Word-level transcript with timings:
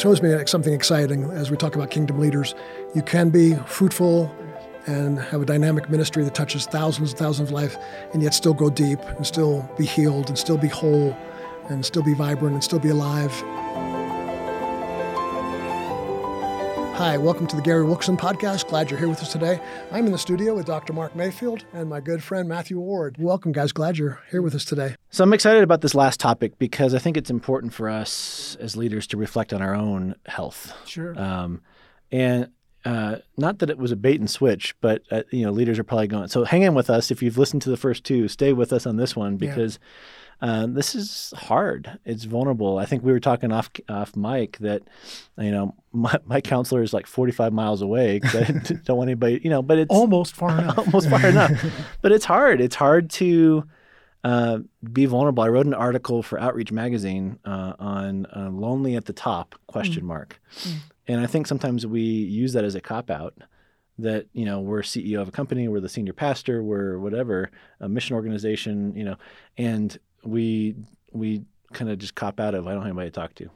shows 0.00 0.22
me 0.22 0.34
something 0.46 0.72
exciting 0.72 1.24
as 1.24 1.50
we 1.50 1.58
talk 1.58 1.74
about 1.74 1.90
kingdom 1.90 2.18
leaders. 2.18 2.54
You 2.94 3.02
can 3.02 3.28
be 3.28 3.54
fruitful 3.66 4.34
and 4.86 5.18
have 5.18 5.42
a 5.42 5.44
dynamic 5.44 5.90
ministry 5.90 6.24
that 6.24 6.34
touches 6.34 6.64
thousands 6.64 7.10
and 7.10 7.18
thousands 7.18 7.50
of 7.50 7.52
lives, 7.52 7.76
and 8.14 8.22
yet 8.22 8.32
still 8.32 8.54
go 8.54 8.70
deep 8.70 8.98
and 9.02 9.26
still 9.26 9.68
be 9.76 9.84
healed 9.84 10.28
and 10.28 10.38
still 10.38 10.56
be 10.56 10.68
whole 10.68 11.14
and 11.68 11.84
still 11.84 12.02
be 12.02 12.14
vibrant 12.14 12.54
and 12.54 12.64
still 12.64 12.78
be 12.78 12.88
alive. 12.88 13.30
Hi, 17.00 17.16
welcome 17.16 17.46
to 17.46 17.56
the 17.56 17.62
Gary 17.62 17.82
Wilkerson 17.86 18.18
Podcast. 18.18 18.68
Glad 18.68 18.90
you're 18.90 18.98
here 18.98 19.08
with 19.08 19.22
us 19.22 19.32
today. 19.32 19.58
I'm 19.90 20.04
in 20.04 20.12
the 20.12 20.18
studio 20.18 20.54
with 20.54 20.66
Dr. 20.66 20.92
Mark 20.92 21.16
Mayfield 21.16 21.64
and 21.72 21.88
my 21.88 21.98
good 21.98 22.22
friend 22.22 22.46
Matthew 22.46 22.78
Ward. 22.78 23.16
Welcome, 23.18 23.52
guys. 23.52 23.72
Glad 23.72 23.96
you're 23.96 24.20
here 24.30 24.42
with 24.42 24.54
us 24.54 24.66
today. 24.66 24.96
So 25.08 25.24
I'm 25.24 25.32
excited 25.32 25.62
about 25.62 25.80
this 25.80 25.94
last 25.94 26.20
topic 26.20 26.58
because 26.58 26.94
I 26.94 26.98
think 26.98 27.16
it's 27.16 27.30
important 27.30 27.72
for 27.72 27.88
us 27.88 28.54
as 28.60 28.76
leaders 28.76 29.06
to 29.06 29.16
reflect 29.16 29.54
on 29.54 29.62
our 29.62 29.74
own 29.74 30.14
health. 30.26 30.74
Sure. 30.84 31.18
Um, 31.18 31.62
and 32.12 32.50
uh, 32.84 33.16
not 33.36 33.58
that 33.58 33.70
it 33.70 33.78
was 33.78 33.92
a 33.92 33.96
bait 33.96 34.20
and 34.20 34.30
switch, 34.30 34.74
but 34.80 35.02
uh, 35.10 35.22
you 35.30 35.44
know, 35.44 35.50
leaders 35.50 35.78
are 35.78 35.84
probably 35.84 36.08
going. 36.08 36.28
So 36.28 36.44
hang 36.44 36.62
in 36.62 36.74
with 36.74 36.90
us 36.90 37.10
if 37.10 37.22
you've 37.22 37.38
listened 37.38 37.62
to 37.62 37.70
the 37.70 37.76
first 37.76 38.04
two. 38.04 38.28
Stay 38.28 38.52
with 38.52 38.72
us 38.72 38.86
on 38.86 38.96
this 38.96 39.14
one 39.14 39.36
because. 39.36 39.78
Yeah 39.80 39.88
uh, 40.42 40.66
this 40.66 40.94
is 40.94 41.34
hard. 41.36 41.98
It's 42.04 42.24
vulnerable. 42.24 42.78
I 42.78 42.86
think 42.86 43.02
we 43.02 43.12
were 43.12 43.20
talking 43.20 43.52
off 43.52 43.70
off 43.88 44.16
mic 44.16 44.56
that, 44.58 44.82
you 45.38 45.50
know, 45.50 45.74
my, 45.92 46.18
my 46.24 46.40
counselor 46.40 46.82
is 46.82 46.92
like 46.92 47.06
45 47.06 47.52
miles 47.52 47.82
away 47.82 48.18
because 48.18 48.48
I 48.48 48.52
don't 48.84 48.96
want 48.96 49.08
anybody, 49.08 49.40
you 49.42 49.50
know, 49.50 49.62
but 49.62 49.78
it's 49.78 49.94
almost 49.94 50.34
far 50.34 50.50
enough. 50.58 50.78
almost 50.78 51.10
far 51.10 51.26
enough. 51.26 51.52
But 52.00 52.12
it's 52.12 52.24
hard. 52.24 52.60
It's 52.60 52.76
hard 52.76 53.10
to 53.10 53.64
uh, 54.24 54.60
be 54.92 55.06
vulnerable. 55.06 55.42
I 55.42 55.48
wrote 55.48 55.66
an 55.66 55.74
article 55.74 56.22
for 56.22 56.40
Outreach 56.40 56.72
Magazine 56.72 57.38
uh, 57.44 57.74
on 57.78 58.26
uh, 58.34 58.50
lonely 58.50 58.94
at 58.96 59.04
the 59.04 59.12
top 59.12 59.54
question 59.66 60.04
mm. 60.04 60.08
mark, 60.08 60.40
mm. 60.60 60.76
And 61.10 61.20
I 61.20 61.26
think 61.26 61.48
sometimes 61.48 61.86
we 61.86 62.02
use 62.02 62.52
that 62.52 62.64
as 62.64 62.76
a 62.76 62.80
cop 62.80 63.10
out 63.10 63.34
that 63.98 64.26
you 64.32 64.44
know 64.44 64.60
we're 64.60 64.82
CEO 64.82 65.20
of 65.20 65.28
a 65.28 65.32
company, 65.32 65.66
we're 65.66 65.80
the 65.80 65.88
senior 65.88 66.12
pastor, 66.12 66.62
we're 66.62 66.98
whatever, 66.98 67.50
a 67.80 67.88
mission 67.88 68.14
organization, 68.14 68.94
you 68.94 69.04
know, 69.04 69.16
and 69.58 69.98
we 70.24 70.76
we 71.12 71.42
kind 71.72 71.90
of 71.90 71.98
just 71.98 72.14
cop 72.14 72.38
out 72.38 72.54
of 72.54 72.66
I 72.66 72.70
don't 72.70 72.82
have 72.82 72.90
anybody 72.90 73.10
to 73.10 73.14
talk 73.14 73.34
to, 73.34 73.50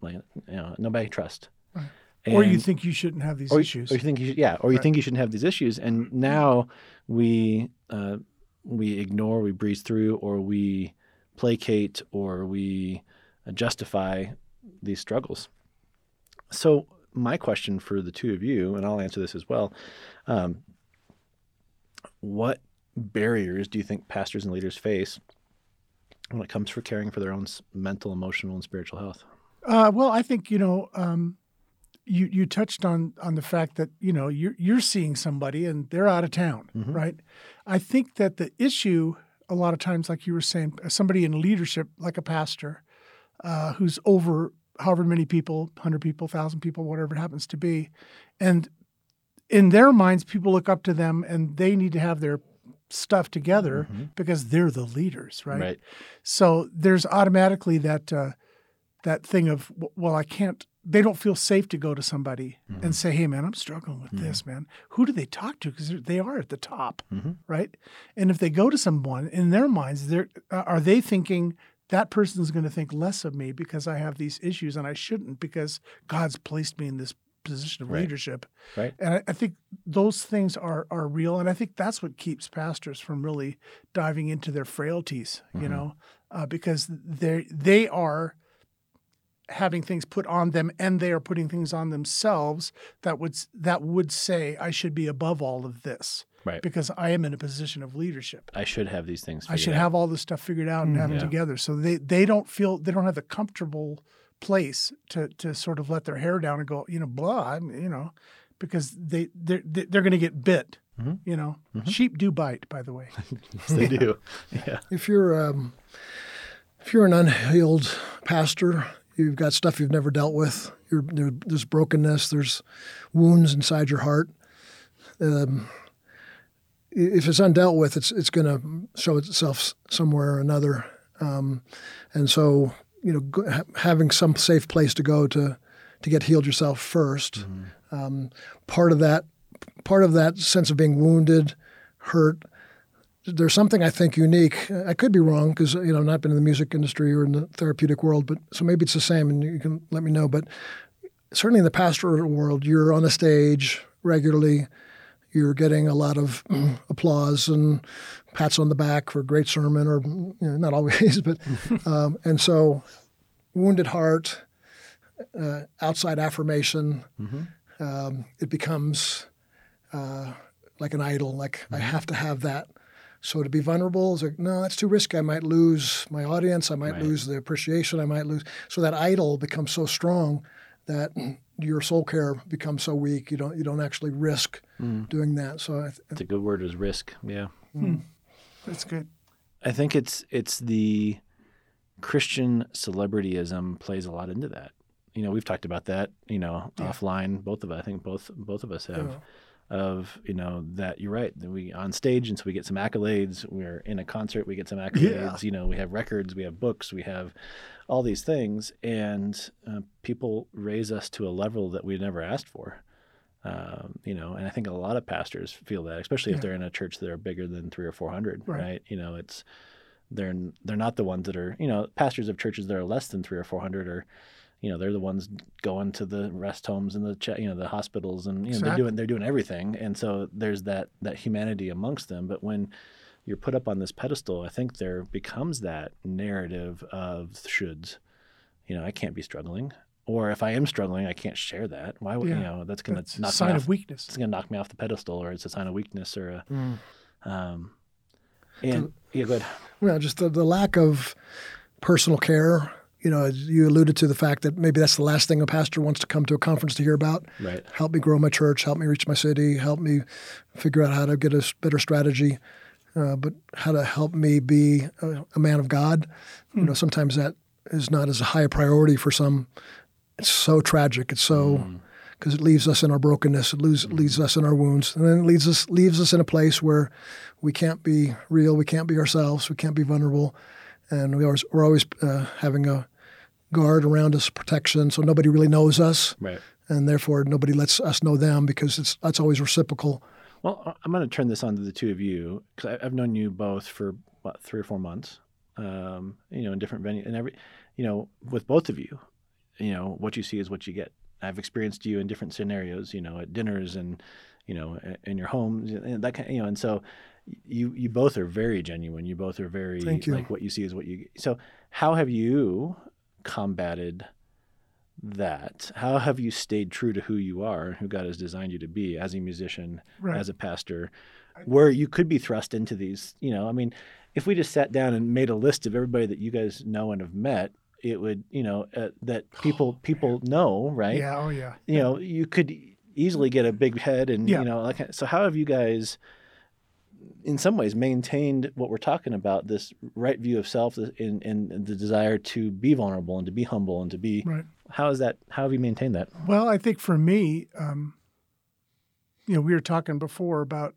like 0.00 0.14
you 0.14 0.56
know 0.56 0.74
nobody 0.78 1.08
trust. 1.08 1.48
Right. 1.74 1.86
And, 2.26 2.36
or 2.36 2.44
you 2.44 2.58
think 2.58 2.84
you 2.84 2.92
shouldn't 2.92 3.22
have 3.22 3.38
these 3.38 3.52
or, 3.52 3.60
issues. 3.60 3.90
Or 3.90 3.96
you 3.96 4.00
think 4.00 4.18
you 4.18 4.28
should, 4.28 4.38
yeah, 4.38 4.56
or 4.60 4.70
you 4.70 4.78
right. 4.78 4.82
think 4.82 4.96
you 4.96 5.02
shouldn't 5.02 5.20
have 5.20 5.32
these 5.32 5.44
issues, 5.44 5.80
and 5.80 6.12
now 6.12 6.68
we 7.08 7.70
uh, 7.90 8.18
we 8.62 9.00
ignore, 9.00 9.40
we 9.40 9.50
breeze 9.50 9.82
through, 9.82 10.16
or 10.16 10.40
we 10.40 10.94
placate, 11.36 12.02
or 12.12 12.46
we 12.46 13.02
justify 13.52 14.26
these 14.80 15.00
struggles. 15.00 15.48
So 16.56 16.86
my 17.12 17.36
question 17.36 17.78
for 17.78 18.02
the 18.02 18.10
two 18.10 18.32
of 18.32 18.42
you, 18.42 18.74
and 18.74 18.84
I'll 18.84 19.00
answer 19.00 19.20
this 19.20 19.34
as 19.34 19.48
well. 19.48 19.72
Um, 20.26 20.62
what 22.20 22.60
barriers 22.96 23.68
do 23.68 23.78
you 23.78 23.84
think 23.84 24.08
pastors 24.08 24.44
and 24.44 24.52
leaders 24.52 24.76
face 24.76 25.20
when 26.30 26.42
it 26.42 26.48
comes 26.48 26.70
for 26.70 26.80
caring 26.80 27.10
for 27.10 27.20
their 27.20 27.32
own 27.32 27.46
mental, 27.72 28.12
emotional, 28.12 28.54
and 28.54 28.62
spiritual 28.62 28.98
health? 28.98 29.24
Uh, 29.64 29.90
well, 29.94 30.10
I 30.10 30.22
think 30.22 30.50
you 30.50 30.58
know 30.58 30.90
um, 30.94 31.36
you 32.04 32.26
you 32.26 32.46
touched 32.46 32.84
on 32.84 33.14
on 33.22 33.34
the 33.34 33.42
fact 33.42 33.76
that 33.76 33.90
you 34.00 34.12
know 34.12 34.28
you're 34.28 34.54
you're 34.58 34.80
seeing 34.80 35.16
somebody 35.16 35.64
and 35.66 35.88
they're 35.90 36.08
out 36.08 36.24
of 36.24 36.30
town, 36.30 36.70
mm-hmm. 36.76 36.92
right? 36.92 37.16
I 37.66 37.78
think 37.78 38.16
that 38.16 38.36
the 38.36 38.50
issue 38.58 39.16
a 39.48 39.54
lot 39.54 39.74
of 39.74 39.80
times, 39.80 40.08
like 40.08 40.26
you 40.26 40.32
were 40.32 40.40
saying, 40.40 40.78
somebody 40.88 41.24
in 41.24 41.40
leadership, 41.40 41.88
like 41.98 42.16
a 42.16 42.22
pastor, 42.22 42.82
uh, 43.42 43.74
who's 43.74 43.98
over 44.04 44.52
however 44.80 45.04
many 45.04 45.24
people, 45.24 45.70
hundred 45.78 46.00
people, 46.00 46.28
thousand 46.28 46.60
people, 46.60 46.84
whatever 46.84 47.14
it 47.14 47.18
happens 47.18 47.46
to 47.48 47.56
be, 47.56 47.90
and 48.40 48.68
in 49.48 49.68
their 49.68 49.92
minds, 49.92 50.24
people 50.24 50.52
look 50.52 50.68
up 50.68 50.82
to 50.84 50.94
them 50.94 51.24
and 51.28 51.56
they 51.56 51.76
need 51.76 51.92
to 51.92 52.00
have 52.00 52.20
their 52.20 52.40
stuff 52.90 53.30
together 53.30 53.86
mm-hmm. 53.90 54.04
because 54.14 54.48
they're 54.48 54.70
the 54.70 54.84
leaders, 54.84 55.42
right? 55.44 55.60
right? 55.60 55.80
So 56.22 56.68
there's 56.72 57.06
automatically 57.06 57.78
that 57.78 58.12
uh, 58.12 58.30
that 59.02 59.24
thing 59.24 59.48
of 59.48 59.72
well, 59.96 60.14
I 60.14 60.24
can't. 60.24 60.66
They 60.86 61.00
don't 61.00 61.18
feel 61.18 61.34
safe 61.34 61.66
to 61.70 61.78
go 61.78 61.94
to 61.94 62.02
somebody 62.02 62.58
mm-hmm. 62.70 62.84
and 62.84 62.94
say, 62.94 63.12
"Hey, 63.12 63.26
man, 63.26 63.44
I'm 63.44 63.54
struggling 63.54 64.02
with 64.02 64.12
mm-hmm. 64.12 64.24
this, 64.24 64.44
man." 64.44 64.66
Who 64.90 65.06
do 65.06 65.12
they 65.12 65.24
talk 65.24 65.60
to? 65.60 65.70
Because 65.70 66.02
they 66.02 66.18
are 66.18 66.38
at 66.38 66.50
the 66.50 66.56
top, 66.56 67.02
mm-hmm. 67.12 67.32
right? 67.46 67.74
And 68.16 68.30
if 68.30 68.38
they 68.38 68.50
go 68.50 68.68
to 68.70 68.76
someone 68.76 69.28
in 69.28 69.50
their 69.50 69.68
minds, 69.68 70.08
they're 70.08 70.28
uh, 70.50 70.64
are 70.66 70.80
they 70.80 71.00
thinking 71.00 71.56
that 71.94 72.10
person 72.10 72.42
is 72.42 72.50
going 72.50 72.64
to 72.64 72.70
think 72.70 72.92
less 72.92 73.24
of 73.24 73.36
me 73.36 73.52
because 73.52 73.86
I 73.86 73.98
have 73.98 74.18
these 74.18 74.40
issues 74.42 74.76
and 74.76 74.84
I 74.84 74.94
shouldn't 74.94 75.38
because 75.38 75.78
God's 76.08 76.36
placed 76.36 76.76
me 76.80 76.88
in 76.88 76.96
this 76.96 77.14
position 77.44 77.84
of 77.84 77.90
right. 77.92 78.00
leadership. 78.00 78.46
Right. 78.76 78.92
And 78.98 79.14
I, 79.14 79.22
I, 79.28 79.32
think 79.32 79.54
those 79.86 80.24
things 80.24 80.56
are 80.56 80.88
are 80.90 81.06
real, 81.06 81.38
and 81.38 81.48
I 81.48 81.52
think 81.52 81.76
that's 81.76 82.02
what 82.02 82.16
keeps 82.16 82.48
pastors 82.48 82.98
from 82.98 83.24
really 83.24 83.58
diving 83.92 84.28
into 84.28 84.50
their 84.50 84.64
frailties. 84.64 85.42
Mm-hmm. 85.48 85.62
You 85.62 85.68
know, 85.68 85.94
uh, 86.32 86.46
because 86.46 86.88
they 86.90 87.46
they 87.48 87.86
are 87.86 88.34
having 89.50 89.82
things 89.82 90.04
put 90.04 90.26
on 90.26 90.50
them 90.50 90.72
and 90.80 90.98
they 90.98 91.12
are 91.12 91.20
putting 91.20 91.48
things 91.48 91.72
on 91.72 91.90
themselves 91.90 92.72
that 93.02 93.20
would 93.20 93.36
that 93.54 93.82
would 93.82 94.10
say 94.10 94.56
I 94.56 94.72
should 94.72 94.96
be 94.96 95.06
above 95.06 95.40
all 95.40 95.64
of 95.64 95.82
this 95.82 96.24
right 96.44 96.62
because 96.62 96.90
I 96.96 97.10
am 97.10 97.24
in 97.24 97.34
a 97.34 97.38
position 97.38 97.82
of 97.82 97.94
leadership 97.94 98.50
I 98.54 98.64
should 98.64 98.88
have 98.88 99.06
these 99.06 99.22
things 99.22 99.46
I 99.48 99.56
should 99.56 99.74
out. 99.74 99.80
have 99.80 99.94
all 99.94 100.06
this 100.06 100.20
stuff 100.20 100.40
figured 100.40 100.68
out 100.68 100.86
and 100.86 100.96
mm, 100.96 101.00
have 101.00 101.10
yeah. 101.10 101.16
it 101.16 101.20
together 101.20 101.56
so 101.56 101.76
they 101.76 101.96
they 101.96 102.26
don't 102.26 102.48
feel 102.48 102.78
they 102.78 102.92
don't 102.92 103.04
have 103.04 103.14
the 103.14 103.22
comfortable 103.22 104.00
place 104.44 104.92
to 105.08 105.28
to 105.38 105.54
sort 105.54 105.78
of 105.78 105.90
let 105.90 106.04
their 106.04 106.16
hair 106.16 106.38
down 106.38 106.60
and 106.60 106.68
go, 106.68 106.84
you 106.88 106.98
know, 106.98 107.06
blah, 107.06 107.56
you 107.56 107.88
know, 107.88 108.12
because 108.58 108.90
they 108.90 109.28
they're 109.34 109.62
they're 109.64 110.02
going 110.02 110.12
to 110.12 110.18
get 110.18 110.44
bit. 110.44 110.78
Mm-hmm. 111.00 111.28
You 111.28 111.36
know, 111.36 111.56
mm-hmm. 111.74 111.90
sheep 111.90 112.18
do 112.18 112.30
bite, 112.30 112.68
by 112.68 112.82
the 112.82 112.92
way. 112.92 113.08
yes, 113.52 113.68
they 113.68 113.88
do. 113.88 114.16
Yeah. 114.52 114.78
If 114.92 115.08
you're 115.08 115.48
um, 115.48 115.72
if 116.80 116.92
you're 116.92 117.06
an 117.06 117.12
unhealed 117.12 117.98
pastor, 118.24 118.86
you've 119.16 119.34
got 119.34 119.54
stuff 119.54 119.80
you've 119.80 119.90
never 119.90 120.12
dealt 120.12 120.34
with. 120.34 120.70
There, 120.90 121.32
there's 121.44 121.64
brokenness. 121.64 122.28
There's 122.28 122.62
wounds 123.12 123.54
inside 123.54 123.90
your 123.90 124.00
heart. 124.00 124.28
Um, 125.20 125.68
if 126.94 127.28
it's 127.28 127.40
undealt 127.40 127.76
with, 127.76 127.96
it's 127.96 128.12
it's 128.12 128.30
going 128.30 128.46
to 128.46 129.00
show 129.00 129.16
itself 129.16 129.74
somewhere 129.90 130.34
or 130.34 130.40
another. 130.40 130.84
Um, 131.20 131.62
and 132.12 132.30
so 132.30 132.72
you 133.04 133.12
know, 133.12 133.64
having 133.76 134.10
some 134.10 134.34
safe 134.34 134.66
place 134.66 134.94
to 134.94 135.02
go 135.02 135.26
to 135.26 135.56
to 136.02 136.10
get 136.10 136.24
healed 136.24 136.44
yourself 136.46 136.80
1st 136.80 137.44
mm-hmm. 137.44 137.94
um, 137.94 138.30
part 138.66 138.92
of 138.92 138.98
that, 138.98 139.24
part 139.84 140.04
of 140.04 140.12
that 140.12 140.38
sense 140.38 140.70
of 140.70 140.76
being 140.76 141.00
wounded, 141.00 141.54
hurt. 141.98 142.42
There's 143.26 143.54
something 143.54 143.82
I 143.82 143.88
think 143.88 144.16
unique. 144.18 144.70
I 144.70 144.92
could 144.92 145.12
be 145.12 145.20
wrong 145.20 145.50
because 145.50 145.74
you 145.74 145.92
know, 145.92 145.98
I've 145.98 146.04
not 146.04 146.20
been 146.20 146.30
in 146.30 146.36
the 146.36 146.42
music 146.42 146.74
industry 146.74 147.12
or 147.14 147.24
in 147.24 147.32
the 147.32 147.46
therapeutic 147.46 148.02
world, 148.02 148.26
but 148.26 148.38
so 148.52 148.64
maybe 148.64 148.84
it's 148.84 148.92
the 148.92 149.00
same, 149.00 149.30
and 149.30 149.42
you 149.42 149.58
can 149.58 149.80
let 149.90 150.02
me 150.02 150.10
know. 150.10 150.28
But 150.28 150.44
certainly 151.32 151.58
in 151.58 151.64
the 151.64 151.70
pastoral 151.70 152.28
world, 152.28 152.66
you're 152.66 152.92
on 152.92 153.04
a 153.04 153.10
stage 153.10 153.82
regularly 154.02 154.66
you're 155.34 155.54
getting 155.54 155.88
a 155.88 155.94
lot 155.94 156.16
of 156.16 156.44
applause 156.88 157.48
and 157.48 157.84
pats 158.32 158.58
on 158.58 158.68
the 158.68 158.74
back 158.74 159.10
for 159.10 159.20
a 159.20 159.24
great 159.24 159.48
sermon, 159.48 159.86
or 159.86 160.00
you 160.04 160.36
know, 160.40 160.56
not 160.56 160.72
always, 160.72 161.20
but 161.20 161.38
um, 161.86 162.16
and 162.24 162.40
so 162.40 162.82
wounded 163.54 163.88
heart, 163.88 164.42
uh, 165.38 165.62
outside 165.80 166.18
affirmation, 166.18 167.04
mm-hmm. 167.20 167.82
um, 167.82 168.24
it 168.38 168.48
becomes 168.48 169.26
uh, 169.92 170.32
like 170.78 170.94
an 170.94 171.00
idol. 171.00 171.36
Like 171.36 171.60
mm-hmm. 171.60 171.76
I 171.76 171.78
have 171.78 172.06
to 172.06 172.14
have 172.14 172.40
that. 172.40 172.68
So 173.20 173.42
to 173.42 173.48
be 173.48 173.60
vulnerable 173.60 174.14
is 174.14 174.22
like, 174.22 174.38
no, 174.38 174.60
that's 174.60 174.76
too 174.76 174.86
risky. 174.86 175.16
I 175.16 175.22
might 175.22 175.42
lose 175.42 176.04
my 176.10 176.24
audience. 176.24 176.70
I 176.70 176.74
might 176.74 176.92
right. 176.92 177.02
lose 177.02 177.24
the 177.24 177.38
appreciation. 177.38 177.98
I 177.98 178.04
might 178.04 178.26
lose. 178.26 178.44
So 178.68 178.82
that 178.82 178.92
idol 178.92 179.38
becomes 179.38 179.70
so 179.70 179.86
strong 179.86 180.44
that 180.86 181.12
your 181.58 181.80
soul 181.80 182.04
care 182.04 182.34
becomes 182.48 182.82
so 182.82 182.94
weak 182.94 183.30
you 183.30 183.36
don't 183.36 183.56
you 183.56 183.62
don't 183.62 183.80
actually 183.80 184.10
risk 184.10 184.62
mm. 184.80 185.08
doing 185.08 185.34
that. 185.36 185.60
So 185.60 185.82
th- 185.82 186.00
it's 186.10 186.20
a 186.20 186.24
good 186.24 186.42
word 186.42 186.62
is 186.62 186.76
risk. 186.76 187.14
Yeah, 187.22 187.48
mm. 187.76 188.00
that's 188.66 188.84
good. 188.84 189.08
I 189.62 189.72
think 189.72 189.94
it's 189.96 190.24
it's 190.30 190.58
the 190.58 191.18
Christian 192.00 192.66
celebrityism 192.72 193.78
plays 193.78 194.06
a 194.06 194.12
lot 194.12 194.28
into 194.28 194.48
that. 194.48 194.72
You 195.14 195.22
know, 195.22 195.30
we've 195.30 195.44
talked 195.44 195.64
about 195.64 195.84
that. 195.86 196.10
You 196.28 196.38
know, 196.38 196.72
yeah. 196.78 196.90
offline. 196.90 197.42
Both 197.42 197.64
of 197.64 197.70
us, 197.70 197.80
I 197.80 197.82
think 197.82 198.02
both 198.02 198.30
both 198.34 198.64
of 198.64 198.72
us 198.72 198.86
have. 198.86 199.08
Yeah. 199.08 199.16
Of 199.70 200.20
you 200.24 200.34
know 200.34 200.64
that 200.74 201.00
you're 201.00 201.10
right 201.10 201.32
that 201.40 201.50
we 201.50 201.72
on 201.72 201.90
stage 201.90 202.28
and 202.28 202.38
so 202.38 202.44
we 202.46 202.52
get 202.52 202.66
some 202.66 202.76
accolades. 202.76 203.50
We're 203.50 203.78
in 203.78 203.98
a 203.98 204.04
concert, 204.04 204.46
we 204.46 204.56
get 204.56 204.68
some 204.68 204.78
accolades. 204.78 205.42
Yeah. 205.42 205.46
You 205.46 205.50
know, 205.50 205.66
we 205.66 205.76
have 205.76 205.92
records, 205.92 206.34
we 206.34 206.42
have 206.42 206.60
books, 206.60 206.92
we 206.92 207.02
have 207.02 207.32
all 207.88 208.02
these 208.02 208.22
things, 208.22 208.72
and 208.82 209.50
uh, 209.66 209.80
people 210.02 210.48
raise 210.52 210.92
us 210.92 211.08
to 211.10 211.26
a 211.26 211.30
level 211.30 211.70
that 211.70 211.84
we 211.84 211.96
never 211.98 212.22
asked 212.22 212.48
for. 212.48 212.84
Um, 213.42 213.98
you 214.04 214.14
know, 214.14 214.34
and 214.34 214.46
I 214.46 214.50
think 214.50 214.66
a 214.66 214.72
lot 214.72 214.96
of 214.96 215.06
pastors 215.06 215.52
feel 215.52 215.84
that, 215.84 215.98
especially 215.98 216.32
yeah. 216.32 216.36
if 216.36 216.42
they're 216.42 216.54
in 216.54 216.62
a 216.62 216.70
church 216.70 216.98
that 216.98 217.10
are 217.10 217.16
bigger 217.16 217.46
than 217.46 217.70
three 217.70 217.86
or 217.86 217.92
four 217.92 218.10
hundred, 218.10 218.42
right. 218.46 218.60
right? 218.60 218.82
You 218.86 218.96
know, 218.96 219.16
it's 219.16 219.44
they're 220.10 220.34
they're 220.64 220.76
not 220.76 220.96
the 220.96 221.04
ones 221.04 221.26
that 221.26 221.36
are 221.36 221.56
you 221.58 221.66
know 221.66 221.86
pastors 221.96 222.28
of 222.28 222.38
churches 222.38 222.66
that 222.66 222.76
are 222.76 222.84
less 222.84 223.08
than 223.08 223.22
three 223.22 223.38
or 223.38 223.44
four 223.44 223.60
hundred 223.60 223.88
are 223.88 224.06
you 224.64 224.70
know 224.70 224.78
they're 224.78 224.92
the 224.98 225.06
ones 225.12 225.28
going 225.62 225.92
to 225.92 226.06
the 226.06 226.30
rest 226.32 226.66
homes 226.66 226.94
and 226.96 227.04
the 227.04 227.14
ch- 227.16 227.38
you 227.42 227.48
know 227.48 227.54
the 227.54 227.68
hospitals 227.68 228.26
and 228.26 228.38
you 228.46 228.52
know 228.52 228.58
Exactly. 228.58 228.68
they're 228.70 228.76
doing 228.84 228.94
they're 228.96 229.12
doing 229.14 229.22
everything 229.22 229.76
and 229.76 229.96
so 230.02 230.28
there's 230.32 230.62
that 230.70 230.88
that 231.02 231.16
humanity 231.18 231.68
amongst 231.68 232.08
them 232.08 232.26
but 232.26 232.42
when 232.42 232.70
you're 233.26 233.36
put 233.46 233.54
up 233.54 233.66
on 233.68 233.78
this 233.78 233.92
pedestal 233.92 234.42
i 234.42 234.48
think 234.48 234.78
there 234.78 235.02
becomes 235.04 235.60
that 235.60 235.92
narrative 236.04 236.82
of 236.92 237.30
shoulds 237.54 237.98
you 238.66 238.74
know 238.76 238.84
i 238.84 238.90
can't 238.90 239.14
be 239.14 239.22
struggling 239.22 239.72
or 240.06 240.30
if 240.30 240.42
i 240.42 240.50
am 240.52 240.66
struggling 240.66 241.04
i 241.06 241.12
can't 241.12 241.36
share 241.38 241.66
that 241.68 241.96
why 242.00 242.16
would 242.16 242.28
you 242.28 242.34
know 242.34 242.64
that's 242.64 242.82
going 242.82 242.96
That's 242.96 243.18
knock 243.18 243.32
sign 243.32 243.50
me 243.50 243.56
of 243.56 243.68
weakness. 243.68 244.06
it's 244.08 244.16
going 244.16 244.30
to 244.30 244.36
knock 244.36 244.50
me 244.50 244.58
off 244.58 244.68
the 244.68 244.76
pedestal 244.76 245.16
or 245.22 245.32
it's 245.32 245.44
a 245.44 245.48
sign 245.50 245.66
of 245.66 245.74
weakness 245.74 246.16
or 246.16 246.28
a 246.30 246.44
Mm. 246.50 246.78
um 247.24 247.70
and 248.62 248.92
yeah 249.12 249.24
go 249.24 249.34
ahead 249.36 249.46
Well, 249.80 249.98
just 249.98 250.18
the, 250.18 250.28
the 250.28 250.44
lack 250.44 250.76
of 250.76 251.14
personal 251.80 252.18
care. 252.18 252.72
You 253.04 253.10
know, 253.10 253.26
you 253.26 253.68
alluded 253.68 253.96
to 253.98 254.06
the 254.06 254.14
fact 254.14 254.42
that 254.42 254.56
maybe 254.56 254.80
that's 254.80 254.96
the 254.96 255.02
last 255.02 255.28
thing 255.28 255.42
a 255.42 255.46
pastor 255.46 255.80
wants 255.80 256.00
to 256.00 256.06
come 256.06 256.24
to 256.26 256.34
a 256.34 256.38
conference 256.38 256.74
to 256.76 256.82
hear 256.82 256.94
about. 256.94 257.26
right 257.38 257.62
Help 257.72 257.92
me 257.92 258.00
grow 258.00 258.18
my 258.18 258.30
church. 258.30 258.64
Help 258.64 258.78
me 258.78 258.86
reach 258.86 259.06
my 259.06 259.14
city. 259.14 259.58
Help 259.58 259.78
me 259.78 260.00
figure 260.56 260.82
out 260.82 260.94
how 260.94 261.04
to 261.04 261.16
get 261.16 261.34
a 261.34 261.54
better 261.60 261.78
strategy. 261.78 262.38
Uh, 262.96 263.16
but 263.16 263.34
how 263.54 263.72
to 263.72 263.84
help 263.84 264.14
me 264.14 264.40
be 264.40 264.88
a, 265.02 265.24
a 265.34 265.38
man 265.38 265.60
of 265.60 265.68
God. 265.68 266.06
You 266.54 266.62
know, 266.62 266.74
sometimes 266.74 267.16
that 267.16 267.34
is 267.70 267.90
not 267.90 268.08
as 268.08 268.20
high 268.20 268.42
a 268.42 268.48
priority 268.48 268.96
for 268.96 269.10
some. 269.10 269.48
It's 270.18 270.28
so 270.28 270.60
tragic. 270.60 271.12
It's 271.12 271.20
so 271.20 271.80
because 272.18 272.34
it 272.34 272.40
leaves 272.40 272.66
us 272.66 272.82
in 272.82 272.90
our 272.90 272.98
brokenness. 272.98 273.52
It 273.52 273.60
leaves, 273.60 273.84
leaves 273.92 274.18
us 274.18 274.36
in 274.36 274.44
our 274.44 274.54
wounds, 274.54 274.96
and 274.96 275.04
then 275.04 275.18
it 275.18 275.24
leaves 275.24 275.46
us 275.46 275.68
leaves 275.68 276.00
us 276.00 276.12
in 276.12 276.20
a 276.20 276.24
place 276.24 276.62
where 276.62 276.90
we 277.42 277.52
can't 277.52 277.82
be 277.82 278.14
real. 278.30 278.56
We 278.56 278.64
can't 278.64 278.86
be 278.86 278.96
ourselves. 278.96 279.50
We 279.50 279.56
can't 279.56 279.74
be 279.74 279.82
vulnerable, 279.82 280.34
and 280.88 281.16
we 281.16 281.24
always, 281.24 281.44
we're 281.52 281.64
always 281.64 281.84
uh, 282.00 282.26
having 282.38 282.66
a 282.66 282.86
guard 283.54 283.84
around 283.84 284.14
us, 284.14 284.28
protection, 284.28 284.90
so 284.90 285.02
nobody 285.02 285.28
really 285.28 285.48
knows 285.48 285.80
us, 285.80 286.14
right 286.20 286.40
and 286.68 286.88
therefore 286.88 287.24
nobody 287.24 287.52
lets 287.52 287.80
us 287.80 288.02
know 288.02 288.16
them 288.16 288.46
because 288.46 288.78
it's 288.78 288.96
that's 288.96 289.20
always 289.20 289.40
reciprocal. 289.40 290.02
Well, 290.42 290.76
I'm 290.84 290.92
going 290.92 291.08
to 291.08 291.14
turn 291.14 291.28
this 291.28 291.42
on 291.42 291.56
to 291.56 291.62
the 291.62 291.72
two 291.72 291.90
of 291.90 292.00
you 292.00 292.42
because 292.54 292.78
I've 292.82 292.92
known 292.92 293.14
you 293.14 293.30
both 293.30 293.66
for 293.66 293.94
what 294.22 294.42
three 294.42 294.60
or 294.60 294.64
four 294.64 294.78
months. 294.78 295.20
Um, 295.56 296.16
you 296.30 296.42
know, 296.42 296.52
in 296.52 296.58
different 296.58 296.84
venues, 296.84 297.06
and 297.06 297.14
every, 297.14 297.34
you 297.76 297.84
know, 297.84 298.08
with 298.28 298.46
both 298.46 298.68
of 298.68 298.78
you, 298.78 298.98
you 299.58 299.72
know, 299.72 299.96
what 299.98 300.16
you 300.16 300.22
see 300.22 300.38
is 300.38 300.50
what 300.50 300.66
you 300.66 300.72
get. 300.72 300.90
I've 301.22 301.38
experienced 301.38 301.86
you 301.86 302.00
in 302.00 302.08
different 302.08 302.34
scenarios, 302.34 302.92
you 302.92 303.00
know, 303.00 303.20
at 303.20 303.32
dinners 303.32 303.76
and, 303.76 304.02
you 304.46 304.54
know, 304.54 304.78
in 305.04 305.16
your 305.16 305.28
homes 305.28 305.70
and 305.72 306.02
that 306.02 306.14
kind, 306.14 306.28
you 306.28 306.42
know, 306.42 306.48
and 306.48 306.58
so 306.58 306.82
you 307.46 307.72
you 307.74 307.88
both 307.88 308.18
are 308.18 308.26
very 308.26 308.62
genuine. 308.62 309.06
You 309.06 309.16
both 309.16 309.40
are 309.40 309.48
very 309.48 309.80
Thank 309.80 310.06
you. 310.06 310.14
like 310.14 310.28
what 310.28 310.42
you 310.42 310.50
see 310.50 310.64
is 310.64 310.74
what 310.74 310.86
you. 310.86 311.06
So 311.16 311.38
how 311.70 311.94
have 311.94 312.10
you 312.10 312.76
combated? 313.24 314.04
that 315.02 315.70
how 315.74 315.98
have 315.98 316.18
you 316.20 316.30
stayed 316.30 316.70
true 316.70 316.92
to 316.92 317.00
who 317.02 317.16
you 317.16 317.42
are 317.42 317.66
and 317.66 317.76
who 317.76 317.88
god 317.88 318.06
has 318.06 318.16
designed 318.16 318.52
you 318.52 318.58
to 318.58 318.68
be 318.68 318.96
as 318.96 319.12
a 319.14 319.18
musician 319.20 319.82
Right. 320.00 320.16
as 320.16 320.28
a 320.28 320.34
pastor 320.34 320.90
where 321.46 321.68
you 321.68 321.88
could 321.88 322.08
be 322.08 322.16
thrust 322.18 322.54
into 322.54 322.74
these 322.76 323.14
you 323.20 323.30
know 323.34 323.48
i 323.48 323.52
mean 323.52 323.74
if 324.14 324.26
we 324.26 324.34
just 324.36 324.52
sat 324.52 324.70
down 324.72 324.94
and 324.94 325.12
made 325.12 325.28
a 325.30 325.34
list 325.34 325.66
of 325.66 325.74
everybody 325.74 326.06
that 326.06 326.18
you 326.20 326.30
guys 326.30 326.62
know 326.64 326.92
and 326.92 327.02
have 327.02 327.12
met 327.12 327.50
it 327.82 328.00
would 328.00 328.22
you 328.30 328.44
know 328.44 328.66
uh, 328.76 328.88
that 329.02 329.28
people 329.42 329.78
people 329.82 330.20
know 330.22 330.70
right 330.70 330.96
Yeah. 330.98 331.18
Oh, 331.18 331.28
yeah. 331.28 331.54
you 331.66 331.78
know 331.80 331.98
you 331.98 332.24
could 332.24 332.56
easily 332.94 333.28
get 333.28 333.44
a 333.44 333.52
big 333.52 333.78
head 333.80 334.08
and 334.08 334.30
Yeah. 334.30 334.38
you 334.38 334.44
know 334.46 334.62
like 334.62 334.94
so 334.94 335.04
how 335.06 335.24
have 335.24 335.34
you 335.36 335.44
guys 335.44 335.98
in 337.24 337.38
some 337.38 337.56
ways 337.56 337.74
maintained 337.74 338.50
what 338.54 338.70
we're 338.70 338.76
talking 338.78 339.14
about 339.14 339.46
this 339.46 339.72
right 339.94 340.18
view 340.18 340.38
of 340.38 340.46
self 340.46 340.76
and, 340.76 341.22
and 341.22 341.66
the 341.66 341.74
desire 341.74 342.18
to 342.18 342.50
be 342.50 342.74
vulnerable 342.74 343.18
and 343.18 343.26
to 343.26 343.32
be 343.32 343.44
humble 343.44 343.82
and 343.82 343.90
to 343.90 343.98
be 343.98 344.22
Right. 344.26 344.44
how 344.70 344.88
is 344.90 344.98
that 344.98 345.18
how 345.30 345.42
have 345.44 345.52
you 345.52 345.58
maintained 345.58 345.94
that 345.94 346.08
Well, 346.26 346.48
I 346.48 346.58
think 346.58 346.78
for 346.80 346.98
me, 346.98 347.46
um, 347.58 347.94
you 349.26 349.34
know, 349.34 349.40
we 349.40 349.52
were 349.54 349.60
talking 349.60 349.98
before 349.98 350.40
about, 350.42 350.74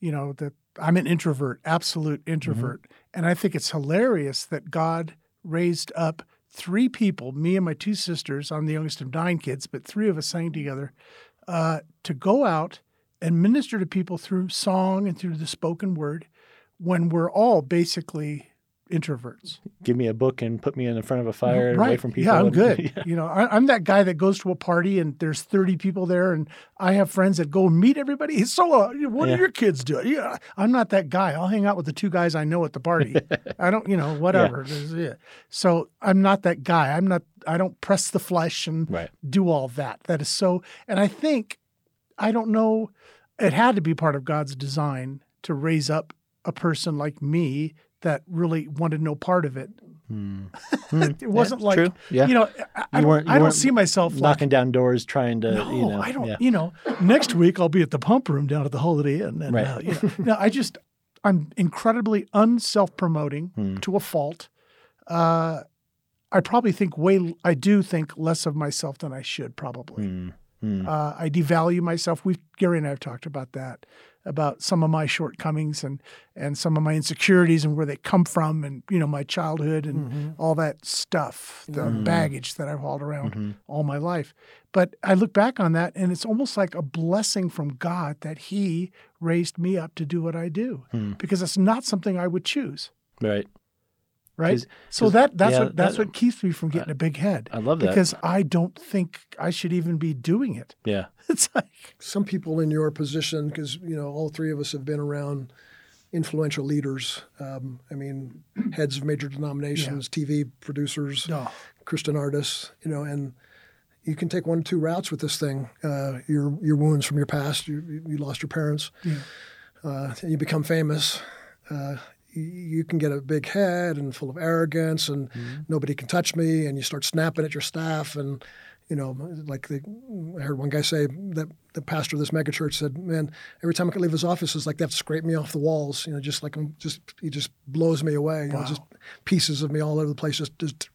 you 0.00 0.10
know, 0.10 0.32
that 0.34 0.52
I'm 0.78 0.96
an 0.96 1.06
introvert, 1.06 1.60
absolute 1.64 2.22
introvert. 2.26 2.86
And 3.14 3.24
I 3.24 3.34
think 3.34 3.54
it's 3.54 3.70
hilarious 3.70 4.44
that 4.44 4.70
God 4.70 5.14
raised 5.44 5.92
up 5.96 6.22
three 6.50 6.88
people, 6.88 7.32
me 7.32 7.56
and 7.56 7.64
my 7.64 7.74
two 7.74 7.94
sisters, 7.94 8.50
I'm 8.50 8.66
the 8.66 8.72
youngest 8.74 9.00
of 9.00 9.12
nine 9.14 9.38
kids, 9.38 9.66
but 9.66 9.84
three 9.84 10.08
of 10.08 10.18
us 10.18 10.26
sang 10.26 10.52
together, 10.52 10.92
uh, 11.48 11.80
to 12.02 12.12
go 12.14 12.44
out 12.44 12.80
and 13.26 13.42
minister 13.42 13.78
to 13.78 13.86
people 13.86 14.18
through 14.18 14.48
song 14.48 15.08
and 15.08 15.18
through 15.18 15.34
the 15.36 15.46
spoken 15.46 15.94
word 15.94 16.26
when 16.78 17.08
we're 17.08 17.30
all 17.30 17.62
basically 17.62 18.50
introverts. 18.88 19.58
give 19.82 19.96
me 19.96 20.06
a 20.06 20.14
book 20.14 20.40
and 20.40 20.62
put 20.62 20.76
me 20.76 20.86
in 20.86 20.94
the 20.94 21.02
front 21.02 21.20
of 21.20 21.26
a 21.26 21.32
fire 21.32 21.70
and 21.70 21.78
away 21.80 21.96
from 21.96 22.12
people 22.12 22.32
Yeah, 22.32 22.38
I'm 22.38 22.46
and- 22.46 22.54
good. 22.54 22.78
Yeah. 22.96 23.02
You 23.04 23.16
know, 23.16 23.26
I, 23.26 23.52
I'm 23.54 23.66
that 23.66 23.82
guy 23.82 24.04
that 24.04 24.14
goes 24.14 24.38
to 24.40 24.52
a 24.52 24.54
party 24.54 25.00
and 25.00 25.18
there's 25.18 25.42
30 25.42 25.76
people 25.76 26.06
there, 26.06 26.32
and 26.32 26.48
I 26.78 26.92
have 26.92 27.10
friends 27.10 27.38
that 27.38 27.50
go 27.50 27.68
meet 27.68 27.98
everybody. 27.98 28.44
So, 28.44 28.72
uh, 28.80 28.92
what 29.08 29.28
Yeah. 29.28 29.34
are 29.34 29.38
your 29.38 29.50
kids 29.50 29.82
doing? 29.82 30.06
Yeah, 30.06 30.36
I'm 30.56 30.70
not 30.70 30.90
that 30.90 31.08
guy. 31.08 31.32
I'll 31.32 31.48
hang 31.48 31.66
out 31.66 31.76
with 31.76 31.86
the 31.86 31.92
two 31.92 32.10
guys 32.10 32.36
I 32.36 32.44
know 32.44 32.64
at 32.64 32.74
the 32.74 32.80
party. 32.80 33.16
I 33.58 33.70
don't, 33.72 33.88
you 33.88 33.96
know, 33.96 34.14
whatever. 34.14 34.64
Yeah. 34.94 35.14
So 35.48 35.88
I'm 36.00 36.22
not 36.22 36.42
that 36.42 36.62
guy. 36.62 36.96
I'm 36.96 37.08
not. 37.08 37.22
I 37.44 37.58
don't 37.58 37.80
press 37.80 38.08
the 38.10 38.20
flesh 38.20 38.68
and 38.68 38.88
right 38.88 39.10
do 39.28 39.48
all 39.48 39.66
that. 39.68 39.98
That 40.04 40.20
is 40.22 40.28
so. 40.28 40.62
And 40.86 41.00
I 41.00 41.08
think, 41.08 41.58
I 42.18 42.30
don't 42.30 42.50
know, 42.50 42.90
it 43.38 43.52
had 43.52 43.74
to 43.76 43.80
be 43.82 43.94
part 43.94 44.16
of 44.16 44.24
God's 44.24 44.54
design 44.56 45.22
to 45.42 45.54
raise 45.54 45.90
up 45.90 46.12
a 46.44 46.52
person 46.52 46.96
like 46.96 47.20
me 47.20 47.74
that 48.02 48.22
really 48.28 48.68
wanted 48.68 49.02
no 49.02 49.14
part 49.14 49.44
of 49.44 49.56
it. 49.56 49.70
it 50.92 51.28
wasn't 51.28 51.60
Yeah, 51.60 51.66
like 51.66 51.76
true. 51.76 51.92
Yeah. 52.10 52.26
you 52.28 52.34
know 52.34 52.48
I, 52.76 52.98
You 52.98 53.02
don't, 53.02 53.06
weren't- 53.10 53.26
you 53.26 53.32
I 53.34 53.38
don't 53.38 53.50
see 53.52 53.70
myself 53.72 54.12
like 54.14 54.22
knocking 54.22 54.48
down 54.48 54.70
doors 54.70 55.04
trying 55.04 55.40
to 55.40 55.54
no, 55.54 55.70
you 55.72 55.86
know 55.88 56.00
I 56.00 56.12
don't. 56.12 56.26
yeah. 56.28 56.36
You 56.38 56.52
know, 56.52 56.72
next 57.00 57.34
week 57.34 57.58
I'll 57.58 57.68
be 57.68 57.82
at 57.82 57.90
the 57.90 57.98
pump 57.98 58.28
room 58.28 58.46
down 58.46 58.64
at 58.64 58.70
the 58.72 58.78
Holiday 58.78 59.20
Inn. 59.20 59.42
And, 59.42 59.52
Right. 59.54 59.66
uh, 59.66 59.80
you 59.82 59.92
know, 59.94 60.10
no, 60.18 60.36
I 60.38 60.48
just 60.48 60.78
I'm 61.24 61.50
incredibly 61.56 62.28
unself-promoting 62.32 63.50
Hmm. 63.56 63.76
to 63.78 63.96
a 63.96 64.00
fault. 64.00 64.48
Uh, 65.08 65.62
I 66.30 66.40
probably 66.40 66.70
think 66.72 66.96
way. 66.96 67.34
I 67.44 67.54
do 67.54 67.82
think 67.82 68.16
less 68.16 68.46
of 68.46 68.54
myself 68.54 68.98
than 68.98 69.12
I 69.12 69.22
should. 69.22 69.56
Probably. 69.56 70.04
Mm, 70.04 70.32
mm. 70.62 70.86
Uh, 70.86 71.14
I 71.18 71.28
devalue 71.28 71.80
myself. 71.80 72.24
We 72.24 72.36
Gary 72.56 72.78
and 72.78 72.86
I 72.86 72.90
have 72.90 73.00
talked 73.00 73.26
about 73.26 73.52
that, 73.52 73.86
about 74.24 74.62
some 74.62 74.82
of 74.82 74.90
my 74.90 75.06
shortcomings 75.06 75.84
and 75.84 76.02
and 76.34 76.56
some 76.56 76.76
of 76.76 76.82
my 76.82 76.94
insecurities 76.94 77.64
and 77.64 77.76
where 77.76 77.86
they 77.86 77.96
come 77.96 78.24
from, 78.24 78.64
and 78.64 78.82
you 78.90 78.98
know 78.98 79.06
my 79.06 79.22
childhood 79.22 79.86
and 79.86 80.34
all 80.38 80.54
that 80.56 80.84
stuff, 80.84 81.64
the 81.68 81.84
baggage 82.04 82.54
that 82.54 82.68
I've 82.68 82.80
hauled 82.80 83.02
around 83.02 83.56
all 83.66 83.82
my 83.84 83.98
life. 83.98 84.34
But 84.72 84.94
I 85.02 85.14
look 85.14 85.32
back 85.32 85.58
on 85.58 85.72
that, 85.72 85.92
and 85.94 86.12
it's 86.12 86.24
almost 86.24 86.56
like 86.56 86.74
a 86.74 86.82
blessing 86.82 87.48
from 87.48 87.74
God 87.76 88.16
that 88.20 88.38
He 88.38 88.90
raised 89.20 89.58
me 89.58 89.78
up 89.78 89.94
to 89.94 90.04
do 90.04 90.20
what 90.22 90.36
I 90.36 90.48
do, 90.48 90.84
because 91.18 91.42
it's 91.42 91.58
not 91.58 91.84
something 91.84 92.18
I 92.18 92.26
would 92.26 92.44
choose. 92.44 92.90
right 93.20 93.46
Right. 94.38 94.58
'Cause- 94.58 94.66
so 94.90 95.04
'cause- 95.06 95.12
that 95.14 95.38
that's 95.38 95.52
yeah, 95.52 95.58
what 95.64 95.76
that's 95.76 95.96
that- 95.96 96.06
what 96.06 96.12
keeps 96.14 96.42
me 96.44 96.50
from 96.52 96.68
getting 96.68 96.90
a 96.90 96.94
big 96.94 97.16
head. 97.16 97.48
I 97.52 97.58
love 97.58 97.80
that. 97.80 97.88
because 97.88 98.14
I 98.22 98.42
don't 98.42 98.78
think 98.78 99.20
I 99.38 99.50
should 99.50 99.72
even 99.72 99.96
be 99.96 100.12
doing 100.14 100.54
it. 100.56 100.74
yeah 100.84 101.06
It's 101.28 101.48
like 101.54 101.94
Some 101.98 102.24
people 102.24 102.60
in 102.60 102.70
your 102.70 102.90
position, 102.90 103.48
because 103.48 103.76
you 103.76 103.96
know 103.96 104.08
all 104.08 104.28
three 104.28 104.52
of 104.52 104.58
us 104.60 104.72
have 104.72 104.84
been 104.84 105.00
around 105.00 105.52
influential 106.12 106.64
leaders. 106.64 107.22
Um, 107.40 107.80
I 107.90 107.94
mean, 107.94 108.42
heads 108.72 108.96
of 108.96 109.04
major 109.04 109.28
denominations, 109.28 110.08
TV 110.08 110.44
producers, 110.60 111.28
no. 111.28 111.48
Christian 111.84 112.16
artists. 112.16 112.72
You 112.84 112.90
know, 112.92 113.02
and 113.02 113.32
you 114.04 114.14
can 114.14 114.28
take 114.28 114.46
one 114.46 114.60
or 114.60 114.62
two 114.62 114.78
routes 114.78 115.10
with 115.10 115.20
this 115.20 115.36
thing. 115.38 115.68
Uh, 115.82 116.18
your 116.28 116.56
your 116.62 116.76
wounds 116.76 117.04
from 117.06 117.16
your 117.16 117.26
past. 117.26 117.66
You 117.68 118.02
you 118.06 118.18
lost 118.18 118.40
your 118.42 118.48
parents. 118.48 118.90
Uh, 119.82 120.14
and 120.22 120.30
you 120.30 120.36
become 120.38 120.62
famous. 120.62 121.20
Uh, 121.70 121.96
you, 122.36 122.42
you 122.42 122.84
can 122.84 122.98
get 122.98 123.12
a 123.12 123.20
big 123.20 123.48
head 123.48 123.96
and 123.96 124.14
full 124.14 124.30
of 124.30 124.36
arrogance, 124.36 125.08
and 125.08 125.30
mm-hmm. 125.30 125.62
nobody 125.68 125.94
can 125.94 126.08
touch 126.08 126.36
me. 126.36 126.66
And 126.66 126.76
you 126.76 126.82
start 126.82 127.04
snapping 127.04 127.44
at 127.44 127.54
your 127.54 127.60
staff, 127.60 128.16
and 128.16 128.44
you 128.88 128.94
know, 128.94 129.16
like 129.46 129.66
the, 129.68 129.80
I 130.38 130.42
heard 130.42 130.58
one 130.58 130.68
guy 130.68 130.82
say 130.82 131.06
that 131.06 131.48
the 131.72 131.82
pastor 131.82 132.16
of 132.16 132.20
this 132.20 132.30
megachurch 132.30 132.74
said, 132.74 132.96
"Man, 132.98 133.32
every 133.62 133.74
time 133.74 133.88
I 133.88 133.92
can 133.92 134.02
leave 134.02 134.12
his 134.12 134.24
office, 134.24 134.54
it's 134.54 134.66
like 134.66 134.78
they 134.78 134.84
have 134.84 134.90
to 134.90 134.96
scrape 134.96 135.24
me 135.24 135.34
off 135.34 135.52
the 135.52 135.58
walls. 135.58 136.06
You 136.06 136.12
know, 136.12 136.20
just 136.20 136.42
like 136.42 136.56
I'm 136.56 136.74
just 136.78 137.00
he 137.20 137.30
just 137.30 137.50
blows 137.66 138.04
me 138.04 138.14
away. 138.14 138.46
You 138.46 138.52
know, 138.52 138.64
just 138.64 138.82
pieces 139.24 139.62
of 139.62 139.72
me 139.72 139.80
all 139.80 139.98
over 139.98 140.08
the 140.08 140.14
place. 140.14 140.36
Just, 140.36 140.58
just 140.58 140.90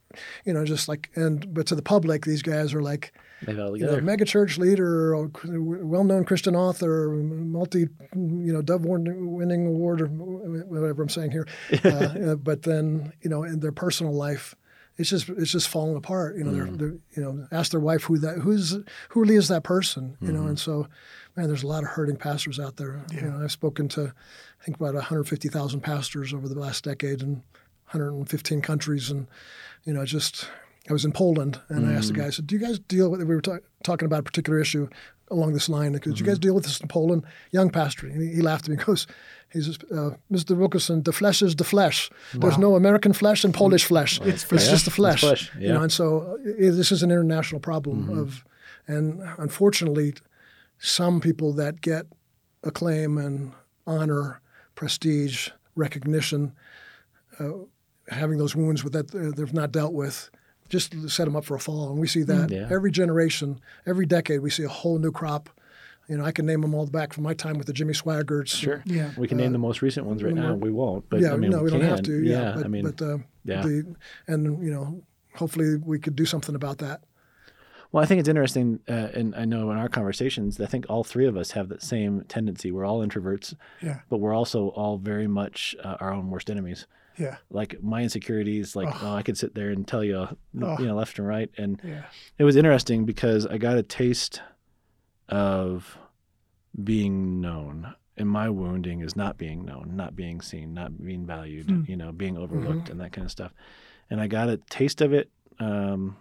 you 0.45 0.53
know, 0.53 0.63
just 0.63 0.87
like 0.87 1.09
and 1.15 1.53
but 1.53 1.67
to 1.67 1.75
the 1.75 1.81
public, 1.81 2.25
these 2.25 2.41
guys 2.41 2.73
are 2.73 2.81
like." 2.81 3.13
They've 3.45 3.59
all 3.59 3.75
you 3.75 3.83
know, 3.83 3.89
together 3.89 4.01
mega 4.01 4.25
church 4.25 4.57
leader, 4.57 5.15
well-known 5.45 6.25
Christian 6.25 6.55
author, 6.55 7.09
multi, 7.09 7.87
you 8.15 8.53
know, 8.53 8.61
Dove 8.61 8.85
winning 8.85 9.67
award, 9.67 10.01
or 10.01 10.07
whatever 10.07 11.03
I'm 11.03 11.09
saying 11.09 11.31
here. 11.31 11.47
Uh, 11.83 11.89
uh, 11.89 12.35
but 12.35 12.63
then, 12.63 13.11
you 13.21 13.29
know, 13.29 13.43
in 13.43 13.59
their 13.59 13.71
personal 13.71 14.13
life, 14.13 14.55
it's 14.97 15.09
just 15.09 15.29
it's 15.29 15.51
just 15.51 15.67
falling 15.67 15.95
apart. 15.95 16.37
You 16.37 16.43
know, 16.43 16.51
they're, 16.51 16.65
they're 16.65 16.97
you 17.15 17.23
know, 17.23 17.47
ask 17.51 17.71
their 17.71 17.79
wife 17.79 18.03
who 18.03 18.17
that 18.19 18.37
who's 18.39 18.77
who 19.09 19.19
really 19.19 19.35
is 19.35 19.47
that 19.47 19.63
person. 19.63 20.17
You 20.21 20.31
know, 20.31 20.43
and 20.43 20.59
so, 20.59 20.87
man, 21.35 21.47
there's 21.47 21.63
a 21.63 21.67
lot 21.67 21.83
of 21.83 21.89
hurting 21.89 22.17
pastors 22.17 22.59
out 22.59 22.77
there. 22.77 23.03
You 23.11 23.21
know, 23.21 23.43
I've 23.43 23.51
spoken 23.51 23.87
to, 23.89 24.13
I 24.61 24.63
think 24.63 24.77
about 24.77 24.93
150,000 24.93 25.81
pastors 25.81 26.33
over 26.33 26.47
the 26.47 26.59
last 26.59 26.83
decade 26.83 27.21
in 27.21 27.43
115 27.91 28.61
countries, 28.61 29.09
and 29.09 29.27
you 29.83 29.93
know, 29.93 30.05
just 30.05 30.47
I 30.89 30.93
was 30.93 31.05
in 31.05 31.11
Poland, 31.11 31.59
and 31.69 31.87
I 31.87 31.93
asked 31.93 32.07
the 32.07 32.13
guy. 32.13 32.25
I 32.27 32.29
said, 32.31 32.47
"Do 32.47 32.55
you 32.55 32.61
guys 32.61 32.79
deal 32.79 33.09
with?" 33.11 33.21
We 33.21 33.35
were 33.35 33.41
ta- 33.41 33.59
talking 33.83 34.05
about 34.05 34.19
a 34.19 34.23
particular 34.23 34.59
issue 34.59 34.87
along 35.29 35.53
this 35.53 35.69
line. 35.69 35.93
Did 35.93 36.19
you 36.19 36.25
guys 36.25 36.39
deal 36.39 36.53
with 36.53 36.65
this 36.65 36.81
in 36.81 36.87
Poland? 36.87 37.23
Young 37.51 37.69
pastor. 37.69 38.07
And 38.07 38.21
he, 38.21 38.35
he 38.35 38.41
laughed 38.41 38.65
at 38.65 38.71
me. 38.71 38.77
He 38.77 38.83
goes, 38.85 39.07
"He 39.53 39.61
says, 39.61 39.77
uh, 39.91 40.11
Mr. 40.31 40.57
Wilkerson, 40.57 41.03
the 41.03 41.13
flesh 41.13 41.41
is 41.41 41.55
the 41.55 41.63
flesh. 41.63 42.09
There's 42.33 42.57
no 42.57 42.75
American 42.75 43.13
flesh 43.13 43.43
and 43.43 43.53
Polish 43.53 43.85
flesh. 43.85 44.19
It's, 44.21 44.43
flesh. 44.43 44.67
just 44.69 44.85
the 44.85 44.91
flesh. 44.91 45.21
flesh, 45.21 45.51
You 45.57 45.69
know, 45.69 45.83
and 45.83 45.91
so 45.91 46.37
uh, 46.39 46.51
this 46.57 46.91
is 46.91 47.03
an 47.03 47.11
international 47.11 47.61
problem 47.61 48.09
of, 48.17 48.43
and 48.87 49.21
unfortunately, 49.37 50.15
some 50.79 51.21
people 51.21 51.53
that 51.53 51.81
get 51.81 52.07
acclaim 52.63 53.17
and 53.17 53.53
honor, 53.85 54.41
prestige, 54.75 55.49
recognition, 55.75 56.53
uh, 57.39 57.49
having 58.09 58.37
those 58.37 58.55
wounds 58.55 58.83
with 58.83 58.93
that 58.93 59.13
uh, 59.15 59.31
they've 59.35 59.53
not 59.53 59.71
dealt 59.71 59.93
with, 59.93 60.29
just 60.71 61.09
set 61.09 61.25
them 61.25 61.35
up 61.35 61.45
for 61.45 61.55
a 61.55 61.59
fall. 61.59 61.91
And 61.91 61.99
we 61.99 62.07
see 62.07 62.23
that 62.23 62.49
Yeah. 62.49 62.67
every 62.71 62.91
generation, 62.91 63.59
every 63.85 64.05
decade, 64.05 64.39
we 64.41 64.49
see 64.49 64.63
a 64.63 64.69
whole 64.69 64.97
new 64.97 65.11
crop. 65.11 65.49
You 66.07 66.17
know, 66.17 66.25
I 66.25 66.31
can 66.31 66.45
name 66.45 66.61
them 66.61 66.73
all 66.73 66.87
back 66.87 67.13
from 67.13 67.23
my 67.23 67.33
time 67.33 67.57
with 67.57 67.67
the 67.67 67.73
Jimmy 67.73 67.93
Swaggarts. 67.93 68.47
Sure. 68.47 68.81
Yeah. 68.85 69.11
We 69.17 69.27
can 69.27 69.37
name 69.37 69.51
the 69.51 69.59
most 69.59 69.81
recent 69.81 70.05
ones 70.07 70.23
right 70.23 70.33
now. 70.33 70.55
We 70.55 70.71
won't. 70.71 71.07
But 71.09 71.19
yeah, 71.19 71.33
I 71.33 71.37
mean, 71.37 71.51
no, 71.51 71.59
we, 71.59 71.65
we 71.65 71.69
don't 71.71 71.79
can. 71.81 71.89
have 71.89 72.01
to. 72.03 72.23
Yeah, 72.23 72.53
but, 72.55 72.65
I 72.65 72.67
mean, 72.67 72.83
but 72.83 73.01
uh, 73.01 73.17
yeah. 73.45 73.61
the 73.61 73.95
and 74.27 74.63
you 74.65 74.71
know, 74.71 75.03
hopefully 75.35 75.77
we 75.77 75.99
could 75.99 76.15
do 76.15 76.25
something 76.25 76.55
about 76.55 76.79
that. 76.79 77.01
Well, 77.91 78.01
I 78.01 78.07
think 78.07 78.19
it's 78.21 78.29
interesting, 78.29 78.79
uh, 78.87 79.09
and 79.13 79.35
I 79.35 79.43
know 79.43 79.69
in 79.71 79.77
our 79.77 79.89
conversations, 79.89 80.59
I 80.61 80.65
think 80.65 80.85
all 80.87 81.03
three 81.03 81.27
of 81.27 81.35
us 81.35 81.51
have 81.51 81.67
that 81.69 81.83
same 81.83 82.23
tendency. 82.29 82.71
We're 82.71 82.85
all 82.85 83.05
introverts, 83.05 83.53
Yeah. 83.81 83.99
but 84.09 84.19
we're 84.19 84.33
also 84.33 84.69
all 84.69 84.97
very 84.97 85.27
much 85.27 85.75
uh, 85.83 85.97
our 85.99 86.13
own 86.13 86.29
worst 86.29 86.49
enemies. 86.49 86.87
Yeah. 87.17 87.37
Like 87.49 87.81
my 87.81 88.01
insecurities, 88.03 88.75
like 88.75 88.89
oh, 89.03 89.13
I 89.15 89.21
could 89.23 89.37
sit 89.37 89.53
there 89.55 89.69
and 89.69 89.87
tell 89.87 90.03
you, 90.03 90.15
Oh. 90.17 90.37
you 90.79 90.85
know, 90.85 90.95
left 90.95 91.17
and 91.19 91.27
right. 91.27 91.49
And 91.57 91.79
Yeah. 91.83 92.03
it 92.37 92.43
was 92.43 92.55
interesting 92.55 93.05
because 93.05 93.45
I 93.45 93.57
got 93.57 93.77
a 93.77 93.83
taste 93.83 94.41
of 95.29 95.97
being 96.83 97.41
known. 97.41 97.93
And 98.17 98.29
my 98.29 98.49
wounding 98.49 99.01
is 99.01 99.15
not 99.15 99.37
being 99.37 99.65
known, 99.65 99.93
not 99.95 100.15
being 100.15 100.41
seen, 100.41 100.73
not 100.73 101.01
being 101.03 101.25
valued, 101.25 101.69
Hmm. 101.69 101.83
you 101.87 101.95
know, 101.95 102.11
being 102.11 102.37
overlooked 102.37 102.89
and 102.89 102.99
that 102.99 103.11
kind 103.13 103.25
of 103.25 103.31
stuff. 103.31 103.53
And 104.09 104.19
I 104.21 104.27
got 104.27 104.49
a 104.49 104.57
taste 104.57 105.01
of 105.01 105.13
it 105.13 105.29
um, 105.59 106.17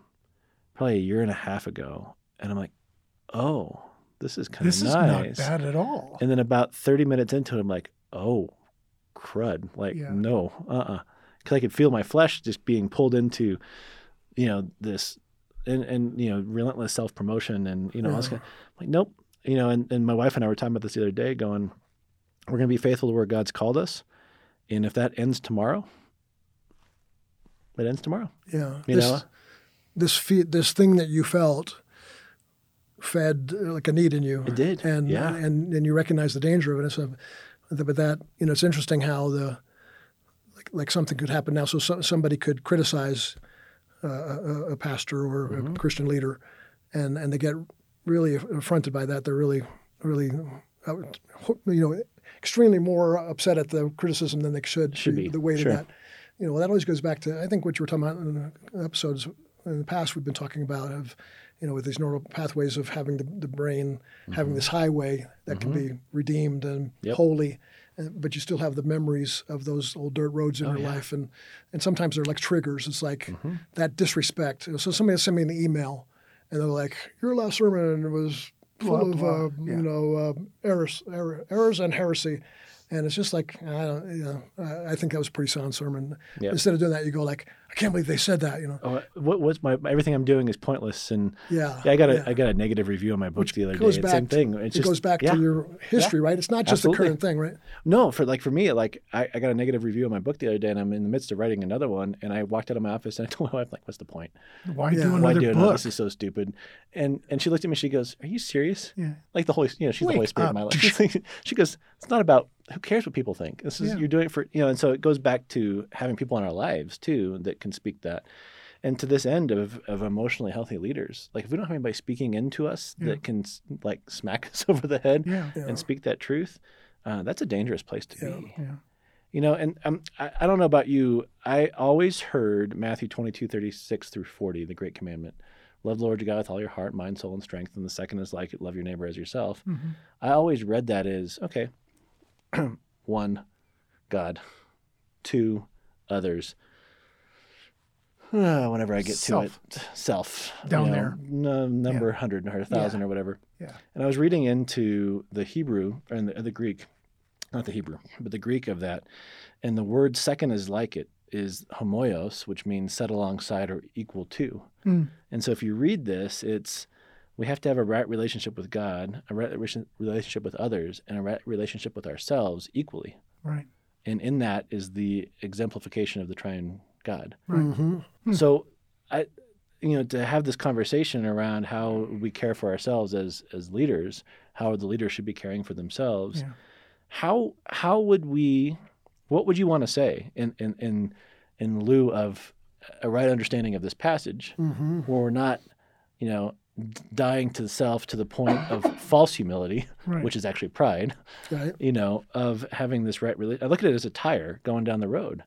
probably 0.75 0.95
a 0.97 1.01
year 1.01 1.21
and 1.23 1.31
a 1.31 1.35
half 1.35 1.67
ago. 1.67 2.15
And 2.39 2.51
I'm 2.51 2.59
like, 2.59 2.71
oh, 3.35 3.83
this 4.21 4.39
is 4.39 4.49
kind 4.49 4.63
of 4.63 4.67
nice. 4.67 4.81
This 4.81 4.89
is 5.39 5.39
not 5.49 5.59
bad 5.61 5.63
at 5.63 5.77
all. 5.77 6.17
And 6.21 6.31
then 6.31 6.39
about 6.39 6.75
30 6.75 7.05
minutes 7.05 7.33
into 7.33 7.57
it, 7.57 7.61
I'm 7.61 7.69
like, 7.69 7.91
oh, 8.13 8.49
crud. 9.21 9.69
Like, 9.77 9.95
Yeah. 9.97 10.11
no, 10.13 10.53
uh 10.69 10.73
uh 10.73 10.99
Because 11.39 11.57
I 11.57 11.61
could 11.61 11.73
feel 11.75 11.91
my 11.91 12.03
flesh 12.03 12.41
just 12.43 12.65
being 12.65 12.89
pulled 12.89 13.15
into, 13.15 13.59
you 14.37 14.47
know, 14.47 14.69
this, 14.81 15.19
and, 15.67 15.85
and 15.85 16.21
you 16.21 16.31
know, 16.31 16.41
relentless 16.47 16.93
self 16.93 17.15
promotion. 17.15 17.67
And, 17.67 17.95
you 17.95 18.03
know, 18.03 18.11
I 18.13 18.17
was 18.17 18.29
kind 18.29 18.41
of 18.43 18.49
like, 18.81 18.89
nope. 18.89 19.13
You 19.45 19.57
know, 19.57 19.69
and, 19.71 19.91
and 19.93 20.05
my 20.07 20.15
wife 20.15 20.37
and 20.37 20.45
I 20.45 20.49
were 20.49 20.55
talking 20.55 20.73
about 20.77 20.83
this 20.83 20.95
the 20.95 21.03
other 21.03 21.11
day, 21.11 21.35
going, 21.35 21.71
we're 22.47 22.59
going 22.59 22.69
to 22.69 22.75
be 22.75 22.77
faithful 22.77 23.09
to 23.09 23.15
where 23.15 23.27
God's 23.27 23.51
called 23.53 23.77
us. 23.77 24.03
And 24.69 24.85
if 24.85 24.93
that 24.95 25.13
ends 25.19 25.41
tomorrow, 25.41 25.85
it 27.79 27.87
ends 27.87 28.01
tomorrow. 28.03 28.31
Yeah, 28.53 28.77
You 28.87 28.97
this 28.97 29.11
know? 29.11 29.21
this 29.97 30.17
fe- 30.17 30.43
this 30.43 30.73
thing 30.73 30.97
that 30.97 31.09
you 31.09 31.25
felt 31.25 31.81
fed 33.01 33.53
uh, 33.55 33.73
like 33.73 33.89
a 33.89 33.93
need 33.93 34.13
in 34.13 34.23
you. 34.23 34.45
It 34.47 34.55
did, 34.55 34.85
and 34.85 35.09
yeah. 35.09 35.35
and 35.35 35.73
and 35.73 35.87
you 35.87 35.95
recognize 35.95 36.35
the 36.35 36.41
danger 36.41 36.73
of 36.73 36.81
it. 36.81 36.83
And 36.83 36.93
so, 36.93 37.15
but 37.71 37.97
that 37.97 38.19
you 38.39 38.47
know, 38.47 38.53
it's 38.53 38.63
interesting 38.63 39.03
how 39.03 39.29
the 39.29 39.59
like, 40.57 40.71
like 40.73 40.91
something 40.91 41.17
could 41.17 41.31
happen 41.31 41.55
now. 41.55 41.65
So, 41.65 41.79
so 41.79 42.01
somebody 42.01 42.37
could 42.37 42.65
criticize 42.65 43.37
uh, 44.05 44.09
a, 44.09 44.73
a 44.73 44.77
pastor 44.77 45.25
or 45.27 45.49
Mm-hmm. 45.49 45.75
a 45.75 45.79
Christian 45.79 46.07
leader, 46.07 46.41
and 46.93 47.17
and 47.17 47.33
they 47.33 47.39
get 47.39 47.55
really 48.05 48.35
affronted 48.37 48.93
by 48.93 49.07
that. 49.07 49.25
They're 49.25 49.35
really 49.35 49.63
really 50.03 50.31
you 50.87 51.53
know 51.67 52.03
extremely 52.39 52.79
more 52.79 53.17
upset 53.17 53.59
at 53.59 53.69
the 53.69 53.91
criticism 53.97 54.41
than 54.41 54.53
they 54.53 54.61
should. 54.65 54.97
Should 54.97 55.17
be, 55.17 55.29
the 55.29 55.41
weight 55.41 55.61
sure. 55.61 55.73
of 55.73 55.79
that. 55.79 55.87
You 56.39 56.47
know, 56.47 56.59
that 56.59 56.69
always 56.71 56.87
goes 56.87 57.01
back 57.01 57.21
to 57.21 57.41
I 57.43 57.47
think 57.47 57.65
what 57.65 57.79
you 57.79 57.83
were 57.83 57.87
talking 57.87 58.05
about 58.05 58.17
in 58.17 58.53
the 58.73 58.85
episodes 58.85 59.29
in 59.67 59.79
the 59.79 59.85
past. 59.85 60.17
We've 60.17 60.25
been 60.25 60.35
talking 60.35 60.63
about 60.63 60.91
of 60.91 61.15
you 61.61 61.67
know 61.69 61.75
with 61.75 61.85
these 61.85 61.99
neural 61.99 62.21
pathways 62.21 62.77
of 62.77 62.89
having 62.91 63.17
the, 63.19 63.25
the 63.25 63.49
brain 63.49 64.01
having 64.33 64.55
this 64.55 64.69
highway 64.69 65.27
that 65.45 65.61
can 65.61 65.73
be 65.73 65.99
redeemed 66.13 66.65
and 66.65 66.87
Mm-hmm. 66.87 67.07
Yep. 67.09 67.17
holy, 67.17 67.59
uh, 67.99 68.05
but 68.13 68.35
you 68.35 68.41
still 68.41 68.59
have 68.59 68.75
the 68.77 68.83
memories 68.83 69.45
of 69.49 69.65
those 69.65 69.95
old 69.97 70.15
dirt 70.15 70.31
roads 70.31 70.61
in 70.61 70.67
Oh, 70.67 70.71
your 70.73 70.81
yeah. 70.81 70.95
life, 70.95 71.13
and 71.13 71.29
and 71.73 71.83
sometimes 71.83 72.17
they're 72.17 72.25
like 72.25 72.39
triggers. 72.41 72.87
It's 72.87 73.03
like 73.03 73.27
Mm-hmm. 73.27 73.55
that 73.75 73.97
disrespect. 73.97 74.69
So 74.79 74.91
somebody 74.91 75.19
sent 75.19 75.37
me 75.37 75.43
an 75.43 75.51
email, 75.51 76.07
and 76.51 76.61
they're 76.61 76.67
like, 76.69 76.97
"Your 77.23 77.35
last 77.35 77.59
sermon 77.59 78.11
was 78.13 78.51
full 78.79 79.13
Blah, 79.13 79.29
of 79.29 79.53
uh, 79.53 79.55
Yeah. 79.65 79.77
you 79.77 79.83
know 79.83 80.15
uh, 80.17 80.33
errors, 80.65 81.03
error, 81.13 81.45
errors 81.51 81.81
and 81.81 81.93
heresy." 81.93 82.41
And 82.93 83.07
it's 83.07 83.15
just 83.15 83.33
like 83.33 83.63
I 83.63 83.85
don't, 83.87 84.11
you 84.19 84.25
know, 84.25 84.43
I 84.59 84.93
I 84.93 84.97
think 84.97 85.13
that 85.13 85.19
was 85.19 85.29
a 85.29 85.33
pretty 85.33 85.51
sound 85.51 85.75
sermon. 85.75 86.17
Yep. 86.41 86.53
Instead 86.53 86.75
of 86.75 86.81
doing 86.81 86.91
that, 86.93 87.05
you 87.05 87.13
go 87.13 87.23
like, 87.23 87.47
"I 87.71 87.75
can't 87.75 87.93
believe 87.93 88.07
they 88.07 88.17
said 88.17 88.41
that," 88.41 88.61
you 88.61 88.69
know. 88.69 88.79
Oh, 88.83 89.03
what 89.15 89.41
what's 89.41 89.63
my 89.63 89.75
everything 89.89 90.15
I'm 90.15 90.25
doing 90.25 90.49
is 90.49 90.57
pointless 90.57 91.11
and 91.11 91.37
Yeah, 91.49 91.81
yeah, 91.85 91.93
I 91.93 91.97
got 91.97 92.11
a 92.11 92.23
I 92.25 92.29
yeah. 92.31 92.33
got 92.35 92.49
a 92.49 92.55
negative 92.55 92.89
review 92.89 93.13
on 93.13 93.19
my 93.21 93.31
book 93.31 93.49
the 93.53 93.65
other 93.65 93.75
day. 93.77 93.87
It's 93.87 93.99
back 93.99 94.11
Same 94.13 94.27
thing. 94.27 94.55
It's 94.55 94.75
it 94.77 94.79
just, 94.81 94.89
goes 94.89 95.01
back 95.01 95.23
yeah. 95.23 95.35
to 95.35 95.41
your 95.41 95.67
history, 95.89 96.21
right? 96.21 96.37
It's 96.39 96.51
not 96.51 96.65
just 96.65 96.85
Absolutely. 96.85 97.05
the 97.05 97.09
current 97.11 97.21
thing, 97.21 97.39
right? 97.39 97.55
No, 97.85 98.11
for 98.11 98.25
like 98.25 98.41
for 98.43 98.51
me, 98.51 98.73
like 98.73 99.03
I, 99.13 99.29
I 99.35 99.39
got 99.39 99.51
a 99.51 99.55
negative 99.55 99.85
review 99.85 100.05
on 100.05 100.11
my 100.11 100.19
book 100.19 100.39
the 100.39 100.49
other 100.49 100.59
day, 100.59 100.69
and 100.71 100.79
I'm 100.79 100.93
in 100.93 101.03
the 101.03 101.09
midst 101.09 101.31
of 101.33 101.39
writing 101.39 101.63
another 101.63 101.89
one, 101.89 102.17
and 102.23 102.33
I 102.33 102.43
walked 102.43 102.71
out 102.71 102.77
of 102.77 102.83
my 102.83 102.91
office 102.91 103.19
and 103.19 103.29
I 103.29 103.31
told 103.31 103.53
my 103.53 103.61
wife, 103.61 103.69
like, 103.73 103.83
"What's 103.87 103.99
the 103.99 104.05
point? 104.05 104.31
Why 104.75 104.91
Yeah. 104.91 105.03
do 105.05 105.13
Why 105.13 105.21
Why 105.21 105.31
another 105.31 105.41
do 105.41 105.51
another? 105.51 105.67
book? 105.67 105.73
This 105.75 105.87
is 105.87 105.95
so 105.95 106.09
stupid." 106.09 106.53
And 106.95 107.21
and 107.31 107.41
she 107.41 107.51
looked 107.51 107.65
at 107.65 107.71
me. 107.71 107.77
She 107.77 107.89
goes, 107.89 108.17
"Are 108.23 108.27
you 108.27 108.39
serious?" 108.41 108.93
Yeah. 108.97 109.13
Like 109.35 109.47
the 109.47 109.53
Holy, 109.53 109.71
you 109.79 109.87
know, 109.87 109.93
she's 109.93 110.09
the 110.09 110.15
Holy 110.15 110.27
Spirit 110.27 110.49
up. 110.49 110.51
in 110.51 110.55
my 110.55 110.63
life. 110.65 110.81
She's 110.81 110.99
like- 110.99 111.23
she 111.45 111.55
goes, 111.55 111.79
"It's 111.99 112.11
not 112.11 112.21
about 112.21 112.49
who 112.73 112.81
cares 112.81 113.07
what 113.07 113.15
people 113.15 113.35
think. 113.35 113.63
This 113.63 113.81
is 113.81 113.91
Yeah. 113.91 113.97
you're 113.99 114.09
doing 114.09 114.25
it 114.27 114.33
for 114.33 114.47
you 114.53 114.61
know." 114.61 114.69
And 114.69 114.79
so 114.79 114.91
it 114.91 115.01
goes 115.01 115.19
back 115.19 115.47
to 115.49 115.87
having 115.93 116.17
people 116.17 116.37
in 116.39 116.43
our 116.45 116.53
lives 116.53 116.99
too 116.99 117.39
that 117.43 117.60
can 117.61 117.73
speak 117.73 118.01
that. 118.03 118.25
And 118.83 118.99
to 118.99 119.07
this 119.07 119.27
end 119.27 119.51
of, 119.51 119.79
of 119.87 120.03
emotionally 120.03 120.53
healthy 120.53 120.79
leaders, 120.79 121.29
like 121.35 121.45
if 121.45 121.51
we 121.51 121.57
don't 121.59 121.67
have 121.67 121.75
anybody 121.75 121.93
speaking 121.93 122.35
into 122.35 122.67
us 122.67 122.97
Yeah. 122.99 123.09
that 123.09 123.23
can 123.23 123.45
like 123.85 124.09
smack 124.11 124.47
us 124.53 124.65
over 124.69 124.87
the 124.87 124.99
head 124.99 125.25
Yeah. 125.27 125.51
Yeah. 125.55 125.67
and 125.69 125.79
speak 125.79 126.03
that 126.03 126.19
truth, 126.21 126.59
uh, 127.05 127.23
that's 127.23 127.43
a 127.43 127.47
dangerous 127.47 127.83
place 127.83 128.07
to 128.07 128.27
Yeah. 128.27 128.37
be. 128.39 128.55
Yeah. 128.59 128.75
You 129.33 129.41
know, 129.43 129.55
and 129.55 129.79
um, 129.85 130.03
I, 130.19 130.31
I 130.41 130.47
don't 130.47 130.59
know 130.59 130.65
about 130.65 130.89
you. 130.89 131.27
I 131.45 131.69
always 131.79 132.21
heard 132.21 132.77
Matthew 132.77 133.07
22, 133.07 133.47
36 133.47 134.09
through 134.11 134.25
40, 134.25 134.65
the 134.65 134.75
great 134.75 134.95
commandment. 134.95 135.35
Love 135.85 135.99
the 135.99 136.05
Lord 136.05 136.21
your 136.21 136.27
God 136.27 136.39
with 136.39 136.51
all 136.51 136.59
your 136.61 136.69
heart, 136.69 136.95
mind, 136.95 137.19
soul, 137.19 137.33
and 137.35 137.43
strength. 137.43 137.77
And 137.77 137.85
the 137.85 137.91
second 137.91 138.19
is 138.19 138.33
like 138.33 138.53
it, 138.55 138.61
love 138.61 138.75
your 138.75 138.83
neighbor 138.85 139.07
as 139.07 139.17
yourself. 139.17 139.63
Mhm. 139.69 139.95
I 140.21 140.31
always 140.31 140.65
read 140.65 140.89
that 140.89 141.07
as 141.07 141.39
okay, 141.43 141.69
one, 143.05 143.45
God, 144.09 144.41
two, 145.23 145.67
others. 146.09 146.55
Uh, 148.33 148.69
whenever 148.69 148.95
I 148.95 149.03
get 149.03 149.17
Self. 149.17 149.61
to 149.71 149.81
it, 149.81 149.89
self 149.95 150.53
Down 150.69 150.87
you 150.87 150.91
know, 150.91 150.95
there. 150.95 151.19
n- 151.63 151.83
number 151.83 152.13
hundred 152.13 152.47
or 152.47 152.65
thousand 152.65 153.03
or 153.03 153.09
whatever. 153.09 153.41
Yeah. 153.61 153.73
And 153.95 154.05
I 154.05 154.07
was 154.07 154.19
reading 154.19 154.45
into 154.45 155.25
the 155.33 155.45
Hebrew 155.45 156.01
and 156.11 156.29
the, 156.29 156.41
the 156.43 156.51
Greek, 156.51 156.87
not 157.53 157.65
the 157.65 157.73
Hebrew, 157.73 157.99
but 158.21 158.31
the 158.33 158.39
Greek 158.39 158.69
of 158.69 158.81
that, 158.81 159.05
and 159.63 159.77
the 159.77 159.85
word 159.85 160.17
second 160.17 160.53
is 160.53 160.69
like 160.69 160.97
it 160.97 161.09
is 161.33 161.65
homoios, 161.75 162.43
which 162.47 162.67
means 162.67 162.93
set 162.93 163.11
alongside 163.11 163.71
or 163.71 163.83
equal 163.95 164.25
to. 164.27 164.63
Mm. 164.85 165.09
And 165.31 165.45
so 165.45 165.51
if 165.53 165.63
you 165.63 165.75
read 165.75 166.05
this, 166.05 166.43
it's 166.43 166.87
we 167.37 167.47
have 167.47 167.61
to 167.63 167.69
have 167.69 167.79
a 167.79 167.85
right 167.85 168.09
relationship 168.09 168.57
with 168.57 168.71
God, 168.71 169.23
a 169.31 169.35
right 169.35 169.59
relationship 169.99 170.43
with 170.45 170.55
others, 170.57 171.01
and 171.09 171.19
a 171.19 171.23
right 171.23 171.41
relationship 171.47 171.97
with 171.97 172.07
ourselves 172.07 172.69
equally. 172.75 173.17
Right. 173.43 173.67
And 174.07 174.21
in 174.21 174.39
that 174.41 174.67
is 174.71 174.93
the 174.93 175.29
exemplification 175.41 176.21
of 176.23 176.29
the 176.29 176.35
triune 176.35 176.81
God. 177.05 177.37
Right. 177.47 177.61
Mm-hmm. 177.63 178.33
So 178.33 178.67
I 179.11 179.27
you 179.81 179.97
know 179.97 180.03
to 180.05 180.25
have 180.25 180.45
this 180.45 180.57
conversation 180.57 181.25
around 181.25 181.67
how 181.67 182.09
we 182.21 182.31
care 182.31 182.55
for 182.55 182.71
ourselves 182.71 183.15
as 183.15 183.43
as 183.53 183.71
leaders, 183.73 184.25
how 184.55 184.77
the 184.77 184.87
leaders 184.87 185.13
should 185.13 185.25
be 185.25 185.33
caring 185.33 185.63
for 185.63 185.75
themselves. 185.75 186.43
Yeah. 186.43 186.51
How 187.09 187.55
how 187.69 188.01
would 188.01 188.25
we 188.25 188.77
what 189.29 189.47
would 189.47 189.59
you 189.59 189.67
want 189.67 189.83
to 189.83 189.87
say 189.87 190.31
in 190.35 190.55
in 190.59 190.75
in 190.79 191.15
in 191.59 191.81
lieu 191.81 192.13
of 192.13 192.53
a 193.03 193.11
right 193.11 193.29
understanding 193.29 193.75
of 193.75 193.83
this 193.83 193.95
passage 193.95 194.55
Mm-hmm. 194.59 195.01
where 195.01 195.21
we're 195.23 195.31
not, 195.31 195.61
you 196.19 196.29
know, 196.29 196.55
dying 197.13 197.51
to 197.51 197.63
the 197.63 197.69
self 197.69 198.07
to 198.07 198.17
the 198.17 198.25
point 198.25 198.59
of 198.71 198.83
false 199.01 199.35
humility, 199.35 199.87
Right. 200.07 200.25
which 200.25 200.35
is 200.37 200.45
actually 200.47 200.69
pride, 200.69 201.15
Right. 201.51 201.75
you 201.79 201.93
know, 201.93 202.25
of 202.33 202.65
having 202.73 203.05
this 203.05 203.21
right. 203.21 203.37
Rela- 203.39 203.63
I 203.63 203.67
look 203.67 203.83
at 203.85 203.91
it 203.91 203.95
as 203.95 204.07
a 204.07 204.11
tire 204.11 204.61
going 204.63 204.85
down 204.85 205.01
the 205.01 205.09
road. 205.09 205.43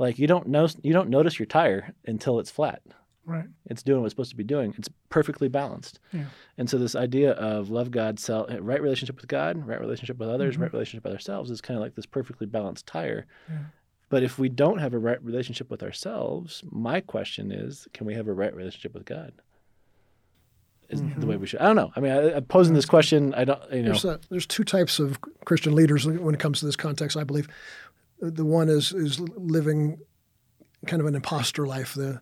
Like 0.00 0.18
you 0.18 0.26
don't 0.26 0.48
know, 0.48 0.66
you 0.82 0.94
don't 0.94 1.10
notice 1.10 1.38
your 1.38 1.44
tire 1.46 1.94
until 2.06 2.38
it's 2.40 2.50
flat. 2.50 2.80
Right. 3.26 3.44
It's 3.66 3.82
doing 3.82 4.00
what 4.00 4.06
it's 4.06 4.12
supposed 4.14 4.30
to 4.30 4.36
be 4.36 4.42
doing. 4.44 4.74
It's 4.78 4.88
perfectly 5.10 5.48
balanced. 5.48 6.00
Yeah. 6.10 6.24
And 6.56 6.70
so 6.70 6.78
this 6.78 6.96
idea 6.96 7.32
of 7.32 7.68
love 7.68 7.90
God, 7.90 8.18
self, 8.18 8.48
right 8.60 8.80
relationship 8.80 9.16
with 9.16 9.28
God, 9.28 9.64
right 9.66 9.78
relationship 9.78 10.16
with 10.18 10.30
others, 10.30 10.56
Mhm. 10.56 10.62
right 10.62 10.72
relationship 10.72 11.04
with 11.04 11.12
ourselves 11.12 11.50
is 11.50 11.60
kind 11.60 11.76
of 11.76 11.82
like 11.82 11.94
this 11.96 12.06
perfectly 12.06 12.46
balanced 12.46 12.86
tire. 12.86 13.26
Yeah. 13.48 13.58
But 14.08 14.22
if 14.22 14.38
we 14.38 14.48
don't 14.48 14.78
have 14.78 14.94
a 14.94 14.98
right 14.98 15.22
relationship 15.22 15.70
with 15.70 15.82
ourselves, 15.82 16.64
my 16.70 17.00
question 17.02 17.52
is, 17.52 17.86
can 17.92 18.06
we 18.06 18.14
have 18.14 18.26
a 18.26 18.32
right 18.32 18.56
relationship 18.56 18.94
with 18.94 19.04
God? 19.04 19.32
Is 20.88 21.02
the 21.18 21.26
way 21.26 21.36
we 21.36 21.46
should. 21.46 21.60
I 21.60 21.66
don't 21.66 21.76
know. 21.76 21.92
I 21.94 22.00
mean, 22.00 22.10
I, 22.10 22.34
I'm 22.36 22.44
posing 22.46 22.74
this 22.74 22.86
question. 22.86 23.32
I 23.34 23.44
don't. 23.44 23.60
You 23.70 23.82
know. 23.82 23.88
There's, 23.90 24.04
a, 24.04 24.18
there's 24.28 24.46
two 24.46 24.64
types 24.64 24.98
of 24.98 25.20
Christian 25.44 25.72
leaders 25.76 26.04
when 26.04 26.34
it 26.34 26.40
comes 26.40 26.58
to 26.60 26.66
this 26.66 26.74
context. 26.74 27.16
I 27.16 27.22
believe 27.22 27.46
the 28.20 28.44
one 28.44 28.68
is 28.68 28.92
is 28.92 29.18
living 29.20 29.98
kind 30.86 31.00
of 31.00 31.06
an 31.06 31.14
imposter 31.14 31.66
life. 31.66 31.94
The 31.94 32.20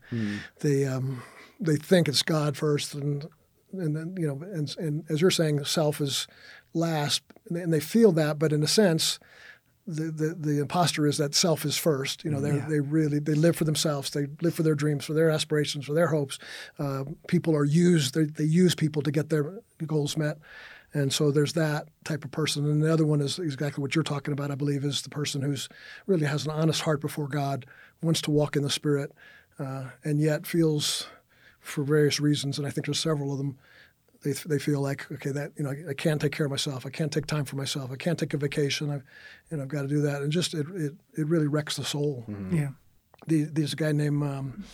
they 0.60 0.86
um, 0.86 1.22
they 1.60 1.76
think 1.76 2.08
it's 2.08 2.22
God 2.22 2.56
first, 2.56 2.94
and 2.94 3.26
and 3.72 3.96
then 3.96 4.14
you 4.18 4.26
know, 4.26 4.40
and, 4.42 4.74
and 4.78 5.04
as 5.08 5.20
you're 5.20 5.30
saying, 5.30 5.64
self 5.64 6.00
is 6.00 6.26
last, 6.74 7.22
and 7.50 7.72
they, 7.72 7.80
feel 7.80 8.12
that, 8.12 8.38
but 8.38 8.52
in 8.52 8.62
a 8.62 8.68
sense. 8.68 9.18
The, 9.90 10.10
the, 10.10 10.34
the 10.38 10.60
imposter 10.60 11.06
is 11.06 11.16
that 11.16 11.34
self 11.34 11.64
is 11.64 11.78
first. 11.78 12.22
You 12.22 12.30
know, 12.30 12.42
they 12.42 12.58
they 12.68 12.80
really 12.80 13.20
they 13.20 13.32
live 13.32 13.56
for 13.56 13.64
themselves. 13.64 14.10
They 14.10 14.26
live 14.42 14.52
for 14.54 14.62
their 14.62 14.74
dreams, 14.74 15.06
for 15.06 15.14
their 15.14 15.30
aspirations, 15.30 15.86
for 15.86 15.94
their 15.94 16.08
hopes. 16.08 16.38
Uh, 16.78 17.04
people 17.26 17.56
are 17.56 17.64
used. 17.64 18.12
They, 18.12 18.24
they 18.24 18.44
use 18.44 18.74
people 18.74 19.00
to 19.00 19.10
get 19.10 19.30
their 19.30 19.60
goals 19.86 20.14
met. 20.14 20.36
And 20.94 21.12
so 21.12 21.30
there's 21.30 21.52
that 21.52 21.88
type 22.04 22.24
of 22.24 22.30
person. 22.30 22.64
And 22.64 22.82
the 22.82 22.92
other 22.92 23.04
one 23.04 23.20
is 23.20 23.38
exactly 23.38 23.82
what 23.82 23.94
you're 23.94 24.02
talking 24.02 24.32
about, 24.32 24.50
I 24.50 24.54
believe, 24.54 24.84
is 24.84 25.02
the 25.02 25.10
person 25.10 25.42
who's 25.42 25.68
really 26.06 26.26
has 26.26 26.46
an 26.46 26.52
honest 26.52 26.82
heart 26.82 27.00
before 27.00 27.28
God, 27.28 27.66
wants 28.02 28.22
to 28.22 28.30
walk 28.30 28.56
in 28.56 28.62
the 28.62 28.70
Spirit, 28.70 29.12
uh, 29.58 29.90
and 30.02 30.20
yet 30.20 30.46
feels, 30.46 31.06
for 31.60 31.84
various 31.84 32.20
reasons, 32.20 32.58
and 32.58 32.66
I 32.66 32.70
think 32.70 32.86
there's 32.86 32.98
several 32.98 33.32
of 33.32 33.38
them, 33.38 33.58
they, 34.24 34.32
they 34.32 34.58
feel 34.58 34.80
like, 34.80 35.10
okay, 35.12 35.30
that, 35.30 35.52
you 35.56 35.64
know, 35.64 35.70
I, 35.70 35.90
I 35.90 35.94
can't 35.94 36.20
take 36.20 36.32
care 36.32 36.46
of 36.46 36.50
myself. 36.50 36.86
I 36.86 36.90
can't 36.90 37.12
take 37.12 37.26
time 37.26 37.44
for 37.44 37.56
myself. 37.56 37.92
I 37.92 37.96
can't 37.96 38.18
take 38.18 38.34
a 38.34 38.36
vacation. 38.36 38.90
I've, 38.90 39.04
you 39.50 39.56
know, 39.56 39.64
I've 39.64 39.68
got 39.68 39.82
to 39.82 39.88
do 39.88 40.00
that. 40.00 40.22
And 40.22 40.32
just, 40.32 40.54
it, 40.54 40.66
it, 40.74 40.92
it 41.16 41.26
really 41.26 41.46
wrecks 41.46 41.76
the 41.76 41.84
soul. 41.84 42.24
Yeah. 42.50 42.70
The, 43.26 43.44
there's 43.44 43.74
a 43.74 43.76
guy 43.76 43.92
named, 43.92 44.22
um, 44.22 44.64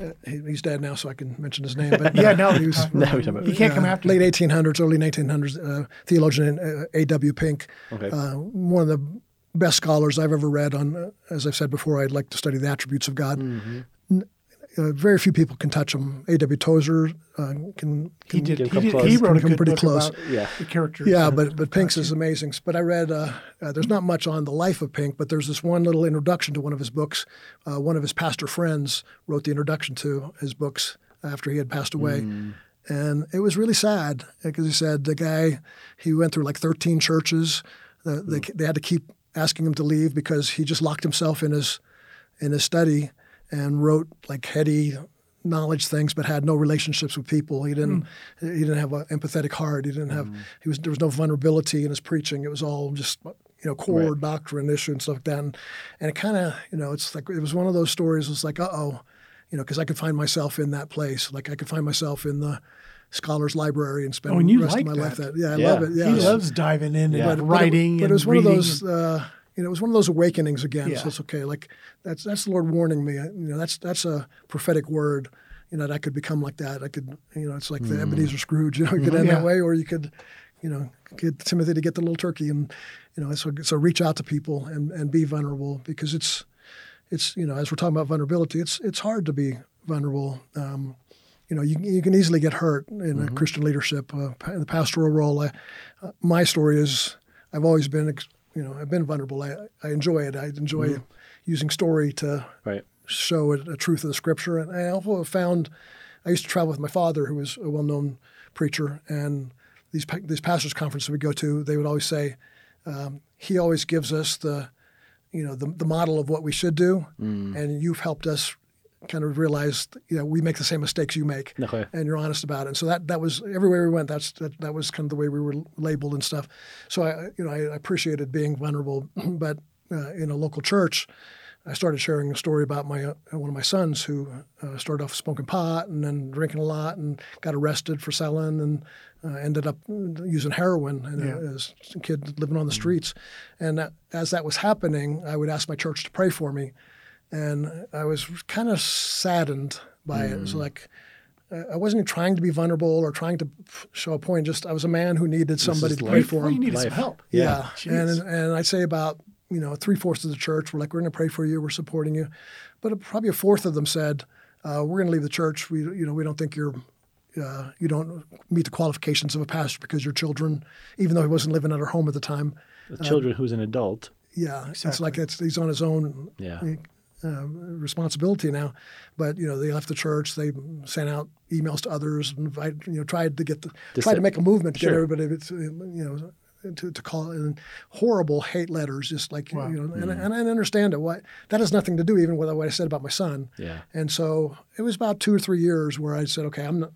uh, 0.00 0.10
he, 0.26 0.40
he's 0.46 0.62
dead 0.62 0.80
now, 0.80 0.94
so 0.94 1.08
I 1.08 1.14
can 1.14 1.34
mention 1.38 1.64
his 1.64 1.76
name. 1.76 1.90
But 1.90 2.14
Yeah, 2.24 2.32
no, 2.32 2.52
he 2.52 2.66
was 2.66 2.78
uh, 2.78 2.88
No, 2.92 3.06
we're 3.12 3.28
about- 3.28 3.46
you 3.46 3.54
can't 3.54 3.74
come 3.74 3.84
uh, 3.84 3.88
after 3.88 4.08
late 4.08 4.20
1800s, 4.20 4.80
early 4.80 4.98
1900s, 4.98 5.58
uh, 5.84 5.86
theologian 6.06 6.58
uh, 6.58 6.84
A.W. 6.94 7.32
Pink. 7.32 7.66
Okay. 7.92 8.10
Uh, 8.10 8.34
one 8.34 8.82
of 8.82 8.88
the 8.88 9.00
best 9.54 9.76
scholars 9.76 10.18
I've 10.18 10.32
ever 10.32 10.48
read 10.50 10.74
on, 10.74 10.96
uh, 10.96 11.10
as 11.30 11.46
I've 11.46 11.54
said 11.56 11.70
before, 11.70 12.02
I'd 12.02 12.10
like 12.10 12.30
to 12.30 12.38
study 12.38 12.58
the 12.58 12.68
attributes 12.68 13.06
of 13.08 13.14
God. 13.14 13.38
Mm-hmm. 13.40 13.80
N- 14.76 14.84
Uh, 14.88 14.92
very 14.92 15.18
few 15.18 15.32
people 15.32 15.56
can 15.56 15.70
touch 15.70 15.94
him. 15.94 16.24
A.W. 16.28 16.56
Tozer 16.56 17.08
uh, 17.38 17.54
can, 17.76 18.10
He 18.26 18.40
did. 18.40 18.58
Get 18.58 18.66
He, 18.66 18.70
come 18.70 18.82
did, 18.82 18.90
close. 18.92 19.04
he 19.06 19.16
wrote 19.16 19.36
a 19.36 19.40
good 19.40 19.56
pretty 19.56 19.72
book 19.72 19.78
close. 19.80 20.08
about 20.08 20.28
Yeah. 20.28 20.48
the 20.58 20.64
characters. 20.64 21.06
Yeah, 21.06 21.30
but 21.30 21.54
but 21.56 21.70
Pink's 21.70 21.96
is 21.96 22.10
amazing. 22.12 22.52
But 22.64 22.74
I 22.76 22.80
read 22.80 23.10
uh, 23.10 23.32
uh, 23.62 23.72
there's 23.72 23.88
not 23.88 24.02
much 24.02 24.26
on 24.26 24.44
the 24.44 24.52
life 24.52 24.82
of 24.82 24.92
Pink, 24.92 25.16
but 25.16 25.28
there's 25.28 25.46
this 25.46 25.62
one 25.62 25.82
little 25.84 26.04
introduction 26.04 26.54
to 26.54 26.60
one 26.60 26.72
of 26.72 26.78
his 26.78 26.90
books. 26.90 27.24
Uh, 27.66 27.80
one 27.80 27.96
of 27.96 28.02
his 28.02 28.12
pastor 28.12 28.46
friends 28.46 29.04
wrote 29.26 29.44
the 29.44 29.50
introduction 29.50 29.94
to 29.96 30.32
his 30.40 30.54
books 30.54 30.96
after 31.22 31.50
he 31.50 31.58
had 31.58 31.70
passed 31.70 31.94
away, 31.94 32.18
and 32.88 33.26
it 33.32 33.40
was 33.40 33.56
really 33.56 33.74
sad 33.74 34.24
because 34.42 34.66
he 34.66 34.72
said 34.72 35.04
the 35.04 35.14
guy 35.14 35.60
he 35.96 36.12
went 36.12 36.32
through 36.34 36.44
like 36.44 36.58
13 36.58 37.00
churches. 37.00 37.62
Uh, 38.04 38.20
they 38.26 38.40
they 38.54 38.66
had 38.66 38.74
to 38.74 38.80
keep 38.80 39.10
asking 39.34 39.66
him 39.66 39.74
to 39.74 39.82
leave 39.82 40.14
because 40.14 40.50
he 40.50 40.64
just 40.64 40.82
locked 40.82 41.02
himself 41.02 41.42
in 41.42 41.52
his 41.52 41.80
in 42.40 42.52
his 42.52 42.64
study 42.64 43.10
and 43.58 43.82
wrote 43.84 44.08
like 44.28 44.44
heady 44.46 44.94
knowledge 45.46 45.86
things, 45.88 46.14
but 46.14 46.24
had 46.24 46.44
no 46.44 46.54
relationships 46.54 47.16
with 47.16 47.26
people. 47.26 47.64
He 47.64 47.74
didn't. 47.74 48.06
He 48.40 48.46
didn't 48.60 48.78
have 48.78 48.92
an 48.92 49.04
empathetic 49.10 49.52
heart. 49.52 49.84
He 49.84 49.92
didn't 49.92 50.10
have. 50.10 50.28
He 50.62 50.68
was 50.68 50.78
there 50.78 50.90
was 50.90 51.00
no 51.00 51.08
vulnerability 51.08 51.84
in 51.84 51.90
his 51.90 52.00
preaching. 52.00 52.44
It 52.44 52.50
was 52.50 52.62
all 52.62 52.92
just 52.92 53.18
you 53.24 53.34
know 53.70 53.74
core 53.74 54.12
Right. 54.12 54.20
doctrine 54.20 54.68
issue 54.70 54.92
and 54.92 55.02
stuff 55.02 55.16
like 55.16 55.24
that. 55.24 55.38
And, 55.38 55.56
and 56.00 56.08
it 56.10 56.14
kind 56.14 56.36
of 56.36 56.54
you 56.72 56.78
know 56.78 56.92
it's 56.92 57.14
like 57.14 57.28
it 57.28 57.40
was 57.40 57.54
one 57.54 57.66
of 57.66 57.74
those 57.74 57.90
stories. 57.90 58.28
It's 58.30 58.44
like 58.44 58.58
uh 58.58 58.68
oh, 58.72 59.00
you 59.50 59.58
know, 59.58 59.64
because 59.64 59.78
I 59.78 59.84
could 59.84 59.98
find 59.98 60.16
myself 60.16 60.58
in 60.58 60.70
that 60.72 60.88
place. 60.88 61.32
Like 61.32 61.50
I 61.50 61.54
could 61.54 61.68
find 61.68 61.84
myself 61.84 62.24
in 62.24 62.40
the 62.40 62.60
scholars 63.10 63.54
library 63.54 64.04
and 64.06 64.14
spend 64.14 64.34
Oh, 64.34 64.38
and 64.38 64.48
the 64.48 64.52
you 64.54 64.62
rest 64.62 64.74
like 64.76 64.86
of 64.86 64.96
my 64.96 65.02
life 65.04 65.16
that. 65.18 65.36
there. 65.36 65.50
Yeah, 65.50 65.54
I 65.54 65.58
Yeah. 65.58 65.72
love 65.72 65.82
it. 65.84 65.90
Yeah, 65.94 66.04
He 66.06 66.10
it's- 66.12 66.24
loves 66.24 66.50
diving 66.50 66.94
in 66.96 67.12
Yeah. 67.12 67.18
and 67.18 67.28
But- 67.28 67.36
but 67.36 67.44
it- 67.44 67.46
writing 67.46 67.96
But, 67.98 68.02
it, 68.02 68.04
and 68.06 68.12
was 68.14 68.26
one 68.26 68.36
of 68.38 68.44
those, 68.44 68.82
uh, 68.82 69.24
you 69.56 69.62
know, 69.62 69.68
it 69.68 69.70
was 69.70 69.80
one 69.80 69.90
of 69.90 69.94
those 69.94 70.08
awakenings 70.08 70.64
again. 70.64 70.90
Yeah. 70.90 70.98
So 70.98 71.08
it's 71.08 71.20
okay. 71.20 71.44
Like 71.44 71.68
that's 72.02 72.24
that's 72.24 72.44
the 72.44 72.50
Lord 72.50 72.70
warning 72.70 73.04
me. 73.04 73.14
You 73.14 73.30
know, 73.34 73.58
that's 73.58 73.78
that's 73.78 74.04
a 74.04 74.26
prophetic 74.48 74.88
word. 74.88 75.28
You 75.70 75.78
know, 75.78 75.86
that 75.86 75.92
I 75.94 75.98
could 75.98 76.12
become 76.14 76.40
like 76.42 76.58
that. 76.58 76.82
I 76.82 76.88
could, 76.88 77.16
you 77.34 77.48
know, 77.48 77.56
it's 77.56 77.70
like 77.70 77.82
the 77.82 78.00
Ebenezer 78.00 78.38
Scrooge. 78.38 78.78
You 78.78 78.84
know, 78.86 78.94
you 78.94 79.02
could 79.02 79.14
end 79.14 79.26
Yeah. 79.26 79.36
that 79.36 79.44
way, 79.44 79.60
or 79.60 79.74
you 79.74 79.84
could, 79.84 80.12
you 80.60 80.68
know, 80.68 80.90
get 81.16 81.38
Timothy 81.40 81.74
to 81.74 81.80
get 81.80 81.94
the 81.94 82.00
little 82.00 82.16
turkey, 82.16 82.48
and 82.48 82.72
you 83.16 83.24
know, 83.24 83.34
so 83.34 83.50
so 83.62 83.76
reach 83.76 84.00
out 84.00 84.16
to 84.16 84.22
people 84.22 84.66
and 84.66 84.90
and 84.92 85.10
be 85.10 85.24
vulnerable 85.24 85.80
because 85.84 86.14
it's 86.14 86.44
it's 87.10 87.36
you 87.36 87.46
know, 87.46 87.54
as 87.54 87.70
we're 87.72 87.76
talking 87.76 87.96
about 87.96 88.06
vulnerability, 88.06 88.60
it's 88.60 88.78
it's 88.80 89.00
hard 89.00 89.26
to 89.26 89.32
be 89.32 89.58
vulnerable. 89.86 90.40
Um, 90.54 90.96
you 91.48 91.56
know, 91.56 91.62
you, 91.62 91.76
you 91.80 92.00
can 92.02 92.14
easily 92.14 92.40
get 92.40 92.54
hurt 92.54 92.88
in 92.88 93.20
a 93.22 93.30
Christian 93.30 93.62
leadership, 93.64 94.14
uh, 94.14 94.30
in 94.52 94.60
the 94.60 94.66
pastoral 94.66 95.10
role. 95.10 95.42
I, 95.42 95.50
uh, 96.02 96.12
my 96.22 96.42
story 96.42 96.80
is 96.80 97.16
I've 97.52 97.64
always 97.66 97.86
been, 97.86 98.08
ex- 98.08 98.28
you 98.54 98.62
know, 98.62 98.74
I've 98.80 98.90
been 98.90 99.04
vulnerable. 99.04 99.42
I, 99.42 99.56
I 99.82 99.90
enjoy 99.90 100.20
it. 100.20 100.36
I 100.36 100.46
enjoy 100.46 100.98
using 101.44 101.70
story 101.70 102.12
to 102.14 102.46
Right. 102.64 102.84
show 103.06 103.52
a, 103.52 103.56
a 103.72 103.76
truth 103.76 104.04
of 104.04 104.08
the 104.08 104.14
scripture. 104.14 104.58
And 104.58 104.74
I 104.74 104.88
also 104.88 105.18
have 105.18 105.28
found, 105.28 105.68
I 106.24 106.30
used 106.30 106.44
to 106.44 106.48
travel 106.48 106.68
with 106.70 106.80
my 106.80 106.88
father, 106.88 107.26
who 107.26 107.34
was 107.34 107.56
a 107.56 107.68
well-known 107.68 108.18
preacher, 108.54 109.00
and 109.08 109.52
these 109.92 110.06
these 110.22 110.40
pastors' 110.40 110.72
conferences 110.74 111.10
we 111.10 111.18
go 111.18 111.32
to, 111.32 111.62
they 111.64 111.76
would 111.76 111.86
always 111.86 112.06
say, 112.06 112.36
um, 112.86 113.20
he 113.36 113.58
always 113.58 113.84
gives 113.84 114.12
us 114.12 114.36
the, 114.36 114.68
you 115.32 115.44
know, 115.44 115.54
the, 115.54 115.66
the 115.66 115.84
model 115.84 116.18
of 116.18 116.28
what 116.28 116.42
we 116.42 116.52
should 116.52 116.74
do, 116.74 117.06
and 117.18 117.82
you've 117.82 118.00
helped 118.00 118.26
us 118.26 118.56
kind 119.08 119.24
of 119.24 119.38
realize, 119.38 119.88
you 120.08 120.16
know, 120.18 120.24
we 120.24 120.40
make 120.40 120.56
the 120.58 120.64
same 120.64 120.80
mistakes 120.80 121.16
you 121.16 121.24
make, 121.24 121.54
Okay. 121.60 121.86
and 121.92 122.06
you're 122.06 122.16
honest 122.16 122.44
about 122.44 122.66
it. 122.66 122.68
And 122.68 122.76
so 122.76 122.86
that 122.86 123.06
that 123.08 123.20
was 123.20 123.42
everywhere 123.54 123.88
we 123.88 123.94
went. 123.94 124.08
That's 124.08 124.32
that, 124.32 124.58
that 124.60 124.74
was 124.74 124.90
kind 124.90 125.06
of 125.06 125.10
the 125.10 125.16
way 125.16 125.28
we 125.28 125.40
were 125.40 125.54
labeled 125.76 126.14
and 126.14 126.22
stuff. 126.24 126.48
So 126.88 127.02
I, 127.04 127.28
you 127.36 127.44
know, 127.44 127.50
I, 127.50 127.72
I 127.72 127.76
appreciated 127.76 128.32
being 128.32 128.56
vulnerable, 128.56 129.08
but 129.16 129.58
uh, 129.90 130.12
in 130.14 130.30
a 130.30 130.36
local 130.36 130.62
church. 130.62 131.06
I 131.66 131.72
started 131.72 131.96
sharing 131.98 132.30
a 132.30 132.36
story 132.36 132.62
about 132.62 132.86
my 132.86 133.04
uh, 133.04 133.14
one 133.30 133.48
of 133.48 133.54
my 133.54 133.62
sons 133.62 134.04
who 134.04 134.28
uh, 134.62 134.76
started 134.76 135.02
off 135.02 135.14
smoking 135.14 135.46
pot 135.46 135.88
and 135.88 136.04
then 136.04 136.30
drinking 136.30 136.60
a 136.60 136.62
lot 136.62 136.98
and 136.98 137.18
got 137.40 137.54
arrested 137.54 138.02
for 138.02 138.12
selling 138.12 138.60
and 138.60 138.82
uh, 139.24 139.38
ended 139.38 139.66
up 139.66 139.78
using 139.88 140.50
heroin 140.50 141.06
and, 141.06 141.24
Yeah. 141.26 141.36
uh, 141.36 141.54
as 141.54 141.74
a 141.96 142.00
kid 142.00 142.38
living 142.38 142.58
on 142.58 142.66
the 142.66 142.72
streets. 142.72 143.14
And 143.58 143.78
that, 143.78 143.94
as 144.12 144.28
that 144.30 144.44
was 144.44 144.58
happening, 144.58 145.22
I 145.26 145.38
would 145.38 145.48
ask 145.48 145.66
my 145.66 145.74
church 145.74 146.04
to 146.04 146.10
pray 146.10 146.28
for 146.28 146.52
me, 146.52 146.72
and 147.34 147.86
I 147.92 148.04
was 148.04 148.26
kind 148.46 148.68
of 148.68 148.80
saddened 148.80 149.80
by 150.06 150.24
it. 150.26 150.32
It 150.32 150.40
was 150.40 150.54
like. 150.54 150.88
uh, 151.52 151.62
I 151.74 151.76
wasn't 151.76 152.06
trying 152.08 152.36
to 152.36 152.42
be 152.42 152.50
vulnerable 152.50 152.88
or 153.04 153.10
trying 153.12 153.38
to 153.38 153.48
show 153.92 154.12
a 154.14 154.18
point. 154.18 154.46
Just 154.46 154.66
I 154.66 154.72
was 154.72 154.84
a 154.84 154.88
man 154.88 155.16
who 155.16 155.26
needed 155.28 155.60
somebody 155.60 155.92
is 155.94 155.98
to 155.98 156.04
pray 156.04 156.20
life. 156.20 156.28
for 156.28 156.36
Well, 156.40 156.46
him. 156.48 156.54
you 156.54 156.60
needed 156.60 156.78
some 156.80 156.90
help. 156.90 157.22
Yeah, 157.30 157.68
Jeez. 157.76 157.92
and 157.92 158.28
and 158.28 158.54
I'd 158.56 158.66
say 158.66 158.82
about 158.82 159.20
you 159.50 159.60
know 159.60 159.74
three 159.76 159.96
fourths 159.96 160.24
of 160.24 160.30
the 160.30 160.36
church 160.48 160.72
were 160.72 160.80
like, 160.80 160.92
we're 160.94 161.00
going 161.00 161.12
to 161.12 161.16
pray 161.16 161.28
for 161.28 161.44
you, 161.44 161.60
we're 161.60 161.68
supporting 161.82 162.14
you, 162.14 162.28
but 162.80 162.98
probably 163.00 163.28
a 163.28 163.32
fourth 163.44 163.64
of 163.66 163.74
them 163.74 163.86
said, 163.86 164.24
uh, 164.64 164.82
we're 164.86 164.98
going 165.00 165.06
to 165.08 165.12
leave 165.12 165.22
the 165.22 165.28
church. 165.42 165.70
We 165.70 165.80
you 165.80 166.06
know 166.06 166.14
we 166.14 166.24
don't 166.24 166.38
think 166.38 166.56
you're. 166.56 166.74
Uh, 167.36 167.70
you 167.80 167.88
don't 167.88 168.22
meet 168.48 168.64
the 168.64 168.70
qualifications 168.70 169.34
of 169.34 169.40
a 169.42 169.46
pastor 169.46 169.80
because 169.80 170.04
your 170.04 170.14
children, 170.14 170.64
even 170.98 171.16
though 171.16 171.22
he 171.22 171.26
wasn't 171.36 171.52
living 171.52 171.72
at 171.72 171.80
our 171.80 171.86
home 171.86 172.06
at 172.06 172.14
the 172.14 172.20
time, 172.20 172.54
The 172.88 173.02
children 173.02 173.34
who's 173.34 173.50
an 173.50 173.58
adult. 173.58 174.10
yeah, 174.34 174.68
it's 174.70 175.00
like 175.00 175.18
it's, 175.18 175.40
he's 175.40 175.58
on 175.58 175.66
his 175.66 175.82
own 175.82 176.30
Yeah. 176.38 176.60
Uh, 177.24 177.46
responsibility 177.46 178.50
now. 178.50 178.72
But 179.16 179.38
you 179.38 179.46
know, 179.46 179.58
they 179.58 179.72
left 179.72 179.88
the 179.88 179.94
church. 179.94 180.34
They 180.34 180.52
sent 180.84 181.08
out 181.08 181.28
emails 181.50 181.80
to 181.82 181.90
others, 181.90 182.34
and 182.36 182.46
invite, 182.46 182.74
you 182.86 182.94
know, 182.94 183.04
tried 183.04 183.36
to 183.38 183.44
get 183.44 183.62
the 183.62 183.70
Dis- 183.94 184.04
tried 184.04 184.14
to 184.14 184.20
make 184.20 184.36
a 184.36 184.40
movement 184.42 184.76
to 184.76 184.80
Sure. 184.80 184.90
get 185.06 185.20
everybody, 185.20 185.36
to, 185.46 185.54
you 185.62 186.04
know, 186.04 186.32
to, 186.74 186.90
to 186.90 187.02
call 187.02 187.30
it 187.30 187.36
and 187.36 187.60
horrible 187.90 188.40
hate 188.40 188.70
letters, 188.70 189.08
just 189.10 189.32
like 189.32 189.50
Wow. 189.52 189.68
you 189.68 189.76
know. 189.86 189.94
And, 189.94 190.10
and 190.10 190.32
I 190.34 190.38
understand 190.40 190.94
it. 190.94 191.00
What 191.00 191.20
that 191.50 191.60
has 191.60 191.72
nothing 191.72 191.96
to 191.98 192.04
do 192.04 192.16
even 192.18 192.36
with 192.36 192.50
what 192.52 192.66
I 192.66 192.70
said 192.70 192.86
about 192.86 193.02
my 193.02 193.10
son. 193.10 193.50
Yeah. 193.58 193.80
And 193.92 194.10
so 194.10 194.56
it 194.78 194.82
was 194.82 194.96
about 194.96 195.20
two 195.20 195.34
or 195.34 195.38
three 195.38 195.60
years 195.60 195.98
where 195.98 196.14
I 196.16 196.24
said, 196.24 196.44
okay, 196.46 196.64
I'm 196.64 196.80
not. 196.80 196.92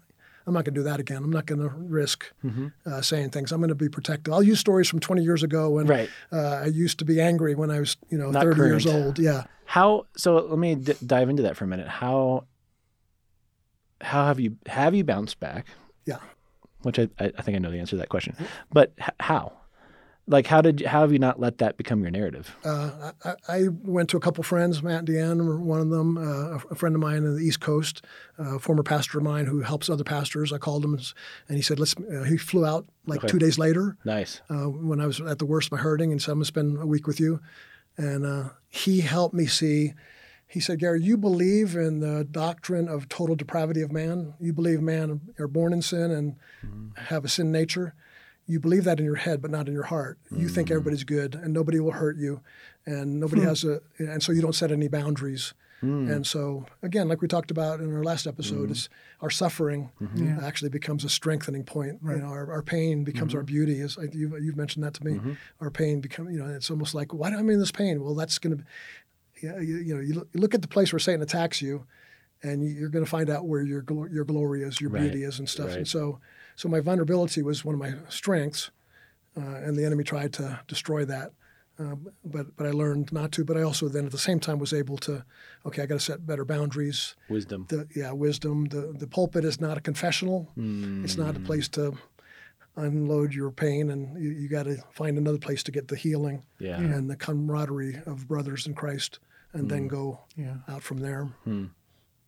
I'm 0.48 0.54
not 0.54 0.64
going 0.64 0.74
to 0.74 0.80
do 0.80 0.84
that 0.84 0.98
again. 0.98 1.18
I'm 1.18 1.30
not 1.30 1.44
going 1.46 1.60
to 1.60 1.68
risk 1.68 2.24
Mm-hmm. 2.44 2.68
uh, 2.86 3.02
saying 3.02 3.30
things. 3.30 3.52
I'm 3.52 3.60
going 3.60 3.68
to 3.68 3.74
be 3.74 3.88
protected. 3.90 4.32
I'll 4.32 4.42
use 4.42 4.58
stories 4.58 4.88
from 4.88 4.98
20 4.98 5.22
years 5.22 5.42
ago 5.42 5.70
when 5.70 5.86
Right. 5.86 6.08
uh, 6.32 6.62
I 6.64 6.66
used 6.66 6.98
to 7.00 7.04
be 7.04 7.20
angry 7.20 7.54
when 7.54 7.70
I 7.70 7.80
was, 7.80 7.96
you 8.08 8.16
know, 8.18 8.30
Not 8.30 8.42
30 8.44 8.60
years 8.62 8.86
old. 8.86 9.18
Yeah. 9.18 9.44
How? 9.66 10.06
So 10.16 10.36
let 10.36 10.58
me 10.58 10.74
d- 10.76 10.94
dive 11.06 11.28
into 11.28 11.42
that 11.42 11.56
for 11.56 11.64
a 11.64 11.68
minute. 11.68 11.86
How? 11.86 12.44
How 14.00 14.26
have 14.26 14.40
you 14.40 14.56
have 14.66 14.94
you 14.94 15.04
bounced 15.04 15.38
back? 15.40 15.66
Yeah. 16.06 16.18
Which 16.82 16.98
I 16.98 17.08
I 17.18 17.32
I 17.36 17.42
think 17.42 17.56
I 17.56 17.58
know 17.58 17.70
the 17.70 17.78
answer 17.78 17.90
to 17.90 17.96
that 17.98 18.08
question, 18.08 18.34
but 18.72 18.92
h- 19.00 19.08
how? 19.20 19.52
Like 20.30 20.46
how 20.46 20.60
did 20.60 20.80
you, 20.82 20.88
how 20.88 21.00
have 21.00 21.12
you 21.12 21.18
not 21.18 21.40
let 21.40 21.58
that 21.58 21.76
become 21.76 22.02
your 22.02 22.10
narrative? 22.10 22.54
Uh, 22.64 23.12
I, 23.24 23.34
I 23.48 23.68
went 23.82 24.10
to 24.10 24.16
a 24.16 24.20
couple 24.20 24.44
friends. 24.44 24.82
Matt 24.82 25.00
and 25.00 25.08
Deanne 25.08 25.46
were 25.46 25.58
one 25.58 25.80
of 25.80 25.88
them. 25.90 26.18
Uh, 26.18 26.58
a 26.70 26.74
friend 26.74 26.94
of 26.94 27.00
mine 27.00 27.24
in 27.24 27.34
the 27.34 27.42
East 27.42 27.60
Coast, 27.60 28.04
uh, 28.38 28.56
a 28.56 28.58
former 28.58 28.82
pastor 28.82 29.18
of 29.18 29.24
mine 29.24 29.46
who 29.46 29.62
helps 29.62 29.88
other 29.88 30.04
pastors. 30.04 30.52
I 30.52 30.58
called 30.58 30.84
him 30.84 30.94
and 31.48 31.56
he 31.56 31.62
said, 31.62 31.78
"Let's." 31.80 31.94
Uh, 31.96 32.24
he 32.24 32.36
flew 32.36 32.66
out 32.66 32.86
like 33.06 33.20
Okay. 33.20 33.28
two 33.28 33.38
days 33.38 33.58
later 33.58 33.96
Nice. 34.04 34.42
uh, 34.50 34.68
when 34.68 35.00
I 35.00 35.06
was 35.06 35.20
at 35.20 35.38
the 35.38 35.46
worst 35.46 35.68
of 35.68 35.72
my 35.72 35.78
hurting, 35.78 36.12
and 36.12 36.20
said, 36.20 36.32
"I'm 36.32 36.40
to 36.40 36.44
spend 36.44 36.78
a 36.78 36.86
week 36.86 37.06
with 37.06 37.18
you." 37.20 37.40
and 37.96 38.24
uh, 38.24 38.50
he 38.68 39.00
helped 39.00 39.34
me 39.34 39.46
see. 39.46 39.92
He 40.46 40.60
said, 40.60 40.78
Gary, 40.78 41.02
you 41.02 41.16
believe 41.16 41.74
in 41.74 41.98
the 41.98 42.24
doctrine 42.24 42.88
of 42.88 43.08
total 43.08 43.34
depravity 43.34 43.82
of 43.82 43.90
man. 43.90 44.34
You 44.38 44.52
believe 44.52 44.80
man 44.80 45.20
are 45.38 45.48
born 45.48 45.72
in 45.72 45.82
sin 45.82 46.10
and 46.12 46.36
have 46.96 47.24
a 47.24 47.28
sin 47.28 47.50
nature. 47.50 47.94
You 48.48 48.58
believe 48.58 48.84
that 48.84 48.98
in 48.98 49.04
your 49.04 49.14
head, 49.14 49.40
but 49.40 49.50
not 49.50 49.68
in 49.68 49.74
your 49.74 49.84
heart. 49.84 50.18
You 50.34 50.48
think 50.48 50.68
mm. 50.68 50.72
everybody's 50.72 51.04
good 51.04 51.36
and 51.36 51.52
nobody 51.52 51.78
will 51.78 51.92
hurt 51.92 52.16
you, 52.16 52.40
and 52.86 53.20
nobody 53.20 53.42
hmm. 53.42 53.48
has 53.48 53.62
a, 53.62 53.80
and 53.98 54.22
so 54.22 54.32
you 54.32 54.40
don't 54.40 54.54
set 54.54 54.72
any 54.72 54.88
boundaries. 54.88 55.52
Hmm. 55.80 56.10
And 56.10 56.26
so, 56.26 56.66
again, 56.82 57.06
like 57.08 57.22
we 57.22 57.28
talked 57.28 57.52
about 57.52 57.78
in 57.78 57.94
our 57.94 58.02
last 58.02 58.26
episode, 58.26 58.64
mm-hmm. 58.64 58.72
is 58.72 58.88
our 59.20 59.30
suffering 59.30 59.90
mm-hmm. 60.00 60.26
Yeah. 60.26 60.46
actually 60.46 60.70
becomes 60.70 61.04
a 61.04 61.08
strengthening 61.08 61.62
point. 61.62 62.00
You 62.02 62.16
know, 62.16 62.26
our, 62.26 62.50
our 62.50 62.62
pain 62.62 63.04
becomes 63.04 63.32
our 63.34 63.42
mm-hmm. 63.42 63.46
beauty. 63.46 63.80
Is 63.80 63.96
like 63.96 64.12
you've, 64.12 64.32
you've 64.42 64.56
mentioned 64.56 64.82
that 64.84 64.94
to 64.94 65.04
me. 65.04 65.36
Our 65.60 65.70
pain 65.70 66.00
become, 66.00 66.28
you 66.30 66.38
know, 66.38 66.46
it's 66.46 66.70
almost 66.70 66.94
like, 66.94 67.14
why 67.14 67.30
do 67.30 67.36
I 67.36 67.42
mean 67.42 67.60
this 67.60 67.70
pain? 67.70 68.02
Well, 68.02 68.16
that's 68.16 68.38
going 68.38 68.58
to, 68.58 68.64
yeah, 69.40 69.60
you, 69.60 69.76
you 69.76 69.94
know, 69.94 70.00
you 70.00 70.14
look, 70.14 70.28
you 70.32 70.40
look 70.40 70.54
at 70.54 70.62
the 70.62 70.68
place 70.68 70.92
where 70.92 70.98
Satan 70.98 71.22
attacks 71.22 71.62
you, 71.62 71.86
and 72.42 72.64
you- 72.64 72.74
you're 72.74 72.88
going 72.88 73.04
to 73.04 73.10
find 73.10 73.30
out 73.30 73.46
where 73.46 73.62
your 73.62 73.82
glo- 73.82 74.08
your 74.10 74.24
glory 74.24 74.62
is, 74.62 74.80
your 74.80 74.90
Right. 74.90 75.02
beauty 75.02 75.22
is, 75.22 75.38
and 75.38 75.48
stuff. 75.48 75.68
Right. 75.68 75.78
And 75.78 75.88
so, 75.88 76.18
so 76.58 76.68
my 76.68 76.80
vulnerability 76.80 77.42
was 77.42 77.64
one 77.64 77.74
of 77.76 77.80
my 77.86 77.92
strengths, 78.08 78.70
uh, 79.36 79.40
and 79.64 79.76
the 79.76 79.84
enemy 79.88 80.04
tried 80.04 80.32
to 80.34 80.46
destroy 80.66 81.04
that. 81.04 81.30
Um, 81.80 82.08
but 82.24 82.46
but 82.56 82.66
I 82.66 82.72
learned 82.82 83.12
not 83.12 83.30
to. 83.32 83.44
But 83.44 83.56
I 83.56 83.62
also 83.62 83.88
then 83.88 84.06
at 84.06 84.12
the 84.12 84.18
same 84.28 84.40
time 84.40 84.58
was 84.58 84.72
able 84.72 84.98
to, 84.98 85.24
okay, 85.66 85.82
I 85.82 85.86
got 85.86 85.94
to 86.00 86.04
set 86.10 86.26
better 86.26 86.44
boundaries. 86.44 87.14
Wisdom. 87.28 87.66
The 87.68 87.86
yeah, 87.94 88.10
wisdom. 88.12 88.64
The 88.74 88.82
the 88.98 89.06
pulpit 89.06 89.44
is 89.44 89.60
not 89.60 89.78
a 89.78 89.80
confessional. 89.80 90.38
It's 91.04 91.16
not 91.16 91.36
a 91.36 91.40
place 91.40 91.68
to 91.78 91.96
unload 92.76 93.32
your 93.34 93.50
pain, 93.50 93.90
and 93.90 94.20
you, 94.22 94.30
you 94.30 94.48
got 94.48 94.64
to 94.64 94.76
find 94.92 95.18
another 95.18 95.38
place 95.38 95.62
to 95.64 95.72
get 95.72 95.88
the 95.88 95.96
healing 95.96 96.42
Yeah. 96.58 96.78
and 96.80 97.08
the 97.10 97.16
camaraderie 97.16 98.00
of 98.06 98.26
brothers 98.28 98.66
in 98.66 98.74
Christ, 98.74 99.18
and 99.52 99.70
then 99.70 99.88
go 99.88 100.20
Yeah. 100.36 100.58
out 100.68 100.82
from 100.82 100.98
there. 100.98 101.24
Hmm. 101.44 101.66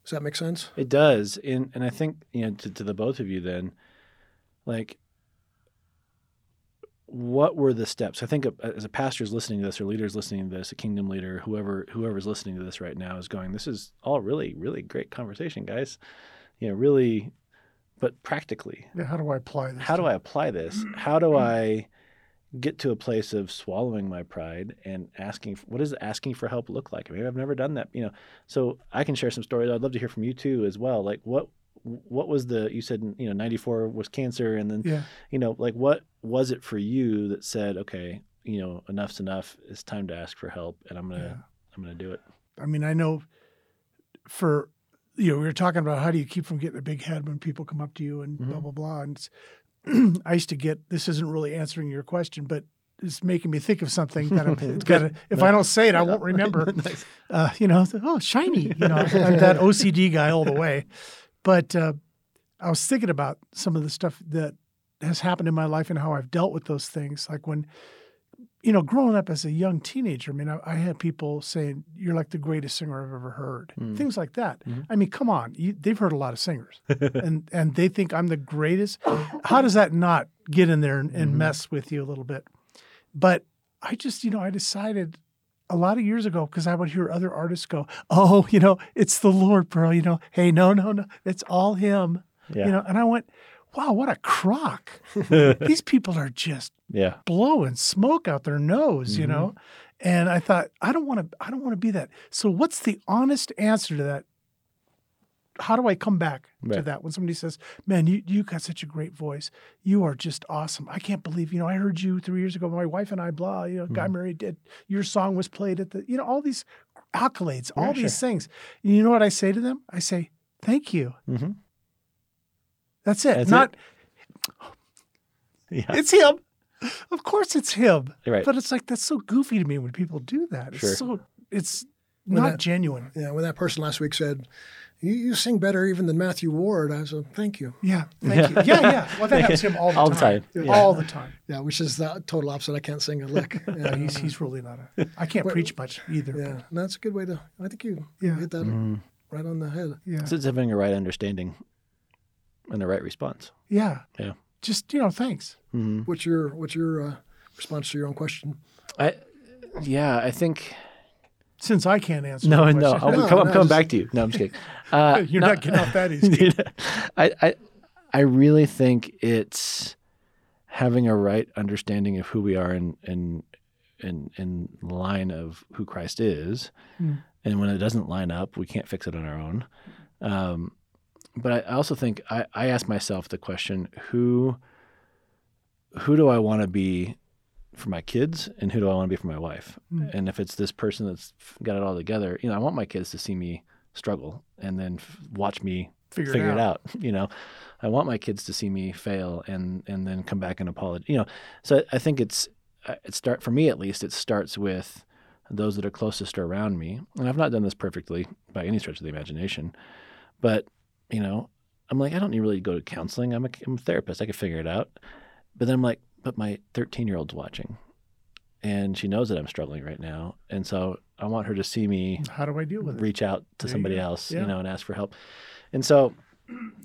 Does 0.05 0.11
that 0.13 0.23
make 0.23 0.35
sense? 0.37 0.71
It 0.77 0.89
does, 0.89 1.39
and 1.39 1.71
and 1.75 1.85
I 1.85 1.91
think 1.91 2.17
you 2.33 2.43
know 2.43 2.53
to, 2.57 2.71
to 2.71 2.85
the 2.85 2.95
both 2.95 3.21
of 3.21 3.29
you 3.29 3.41
then, 3.41 3.73
like, 4.67 4.99
what 7.07 7.57
were 7.57 7.73
the 7.75 7.87
steps? 7.87 8.23
I 8.23 8.27
think 8.27 8.47
uh, 8.47 8.51
as 8.63 8.85
a 8.85 8.89
pastor 8.89 9.25
is 9.25 9.33
listening 9.33 9.61
to 9.61 9.67
this, 9.67 9.81
or 9.81 9.85
leaders 9.85 10.15
listening 10.15 10.49
to 10.49 10.57
this, 10.57 10.71
a 10.71 10.77
kingdom 10.77 11.09
leader, 11.09 11.41
whoever 11.45 11.87
whoever's 11.91 12.27
listening 12.27 12.57
to 12.57 12.63
this 12.65 12.81
right 12.81 12.97
now 12.97 13.17
is 13.19 13.27
going, 13.29 13.53
"This 13.53 13.67
is 13.67 13.93
all 14.03 14.21
really 14.21 14.55
really 14.55 14.83
great 14.83 15.11
conversation, 15.11 15.65
guys." 15.65 15.99
You 16.61 16.69
know, 16.69 16.75
really, 16.75 17.33
but 17.99 18.23
practically, 18.23 18.87
Yeah, 18.95 19.05
How 19.05 19.17
do 19.17 19.29
I 19.31 19.37
apply 19.37 19.73
this? 19.73 19.83
how 19.83 19.97
do 19.97 20.05
I 20.05 20.15
apply 20.15 20.51
this? 20.53 20.85
How 20.95 21.19
do 21.19 21.37
I 21.37 21.89
get 22.59 22.79
to 22.81 22.91
a 22.91 22.97
place 22.97 23.33
of 23.33 23.51
swallowing 23.51 24.09
my 24.09 24.23
pride 24.25 24.75
and 24.85 25.09
asking 25.19 25.57
what 25.67 25.79
does 25.79 25.95
asking 26.01 26.35
for 26.35 26.49
help 26.49 26.69
look 26.69 26.93
like? 26.93 27.11
I 27.11 27.15
mean, 27.15 27.27
I've 27.27 27.37
never 27.37 27.55
done 27.55 27.75
that, 27.75 27.89
you 27.93 28.03
know. 28.03 28.11
So 28.47 28.79
I 28.93 29.03
can 29.05 29.15
share 29.17 29.31
some 29.31 29.43
stories. 29.45 29.71
I'd 29.71 29.83
love 29.83 29.93
to 29.93 29.99
hear 29.99 30.09
from 30.09 30.23
you 30.25 30.35
too 30.35 30.65
as 30.65 30.79
well. 30.79 31.03
Like 31.03 31.21
what 31.25 31.49
what 31.83 32.29
was 32.29 32.47
the 32.47 32.73
you 32.73 32.83
said 32.83 33.03
you 33.19 33.27
know 33.27 33.33
94 33.33 33.89
was 33.89 34.09
cancer 34.09 34.57
and 34.57 34.71
then 34.71 34.83
Yeah. 34.85 35.03
you 35.31 35.39
know 35.39 35.57
like 35.59 35.75
what 35.75 36.03
was 36.23 36.51
it 36.51 36.63
for 36.63 36.77
you 36.79 37.29
that 37.29 37.45
said 37.45 37.77
okay 37.79 38.21
you 38.45 38.61
know 38.61 38.83
enough's 38.89 39.21
enough 39.21 39.57
it's 39.69 39.83
time 39.83 40.07
to 40.09 40.15
ask 40.15 40.37
for 40.37 40.49
help 40.49 40.77
and 40.89 40.99
i'm 40.99 41.09
gonna 41.09 41.23
Yeah. 41.25 41.37
i'm 41.77 41.83
gonna 41.83 41.95
do 41.95 42.13
it 42.13 42.21
I 42.61 42.67
mean, 42.67 42.85
I 42.85 42.93
know 42.93 43.23
for 44.29 44.69
you 45.17 45.33
know, 45.33 45.39
we 45.39 45.45
were 45.45 45.53
talking 45.53 45.81
about 45.81 45.99
how 46.03 46.11
do 46.11 46.19
you 46.19 46.25
keep 46.25 46.47
from 46.47 46.59
getting 46.59 46.79
a 46.79 46.83
big 46.83 47.03
head 47.03 47.27
when 47.27 47.39
people 47.39 47.65
come 47.65 47.81
up 47.81 47.93
to 47.95 48.05
you 48.05 48.23
and 48.23 48.39
blah 48.39 48.59
Mhm. 48.59 48.63
blah 48.63 48.71
blah. 48.71 49.01
And 49.03 49.17
it's, 49.17 50.21
I 50.27 50.35
used 50.35 50.49
to 50.51 50.57
get 50.57 50.89
this 50.91 51.09
isn't 51.09 51.29
really 51.29 51.55
answering 51.55 51.91
your 51.91 52.03
question, 52.03 52.45
but 52.45 52.65
it's 53.03 53.23
making 53.25 53.51
me 53.51 53.59
think 53.59 53.81
of 53.83 53.91
something 53.91 54.29
that 54.31 54.47
I'm 54.47 54.55
gotta, 54.85 55.13
if 55.31 55.43
I 55.43 55.51
don't 55.51 55.65
say 55.65 55.89
it, 55.89 55.95
I 55.95 56.03
won't 56.03 56.23
remember. 56.33 56.71
Nice. 56.73 57.05
Uh, 57.31 57.51
you 57.59 57.67
know, 57.67 57.85
oh 58.03 58.19
shiny, 58.19 58.73
you 58.77 58.89
know, 58.89 58.97
I'm 58.97 59.39
that 59.39 59.57
OCD 59.57 60.13
guy 60.13 60.31
all 60.31 60.45
the 60.45 60.53
way. 60.53 60.85
But 61.43 61.75
uh, 61.75 61.95
I 62.61 62.69
was 62.71 62.87
thinking 62.87 63.11
about 63.11 63.39
some 63.55 63.77
of 63.77 63.83
the 63.83 63.91
stuff 63.91 64.23
that 64.29 64.55
has 65.01 65.21
happened 65.21 65.49
in 65.49 65.55
my 65.55 65.65
life 65.65 65.91
and 65.91 65.99
how 65.99 66.13
I've 66.13 66.31
dealt 66.31 66.53
with 66.53 66.65
those 66.67 66.89
things. 66.89 67.27
Like 67.31 67.47
when, 67.47 67.67
you 68.63 68.73
know, 68.73 68.83
growing 68.83 69.17
up 69.17 69.31
as 69.31 69.45
a 69.47 69.51
young 69.51 69.81
teenager, 69.81 70.33
I 70.33 70.35
mean, 70.35 70.49
I, 70.51 70.59
I 70.65 70.75
had 70.75 70.99
people 70.99 71.41
saying, 71.41 71.85
"You're 71.97 72.15
like 72.15 72.31
the 72.31 72.39
greatest 72.39 72.77
singer 72.77 73.03
I've 73.07 73.15
ever 73.15 73.31
heard," 73.31 73.73
Mm. 73.81 73.97
things 73.97 74.17
like 74.19 74.35
that. 74.35 74.63
Mhm. 74.69 74.85
I 74.91 74.97
mean, 74.97 75.09
come 75.11 75.31
on, 75.31 75.55
you, 75.57 75.75
they've 75.79 75.99
heard 75.99 76.13
a 76.13 76.17
lot 76.19 76.35
of 76.35 76.39
singers, 76.39 76.83
and 76.89 77.49
and 77.53 77.75
they 77.75 77.89
think 77.89 78.13
I'm 78.13 78.27
the 78.27 78.37
greatest. 78.37 78.99
How 79.45 79.63
does 79.63 79.73
that 79.75 79.95
not 79.95 80.29
get 80.51 80.69
in 80.69 80.81
there 80.83 80.99
and, 80.99 81.11
and 81.13 81.33
Mhm. 81.35 81.39
mess 81.39 81.71
with 81.71 81.91
you 81.91 82.03
a 82.03 82.07
little 82.07 82.25
bit? 82.25 82.45
But 83.15 83.45
I 83.83 83.95
just, 83.95 84.23
you 84.25 84.31
know, 84.31 84.41
I 84.41 84.51
decided 84.51 85.17
a 85.71 85.77
lot 85.77 85.97
of 85.99 86.05
years 86.05 86.27
ago 86.27 86.45
because 86.47 86.67
I 86.67 86.75
would 86.75 86.91
hear 86.91 87.09
other 87.11 87.33
artists 87.33 87.65
go, 87.67 87.87
"Oh, 88.11 88.47
you 88.51 88.61
know, 88.61 88.77
it's 88.95 89.19
the 89.19 89.33
Lord, 89.33 89.69
bro." 89.71 89.91
You 89.91 90.03
know, 90.03 90.21
hey, 90.33 90.51
no, 90.53 90.75
no, 90.75 90.93
no, 90.93 91.05
it's 91.25 91.43
all 91.45 91.75
Him. 91.75 92.23
yeah 92.55 92.67
You 92.67 92.73
know, 92.73 92.85
and 92.87 92.99
I 92.99 93.05
went, 93.05 93.31
"Wow, 93.77 93.93
what 93.93 94.09
a 94.09 94.17
crock! 94.17 95.01
These 95.61 95.81
people 95.83 96.19
are 96.19 96.29
just 96.29 96.73
yeah 96.91 97.15
blowing 97.25 97.77
smoke 97.77 98.29
out 98.29 98.45
their 98.45 98.59
nose." 98.59 99.17
You 99.19 99.25
Mhm. 99.27 99.29
know, 99.29 99.55
and 100.01 100.29
I 100.29 100.41
thought, 100.41 100.69
I 100.83 100.93
don't 100.93 101.07
want 101.07 101.21
to, 101.31 101.37
I 101.41 101.51
don't 101.51 101.63
want 101.63 101.73
to 101.73 101.77
be 101.87 101.91
that. 101.93 102.09
So, 102.31 102.51
what's 102.51 102.81
the 102.81 103.01
honest 103.07 103.53
answer 103.59 103.97
to 103.97 104.03
that? 104.03 104.25
How 105.59 105.77
do 105.77 105.89
I 105.89 105.95
come 105.95 106.17
back 106.17 106.49
to 106.77 106.83
that 106.83 107.03
when 107.03 107.13
somebody 107.13 107.35
says, 107.35 107.59
"Man, 107.87 108.07
you 108.07 108.23
you 108.27 108.43
got 108.45 108.63
such 108.63 108.83
a 108.83 108.87
great 108.87 109.13
voice. 109.13 109.51
You 109.83 110.05
are 110.05 110.15
just 110.15 110.45
awesome. 110.49 110.89
I 110.89 110.99
can't 110.99 111.23
believe 111.23 111.53
you 111.53 111.59
know 111.59 111.67
I 111.69 111.75
heard 111.75 112.01
you 112.01 112.21
three 112.21 112.41
years 112.41 112.55
ago. 112.57 112.69
My 112.69 112.87
wife 112.87 113.11
and 113.13 113.21
I, 113.21 113.31
blah, 113.31 113.65
you 113.65 113.79
know, 113.79 113.87
got 113.87 114.05
Mm-hmm. 114.05 114.13
married. 114.13 114.39
Did 114.39 114.57
your 114.87 115.03
song 115.03 115.35
was 115.35 115.49
played 115.49 115.81
at 115.81 115.91
the, 115.91 116.05
you 116.07 116.17
know, 116.17 116.25
all 116.25 116.41
these 116.41 116.65
accolades, 117.15 117.71
all 117.77 117.87
Yeah, 117.89 117.93
these 117.95 118.19
sure. 118.19 118.29
things. 118.29 118.49
And 118.85 118.95
you 118.95 119.03
know 119.03 119.11
what 119.11 119.23
I 119.23 119.29
say 119.29 119.51
to 119.53 119.61
them? 119.61 119.83
I 119.91 119.99
say, 119.99 120.31
"Thank 120.63 120.95
you." 120.95 121.15
hmm 121.27 121.53
That's 123.05 123.25
it. 123.25 123.35
That's 123.35 123.51
it. 123.51 123.55
Not 123.55 123.77
yeah 125.71 125.85
it's 125.91 126.11
him. 126.13 126.39
Of 127.11 127.25
course, 127.25 127.55
it's 127.57 127.73
him. 127.75 128.15
right 128.27 128.45
But 128.45 128.57
it's 128.57 128.73
like 128.73 128.87
that's 128.87 129.05
so 129.05 129.19
goofy 129.19 129.59
to 129.59 129.65
me 129.67 129.79
when 129.79 129.93
people 129.93 130.19
do 130.19 130.47
that. 130.51 130.75
It's 130.75 130.97
so 130.97 131.21
it's 131.51 131.85
When 132.31 132.43
not 132.43 132.51
that- 132.53 132.61
genuine. 132.61 133.11
Yeah, 133.15 133.31
when 133.33 133.45
that 133.45 133.57
person 133.57 133.83
last 133.83 134.01
week 134.01 134.15
said, 134.15 134.47
"You, 135.01 135.13
you 135.13 135.35
sing 135.35 135.59
better 135.59 135.85
even 135.87 136.07
than 136.07 136.17
Matthew 136.19 136.51
Ward," 136.51 136.93
I 136.93 137.05
said, 137.05 137.33
"Thank 137.35 137.61
you." 137.61 137.75
Yeah. 137.83 138.05
Thank 138.23 138.51
you. 138.51 138.63
Yeah, 138.65 138.81
yeah. 138.81 139.09
Well, 139.19 139.29
that 139.29 139.41
happens 139.41 139.61
to 139.63 139.71
him 139.71 139.77
all 139.77 139.93
the 139.93 139.99
All 139.99 140.09
the 140.11 140.17
time. 140.17 140.43
time. 140.43 140.65
Yeah. 140.65 140.73
All 140.73 140.95
the 140.95 141.05
time. 141.05 141.33
Yeah, 141.49 141.61
which 141.61 141.81
is 141.81 141.97
the 141.97 142.23
total 142.27 142.51
opposite. 142.51 142.75
I 142.75 142.81
can't 142.81 143.03
sing 143.03 143.23
a 143.23 143.27
lick. 143.27 143.63
Yeah, 143.69 143.75
Yeah, 143.77 143.97
he's 143.97 144.17
he's 144.19 144.41
really 144.41 144.63
not 144.63 144.79
a. 144.97 145.07
I 145.19 145.27
can't 145.27 145.45
But- 145.45 145.53
preach 145.55 145.77
much 145.77 146.01
either. 146.11 146.35
yeah, 146.37 146.63
and 146.69 146.79
that's 146.79 146.97
a 146.97 146.99
good 146.99 147.15
way 147.15 147.25
to. 147.27 147.41
I 147.63 147.69
think 147.69 147.85
you 147.85 148.07
Yeah. 148.21 148.37
hit 148.39 148.51
that 148.51 148.65
Mhm. 148.67 149.01
right 149.31 149.45
on 149.47 149.59
the 149.61 149.71
head. 149.71 149.95
Yeah. 150.07 150.25
So 150.25 150.37
it's 150.37 150.45
having 150.45 150.71
a 150.73 150.77
right 150.77 150.93
understanding 150.95 151.55
and 152.71 152.81
the 152.81 152.87
right 152.87 153.03
response 153.03 153.51
Yeah. 153.69 154.01
Yeah. 154.19 154.33
Just 154.63 154.93
you 154.93 155.01
know, 155.01 155.11
thanks. 155.11 155.57
hmm 155.73 156.01
What's 156.05 156.25
your 156.27 156.49
What's 156.55 156.75
your 156.75 157.01
uh, 157.03 157.15
response 157.57 157.91
to 157.91 157.99
your 157.99 158.07
own 158.07 158.15
question? 158.15 158.57
I 158.99 159.15
yeah 159.83 160.19
I 160.19 160.31
think 160.31 160.75
Since 161.61 161.85
I 161.87 161.99
can't 161.99 162.25
answer. 162.27 162.49
no 162.49 162.71
no. 162.71 162.95
I'm, 162.95 163.13
No, 163.19 163.27
come, 163.29 163.39
I'm 163.47 163.53
coming 163.53 163.69
back 163.69 163.89
to 163.91 163.97
you 163.99 164.09
no 164.13 164.23
I'm 164.25 164.31
just 164.31 164.39
kidding 164.39 164.59
uh, 164.93 165.23
You're 165.29 165.41
no- 165.43 165.49
not 165.49 165.61
getting 165.61 165.79
off 165.81 165.93
that 165.93 166.11
easy. 166.13 166.53
I, 167.17 167.31
I 167.43 167.55
I 168.13 168.21
really 168.21 168.67
think 168.67 169.15
it's 169.21 169.95
having 170.67 171.07
a 171.09 171.15
right 171.17 171.49
understanding 171.57 172.19
of 172.19 172.27
who 172.29 172.41
we 172.41 172.57
are 172.57 172.73
in 172.73 172.97
in 173.05 173.43
in, 174.01 174.31
in 174.37 174.69
line 174.83 175.31
of 175.31 175.63
who 175.75 175.85
Christ 175.85 176.21
is, 176.21 176.71
Hmm. 176.97 177.17
and 177.45 177.61
when 177.61 177.69
it 177.69 177.77
doesn't 177.79 178.09
line 178.09 178.31
up, 178.31 178.57
we 178.57 178.65
can't 178.65 178.89
fix 178.89 179.07
it 179.07 179.15
on 179.15 179.27
our 179.27 179.39
own. 179.39 179.67
Um, 180.23 180.73
but 181.37 181.53
I 181.53 181.61
also 181.75 181.95
think 181.95 182.23
I, 182.31 182.47
I 182.55 182.67
ask 182.69 182.89
myself 182.89 183.29
the 183.29 183.37
question 183.39 183.89
who 184.09 184.57
who 186.01 186.17
do 186.17 186.29
I 186.29 186.39
want 186.39 186.63
to 186.63 186.69
be 186.69 187.17
for 187.75 187.89
my 187.89 188.01
kids 188.01 188.49
and 188.59 188.73
who 188.73 188.81
do 188.81 188.89
I 188.89 188.95
want 188.95 189.11
to 189.11 189.17
be 189.17 189.21
for 189.21 189.29
my 189.29 189.39
wife? 189.39 189.79
Hmm. 189.91 190.09
And 190.13 190.29
if 190.29 190.41
it's 190.41 190.55
this 190.55 190.73
person 190.73 191.07
that's 191.07 191.33
got 191.63 191.77
it 191.77 191.83
all 191.83 191.97
together, 191.97 192.39
you 192.43 192.49
know, 192.49 192.55
I 192.55 192.59
want 192.59 192.75
my 192.75 192.85
kids 192.85 193.11
to 193.11 193.19
see 193.19 193.35
me 193.35 193.63
struggle 193.95 194.45
and 194.59 194.79
then 194.79 194.97
f- 194.99 195.19
watch 195.33 195.63
me 195.63 195.91
Figure, 196.11 196.33
figure 196.33 196.51
it 196.51 196.59
out. 196.59 196.81
You 196.99 197.13
know, 197.13 197.29
I 197.83 197.89
want 197.89 198.07
my 198.07 198.19
kids 198.19 198.45
to 198.45 198.53
see 198.53 198.69
me 198.69 198.93
fail 198.93 199.45
and 199.47 199.83
and 199.87 200.07
then 200.07 200.23
come 200.23 200.41
back 200.41 200.61
and 200.61 200.69
apologize. 200.69 201.09
You 201.09 201.19
know, 201.19 201.27
so 201.63 201.83
I 201.93 201.99
think 201.99 202.21
it's 202.21 202.49
uh, 202.87 202.97
it 203.05 203.15
start 203.15 203.43
for 203.43 203.51
me 203.51 203.69
at 203.69 203.79
least. 203.79 204.03
It 204.03 204.13
starts 204.13 204.59
with 204.59 205.05
those 205.51 205.77
that 205.77 205.85
are 205.85 205.91
closest 205.91 206.39
around 206.39 206.79
me, 206.79 207.01
and 207.17 207.29
I've 207.29 207.37
not 207.37 207.53
done 207.53 207.63
this 207.63 207.75
perfectly 207.75 208.27
by 208.53 208.65
any 208.65 208.79
stretch 208.79 208.99
of 208.99 209.05
the 209.05 209.09
imagination, 209.09 209.75
but 210.41 210.67
you 211.11 211.21
know, 211.21 211.49
I'm 211.91 211.99
like 211.99 212.13
I 212.13 212.19
don't 212.19 212.31
need 212.31 212.41
really 212.41 212.57
to 212.57 212.61
go 212.61 212.75
to 212.75 212.83
counseling. 212.83 213.33
I'm 213.33 213.45
a, 213.45 213.51
I'm 213.67 213.75
a 213.75 213.79
therapist. 213.79 214.21
I 214.21 214.27
can 214.27 214.33
figure 214.33 214.59
it 214.59 214.67
out. 214.67 214.91
But 215.57 215.67
then 215.67 215.75
I'm 215.75 215.83
like, 215.83 216.01
but 216.23 216.37
my 216.39 216.59
13 216.75 217.07
year 217.09 217.17
old's 217.17 217.35
watching, 217.35 217.77
and 218.63 218.97
she 218.97 219.09
knows 219.09 219.29
that 219.29 219.39
I'm 219.39 219.47
struggling 219.49 219.85
right 219.85 220.01
now, 220.01 220.37
and 220.49 220.67
so 220.67 220.99
I 221.19 221.27
want 221.27 221.47
her 221.47 221.55
to 221.55 221.65
see 221.65 221.87
me 221.87 222.23
How 222.31 222.45
do 222.47 222.59
I 222.59 222.65
deal 222.65 222.83
with 222.83 222.97
it? 222.97 223.01
reach 223.03 223.23
out 223.23 223.45
to 223.59 223.67
There 223.67 223.73
somebody 223.73 223.97
go. 223.97 224.03
else, 224.03 224.31
Yeah. 224.31 224.41
you 224.43 224.47
know, 224.47 224.59
and 224.59 224.69
ask 224.69 224.85
for 224.87 224.95
help. 224.95 225.15
And 225.73 225.85
so 225.85 226.15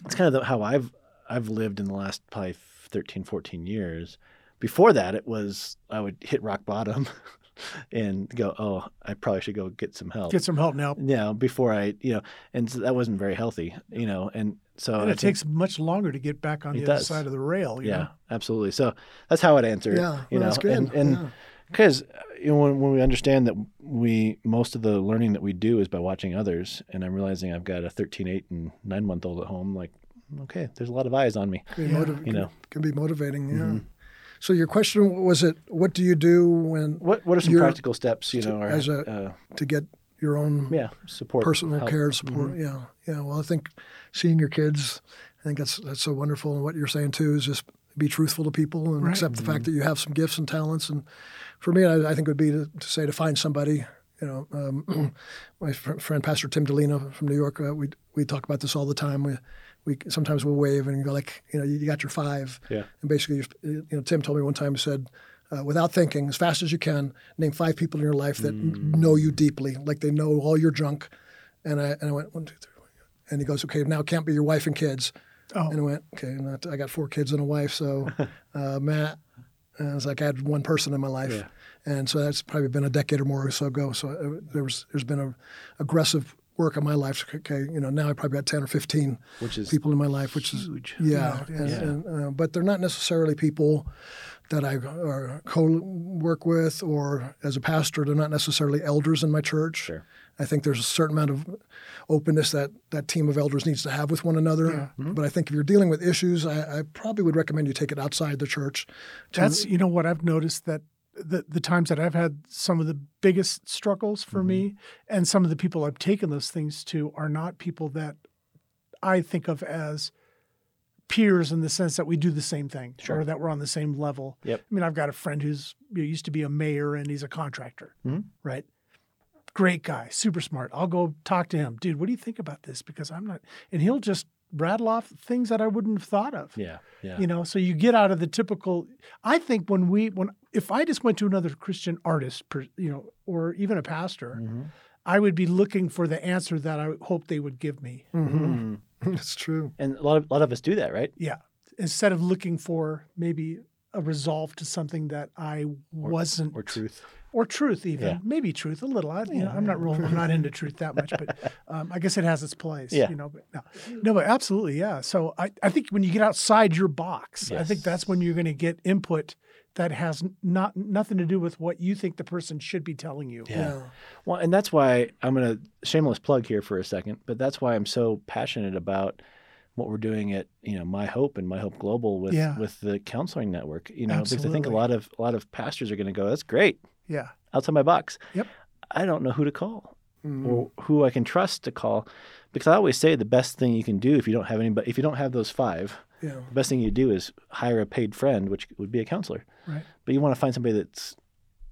it's 0.05 0.15
kind 0.15 0.27
of 0.27 0.33
the, 0.33 0.43
how 0.45 0.61
I've 0.61 0.91
I've 1.29 1.49
lived 1.49 1.79
in 1.79 1.85
the 1.87 1.93
last 1.93 2.21
probably 2.29 2.55
13, 2.89 3.23
14 3.23 3.65
years. 3.65 4.17
Before 4.59 4.93
that, 4.93 5.15
it 5.15 5.25
was 5.27 5.77
I 5.89 5.99
would 5.99 6.17
hit 6.21 6.41
rock 6.43 6.65
bottom, 6.65 7.07
and 7.91 8.29
go, 8.29 8.53
oh, 8.59 8.87
I 9.03 9.13
probably 9.13 9.41
should 9.41 9.55
go 9.55 9.69
get 9.69 9.95
some 9.95 10.09
help. 10.09 10.31
Get 10.31 10.43
some 10.43 10.57
help 10.57 10.75
now. 10.75 10.95
Yeah, 10.99 11.33
before 11.33 11.73
I, 11.73 11.93
you 12.01 12.13
know, 12.13 12.21
and 12.53 12.69
so 12.69 12.79
that 12.79 12.95
wasn't 12.95 13.17
very 13.19 13.35
healthy, 13.35 13.75
you 13.91 14.05
know, 14.05 14.29
and 14.33 14.57
so 14.77 14.93
And 14.99 15.03
it 15.11 15.19
think- 15.19 15.35
takes 15.35 15.45
much 15.45 15.79
longer 15.79 16.11
to 16.11 16.19
get 16.19 16.41
back 16.41 16.65
on 16.65 16.73
the 16.73 16.83
other 16.83 16.93
does. 16.95 17.07
side 17.07 17.25
of 17.25 17.31
the 17.31 17.39
rail. 17.39 17.81
You 17.81 17.89
yeah, 17.89 17.97
know? 17.97 18.07
absolutely. 18.31 18.71
So 18.71 18.93
that's 19.29 19.41
how 19.41 19.57
I'd 19.57 19.65
answer 19.65 19.93
it. 19.93 19.97
Yeah, 19.99 20.21
you 20.29 20.37
well, 20.37 20.39
know, 20.41 20.45
that's 20.47 20.57
good. 20.57 20.71
and 20.77 20.91
and 20.93 21.11
Yeah. 21.11 21.27
because 21.71 22.03
you 22.39 22.47
know 22.47 22.57
when, 22.57 22.79
when 22.81 22.91
we 22.91 23.01
understand 23.01 23.47
that 23.47 23.55
we 23.79 24.37
most 24.43 24.75
of 24.75 24.81
the 24.81 24.99
learning 24.99 25.33
that 25.33 25.41
we 25.41 25.53
do 25.53 25.79
is 25.79 25.87
by 25.87 25.99
watching 25.99 26.35
others, 26.35 26.81
and 26.89 27.03
I'm 27.05 27.13
realizing 27.13 27.53
I've 27.53 27.63
got 27.63 27.83
a 27.85 27.89
13, 27.89 28.27
8, 28.27 28.45
and 28.49 28.71
nine 28.83 29.05
month 29.05 29.25
old 29.25 29.39
at 29.39 29.47
home, 29.47 29.73
like 29.75 29.91
okay, 30.41 30.67
there's 30.75 30.89
a 30.89 30.93
lot 30.93 31.05
of 31.07 31.13
eyes 31.13 31.35
on 31.37 31.49
me. 31.49 31.63
Can 31.75 31.93
motiv- 31.93 32.27
You 32.27 32.33
know. 32.33 32.49
can 32.69 32.81
be 32.81 32.91
motivating. 32.91 33.47
Yeah. 33.47 33.55
Mm-hmm. 33.55 33.77
So 34.45 34.53
your 34.53 34.67
question 34.67 35.23
was 35.23 35.41
it? 35.41 35.57
What 35.69 35.93
do 35.93 36.03
you 36.03 36.13
do 36.15 36.47
when 36.47 36.99
What 36.99 37.25
what 37.25 37.37
are 37.37 37.41
some 37.41 37.57
practical 37.57 37.93
steps 37.95 38.31
you 38.33 38.41
know, 38.43 38.61
or, 38.61 38.67
as 38.67 38.87
a- 38.87 39.09
uh, 39.11 39.55
to 39.55 39.65
get 39.65 39.83
your 40.21 40.37
own 40.37 40.69
yeah 40.71 40.89
support 41.07 41.43
personal 41.43 41.79
help? 41.79 41.89
care 41.89 42.11
support? 42.11 42.51
Mm-hmm. 42.51 42.61
Yeah, 42.61 42.81
yeah. 43.07 43.21
Well, 43.21 43.39
I 43.39 43.41
think 43.41 43.69
seeing 44.11 44.37
your 44.37 44.49
kids, 44.49 45.01
I 45.39 45.43
think 45.43 45.57
that's 45.57 45.77
that's 45.77 46.01
so 46.03 46.13
wonderful. 46.13 46.53
And 46.53 46.63
what 46.63 46.75
you're 46.75 46.85
saying 46.97 47.11
too 47.11 47.33
is 47.35 47.45
just 47.45 47.63
be 47.97 48.07
truthful 48.07 48.43
to 48.43 48.51
people 48.51 48.93
and 48.93 49.03
Right. 49.03 49.09
accept 49.11 49.35
the 49.35 49.41
Mm-hmm. 49.41 49.51
fact 49.51 49.65
that 49.65 49.71
you 49.71 49.81
have 49.81 49.97
some 49.97 50.13
gifts 50.13 50.37
and 50.37 50.47
talents. 50.47 50.89
And 50.89 51.03
for 51.59 51.71
me, 51.73 51.83
I, 51.85 52.11
I 52.11 52.13
think 52.13 52.27
it 52.27 52.31
would 52.31 52.37
be 52.37 52.51
to, 52.51 52.69
to 52.79 52.87
say 52.87 53.05
to 53.07 53.11
find 53.11 53.37
somebody. 53.39 53.85
You 54.21 54.27
know, 54.27 54.47
um, 54.53 55.13
my 55.59 55.73
fr- 55.73 55.97
friend 55.99 56.23
Pastor 56.23 56.47
Tim 56.47 56.65
Dilena 56.67 57.11
from 57.13 57.27
New 57.29 57.35
York, 57.35 57.59
uh, 57.59 57.73
we 57.73 57.89
we 58.13 58.25
talk 58.25 58.43
about 58.45 58.59
this 58.59 58.75
all 58.75 58.85
the 58.85 58.93
time. 59.07 59.23
We 59.23 59.37
we 59.85 59.97
sometimes 60.09 60.43
we'll 60.43 60.55
wave 60.55 60.87
and 60.87 61.03
go 61.03 61.13
like, 61.13 61.43
you 61.53 61.59
know, 61.59 61.65
you, 61.65 61.77
you 61.77 61.85
got 61.85 62.03
your 62.03 62.09
five. 62.09 62.59
Yeah. 62.69 62.83
And 63.01 63.09
basically, 63.09 63.43
you 63.63 63.85
know, 63.91 64.01
Tim 64.01 64.21
told 64.21 64.37
me 64.37 64.43
one 64.43 64.53
time, 64.53 64.73
he 64.73 64.79
said, 64.79 65.09
uh, 65.51 65.63
without 65.63 65.91
thinking, 65.91 66.27
as 66.27 66.35
fast 66.35 66.63
as 66.63 66.71
you 66.71 66.79
can, 66.79 67.13
name 67.37 67.51
five 67.51 67.75
people 67.75 67.99
in 67.99 68.03
your 68.03 68.13
life 68.13 68.37
that 68.39 68.53
n- 68.53 68.91
know 68.97 69.15
you 69.15 69.31
deeply, 69.31 69.75
like 69.75 69.99
they 69.99 70.11
know 70.11 70.39
all 70.39 70.57
your 70.57 70.71
junk. 70.71 71.07
And 71.63 71.79
I, 71.79 71.95
and 72.01 72.09
I 72.09 72.11
went, 72.11 72.33
one, 72.33 72.45
two, 72.45 72.55
three. 72.59 72.71
And 73.29 73.39
he 73.39 73.45
goes, 73.45 73.63
okay, 73.65 73.83
now 73.83 73.99
it 73.99 74.07
can't 74.07 74.25
be 74.25 74.33
your 74.33 74.43
wife 74.43 74.65
and 74.67 74.75
kids. 74.75 75.13
Oh. 75.55 75.69
And 75.69 75.79
I 75.79 75.81
went, 75.81 76.03
okay, 76.15 76.35
not, 76.39 76.65
I 76.67 76.77
got 76.77 76.89
four 76.89 77.07
kids 77.07 77.31
and 77.31 77.39
a 77.39 77.43
wife. 77.43 77.71
So 77.71 78.09
uh, 78.55 78.79
Matt, 78.79 79.19
and 79.77 79.95
it's 79.95 80.05
like 80.05 80.21
I 80.21 80.25
had 80.25 80.41
one 80.41 80.63
person 80.63 80.93
in 80.93 81.01
my 81.01 81.07
life. 81.07 81.33
Yeah. 81.33 81.47
And 81.85 82.09
so 82.09 82.19
that's 82.19 82.41
probably 82.41 82.69
been 82.69 82.83
a 82.83 82.89
decade 82.89 83.21
or 83.21 83.25
more 83.25 83.45
or 83.45 83.51
so 83.51 83.67
ago. 83.67 83.91
So 83.91 84.09
uh, 84.09 84.41
there 84.51 84.63
was, 84.63 84.85
there's 84.91 85.03
been 85.03 85.19
a 85.19 85.35
aggressive 85.79 86.35
work 86.57 86.77
in 86.77 86.83
my 86.83 86.93
life. 86.95 87.25
Okay, 87.33 87.59
you 87.71 87.79
know, 87.79 87.89
now 87.89 88.09
I 88.09 88.13
probably 88.13 88.37
got 88.37 88.45
10 88.45 88.63
or 88.63 88.67
15 88.67 89.17
Which 89.39 89.57
is 89.57 89.69
people 89.69 89.91
in 89.91 89.97
my 89.97 90.07
life, 90.07 90.35
which 90.35 90.49
huge. 90.49 90.95
is 90.99 91.11
yeah, 91.11 91.43
Yeah, 91.49 91.55
and, 91.57 91.67
is. 91.67 91.73
and, 91.77 92.25
uh, 92.27 92.31
but 92.31 92.53
they're 92.53 92.63
not 92.63 92.79
necessarily 92.79 93.35
people 93.35 93.87
that 94.51 94.63
I 94.63 94.75
uh, 94.75 95.39
co-work 95.45 96.45
with, 96.45 96.83
or 96.83 97.35
as 97.43 97.57
a 97.57 97.61
pastor, 97.61 98.05
they're 98.05 98.13
not 98.15 98.29
necessarily 98.29 98.81
elders 98.83 99.23
in 99.23 99.31
my 99.31 99.41
church. 99.41 99.77
Sure. 99.77 100.05
I 100.37 100.45
think 100.45 100.63
there's 100.63 100.79
a 100.79 100.83
certain 100.83 101.17
amount 101.17 101.31
of 101.31 101.55
openness 102.09 102.51
that 102.51 102.69
that 102.91 103.07
team 103.07 103.27
of 103.29 103.37
elders 103.37 103.65
needs 103.65 103.81
to 103.83 103.89
have 103.89 104.11
with 104.11 104.23
one 104.23 104.37
another. 104.37 104.71
Yeah. 104.71 104.87
But 105.13 105.25
I 105.25 105.29
think 105.29 105.47
if 105.49 105.53
you're 105.55 105.63
dealing 105.63 105.89
with 105.89 106.05
issues, 106.05 106.45
I, 106.45 106.79
I 106.79 106.81
probably 106.93 107.23
would 107.23 107.35
recommend 107.35 107.67
you 107.67 107.73
take 107.73 107.91
it 107.91 107.97
outside 107.97 108.39
the 108.39 108.45
church. 108.45 108.85
to- 109.31 109.41
That's 109.41 109.65
you 109.65 109.77
know 109.77 109.87
what 109.87 110.05
I've 110.05 110.23
noticed 110.23 110.65
that 110.65 110.81
the 111.15 111.45
the 111.47 111.59
times 111.61 111.89
that 111.89 111.99
I've 111.99 112.13
had 112.13 112.39
some 112.47 112.79
of 112.79 112.87
the 112.87 112.99
biggest 113.21 113.67
struggles 113.69 114.23
for 114.23 114.39
Mm-hmm. 114.39 114.47
me, 114.47 114.75
and 115.07 115.27
some 115.27 115.43
of 115.43 115.49
the 115.49 115.55
people 115.55 115.83
I've 115.85 115.97
taken 115.99 116.29
those 116.29 116.51
things 116.51 116.83
to 116.85 117.11
are 117.15 117.29
not 117.29 117.57
people 117.57 117.89
that 117.89 118.15
I 119.01 119.21
think 119.21 119.47
of 119.47 119.63
as 119.63 120.11
peers 121.07 121.51
in 121.51 121.61
the 121.61 121.69
sense 121.69 121.95
that 121.97 122.05
we 122.07 122.17
do 122.17 122.31
the 122.31 122.41
same 122.41 122.67
thing 122.67 122.95
Sure. 122.99 123.19
or 123.19 123.25
that 123.25 123.39
we're 123.39 123.49
on 123.49 123.59
the 123.59 123.67
same 123.67 123.93
level. 123.93 124.37
Yep. 124.43 124.61
I 124.69 124.73
mean, 124.73 124.83
I've 124.83 124.95
got 124.95 125.07
a 125.07 125.13
friend 125.13 125.41
who's 125.43 125.75
you 125.91 125.97
know, 126.01 126.03
used 126.07 126.25
to 126.25 126.31
be 126.31 126.41
a 126.41 126.49
mayor 126.49 126.95
and 126.95 127.07
he's 127.09 127.21
a 127.23 127.27
contractor, 127.27 127.95
Mhm. 128.05 128.23
right? 128.43 128.65
Great 129.53 129.83
guy, 129.83 130.07
super 130.09 130.41
smart. 130.41 130.71
I'll 130.73 130.87
go 130.87 131.13
talk 131.23 131.47
to 131.49 131.57
him, 131.57 131.77
dude. 131.79 131.97
What 131.97 132.07
do 132.07 132.11
you 132.11 132.17
think 132.17 132.39
about 132.39 132.63
this? 132.63 132.81
Because 132.81 133.11
I'm 133.11 133.25
not, 133.25 133.41
and 133.71 133.81
he'll 133.81 133.99
just 133.99 134.25
rattle 134.53 134.87
off 134.87 135.07
things 135.07 135.49
that 135.49 135.61
I 135.61 135.67
wouldn't 135.67 135.99
have 135.99 136.07
thought 136.07 136.33
of 136.33 136.55
yeah 136.57 136.77
yeah 137.03 137.19
you 137.19 137.27
know 137.27 137.43
so 137.43 137.59
you 137.59 137.73
get 137.73 137.93
out 137.95 138.09
of 138.11 138.19
the 138.19 138.27
typical 138.27 138.87
i 139.23 139.37
think 139.37 139.69
when 139.69 139.87
we 139.89 140.09
when 140.09 140.29
if 140.53 140.71
i 140.71 140.85
just 140.85 141.03
went 141.03 141.17
to 141.17 141.25
another 141.25 141.49
christian 141.49 141.97
artist 142.05 142.47
per, 142.49 142.65
you 142.77 142.89
know 142.89 143.11
or 143.25 143.53
even 143.53 143.77
a 143.77 143.83
pastor 143.83 144.39
Mhm. 144.41 144.71
i 145.05 145.19
would 145.19 145.35
be 145.35 145.45
looking 145.45 145.89
for 145.89 146.07
the 146.07 146.23
answer 146.25 146.57
that 146.59 146.79
i 146.79 146.87
hope 147.01 147.27
they 147.27 147.39
would 147.39 147.59
give 147.59 147.81
me 147.81 148.05
Mhm. 148.13 148.29
Mhm. 148.29 148.79
That's 149.15 149.35
true. 149.35 149.73
and 149.77 149.97
a 149.97 150.01
lot 150.01 150.17
of 150.17 150.25
a 150.29 150.33
lot 150.33 150.41
of 150.41 150.51
us 150.51 150.61
do 150.61 150.75
that 150.75 150.93
right 150.93 151.11
yeah 151.17 151.37
instead 151.77 152.11
of 152.13 152.21
looking 152.21 152.57
for 152.57 153.05
maybe 153.17 153.59
a 153.93 154.01
resolve 154.01 154.55
to 154.55 154.65
something 154.65 155.09
that 155.09 155.29
i 155.37 155.65
wasn't 155.91 156.55
or 156.55 156.63
truth 156.63 157.01
or 157.35 157.45
truth 157.45 157.85
even 157.85 158.07
Yeah. 158.07 158.17
maybe 158.23 158.53
truth 158.53 158.81
a 158.81 158.85
little 158.85 159.11
I, 159.11 159.23
you 159.23 159.43
know, 159.43 159.51
i'm 159.55 159.65
not 159.65 159.81
real 159.81 159.93
i'm 159.93 160.15
not 160.15 160.29
into 160.31 160.49
truth 160.49 160.77
that 160.77 160.95
much 160.95 161.11
but 161.21 161.37
um, 161.67 161.91
i 161.93 161.99
guess 161.99 162.17
it 162.17 162.23
has 162.23 162.41
its 162.43 162.53
place 162.53 162.93
Yeah. 162.93 163.09
you 163.09 163.15
know 163.15 163.29
but 163.29 163.43
no 163.53 163.61
no 164.03 164.13
but 164.13 164.25
absolutely 164.25 164.79
yeah 164.79 165.01
so 165.01 165.33
i, 165.37 165.51
I 165.61 165.69
think 165.69 165.89
when 165.89 166.01
you 166.03 166.11
get 166.11 166.21
outside 166.21 166.75
your 166.77 166.87
box 166.87 167.51
i 167.51 167.63
think 167.63 167.83
that's 167.83 168.07
when 168.07 168.21
you're 168.21 168.33
going 168.33 168.45
to 168.45 168.53
get 168.53 168.79
input 168.83 169.35
that 169.75 169.91
has 169.91 170.23
not 170.41 170.77
nothing 170.77 171.17
to 171.17 171.25
do 171.25 171.37
with 171.37 171.59
what 171.59 171.81
you 171.81 171.93
think 171.95 172.15
the 172.15 172.23
person 172.23 172.59
should 172.59 172.83
be 172.85 172.95
telling 172.95 173.29
you 173.29 173.43
Yeah. 173.49 173.81
Well, 174.25 174.37
and 174.37 174.53
that's 174.53 174.71
why 174.71 175.09
I'm 175.21 175.33
going 175.35 175.57
to 175.57 175.61
shameless 175.89 176.17
plug 176.19 176.45
here 176.47 176.61
for 176.61 176.79
a 176.79 176.83
second, 176.85 177.17
but 177.25 177.37
that's 177.37 177.59
why 177.59 177.75
I'm 177.75 177.85
so 177.85 178.21
passionate 178.25 178.75
about 178.77 179.21
what 179.75 179.89
we're 179.89 179.97
doing 179.97 180.31
at 180.31 180.47
you 180.63 180.77
know 180.79 180.85
My 180.85 181.05
Hope 181.05 181.37
and 181.37 181.45
My 181.45 181.59
Hope 181.59 181.77
Global 181.77 182.21
with 182.21 182.33
Yeah. 182.33 182.57
with 182.57 182.79
the 182.79 182.99
counseling 182.99 183.51
network. 183.51 183.91
You 183.93 184.07
know, 184.07 184.23
because 184.23 184.45
I 184.45 184.49
think 184.49 184.65
a 184.65 184.69
lot 184.69 184.91
of 184.91 185.09
a 185.19 185.21
lot 185.21 185.35
of 185.35 185.51
pastors 185.51 185.91
are 185.91 185.97
going 185.97 186.07
to 186.07 186.13
go, 186.21 186.29
"That's 186.29 186.43
great, 186.43 186.79
yeah 187.07 187.29
outside 187.53 187.73
my 187.73 187.83
box." 187.83 188.17
Yep. 188.33 188.47
I 188.91 189.05
don't 189.05 189.23
know 189.23 189.31
who 189.31 189.43
to 189.45 189.51
call 189.51 189.97
Mhm. 190.25 190.45
or 190.47 190.71
who 190.81 191.03
I 191.03 191.09
can 191.09 191.23
trust 191.23 191.63
to 191.65 191.71
call, 191.71 192.07
because 192.51 192.67
I 192.67 192.75
always 192.75 192.97
say 192.97 193.15
the 193.15 193.25
best 193.25 193.57
thing 193.57 193.73
you 193.73 193.83
can 193.83 193.99
do 193.99 194.15
if 194.15 194.27
you 194.27 194.33
don't 194.33 194.45
have 194.45 194.59
anybody, 194.59 194.89
if 194.89 194.97
you 194.97 195.03
don't 195.03 195.17
have 195.17 195.31
those 195.33 195.51
five, 195.51 195.97
Yeah. 196.21 196.35
the 196.47 196.53
best 196.53 196.69
thing 196.69 196.79
you 196.79 196.91
do 196.91 197.11
is 197.11 197.31
hire 197.49 197.79
a 197.81 197.85
paid 197.85 198.15
friend, 198.15 198.49
which 198.49 198.67
would 198.77 198.91
be 198.91 198.99
a 198.99 199.05
counselor. 199.05 199.43
right 199.67 199.83
But 200.05 200.13
you 200.13 200.21
want 200.21 200.33
to 200.35 200.39
find 200.39 200.53
somebody 200.53 200.73
that's 200.75 201.15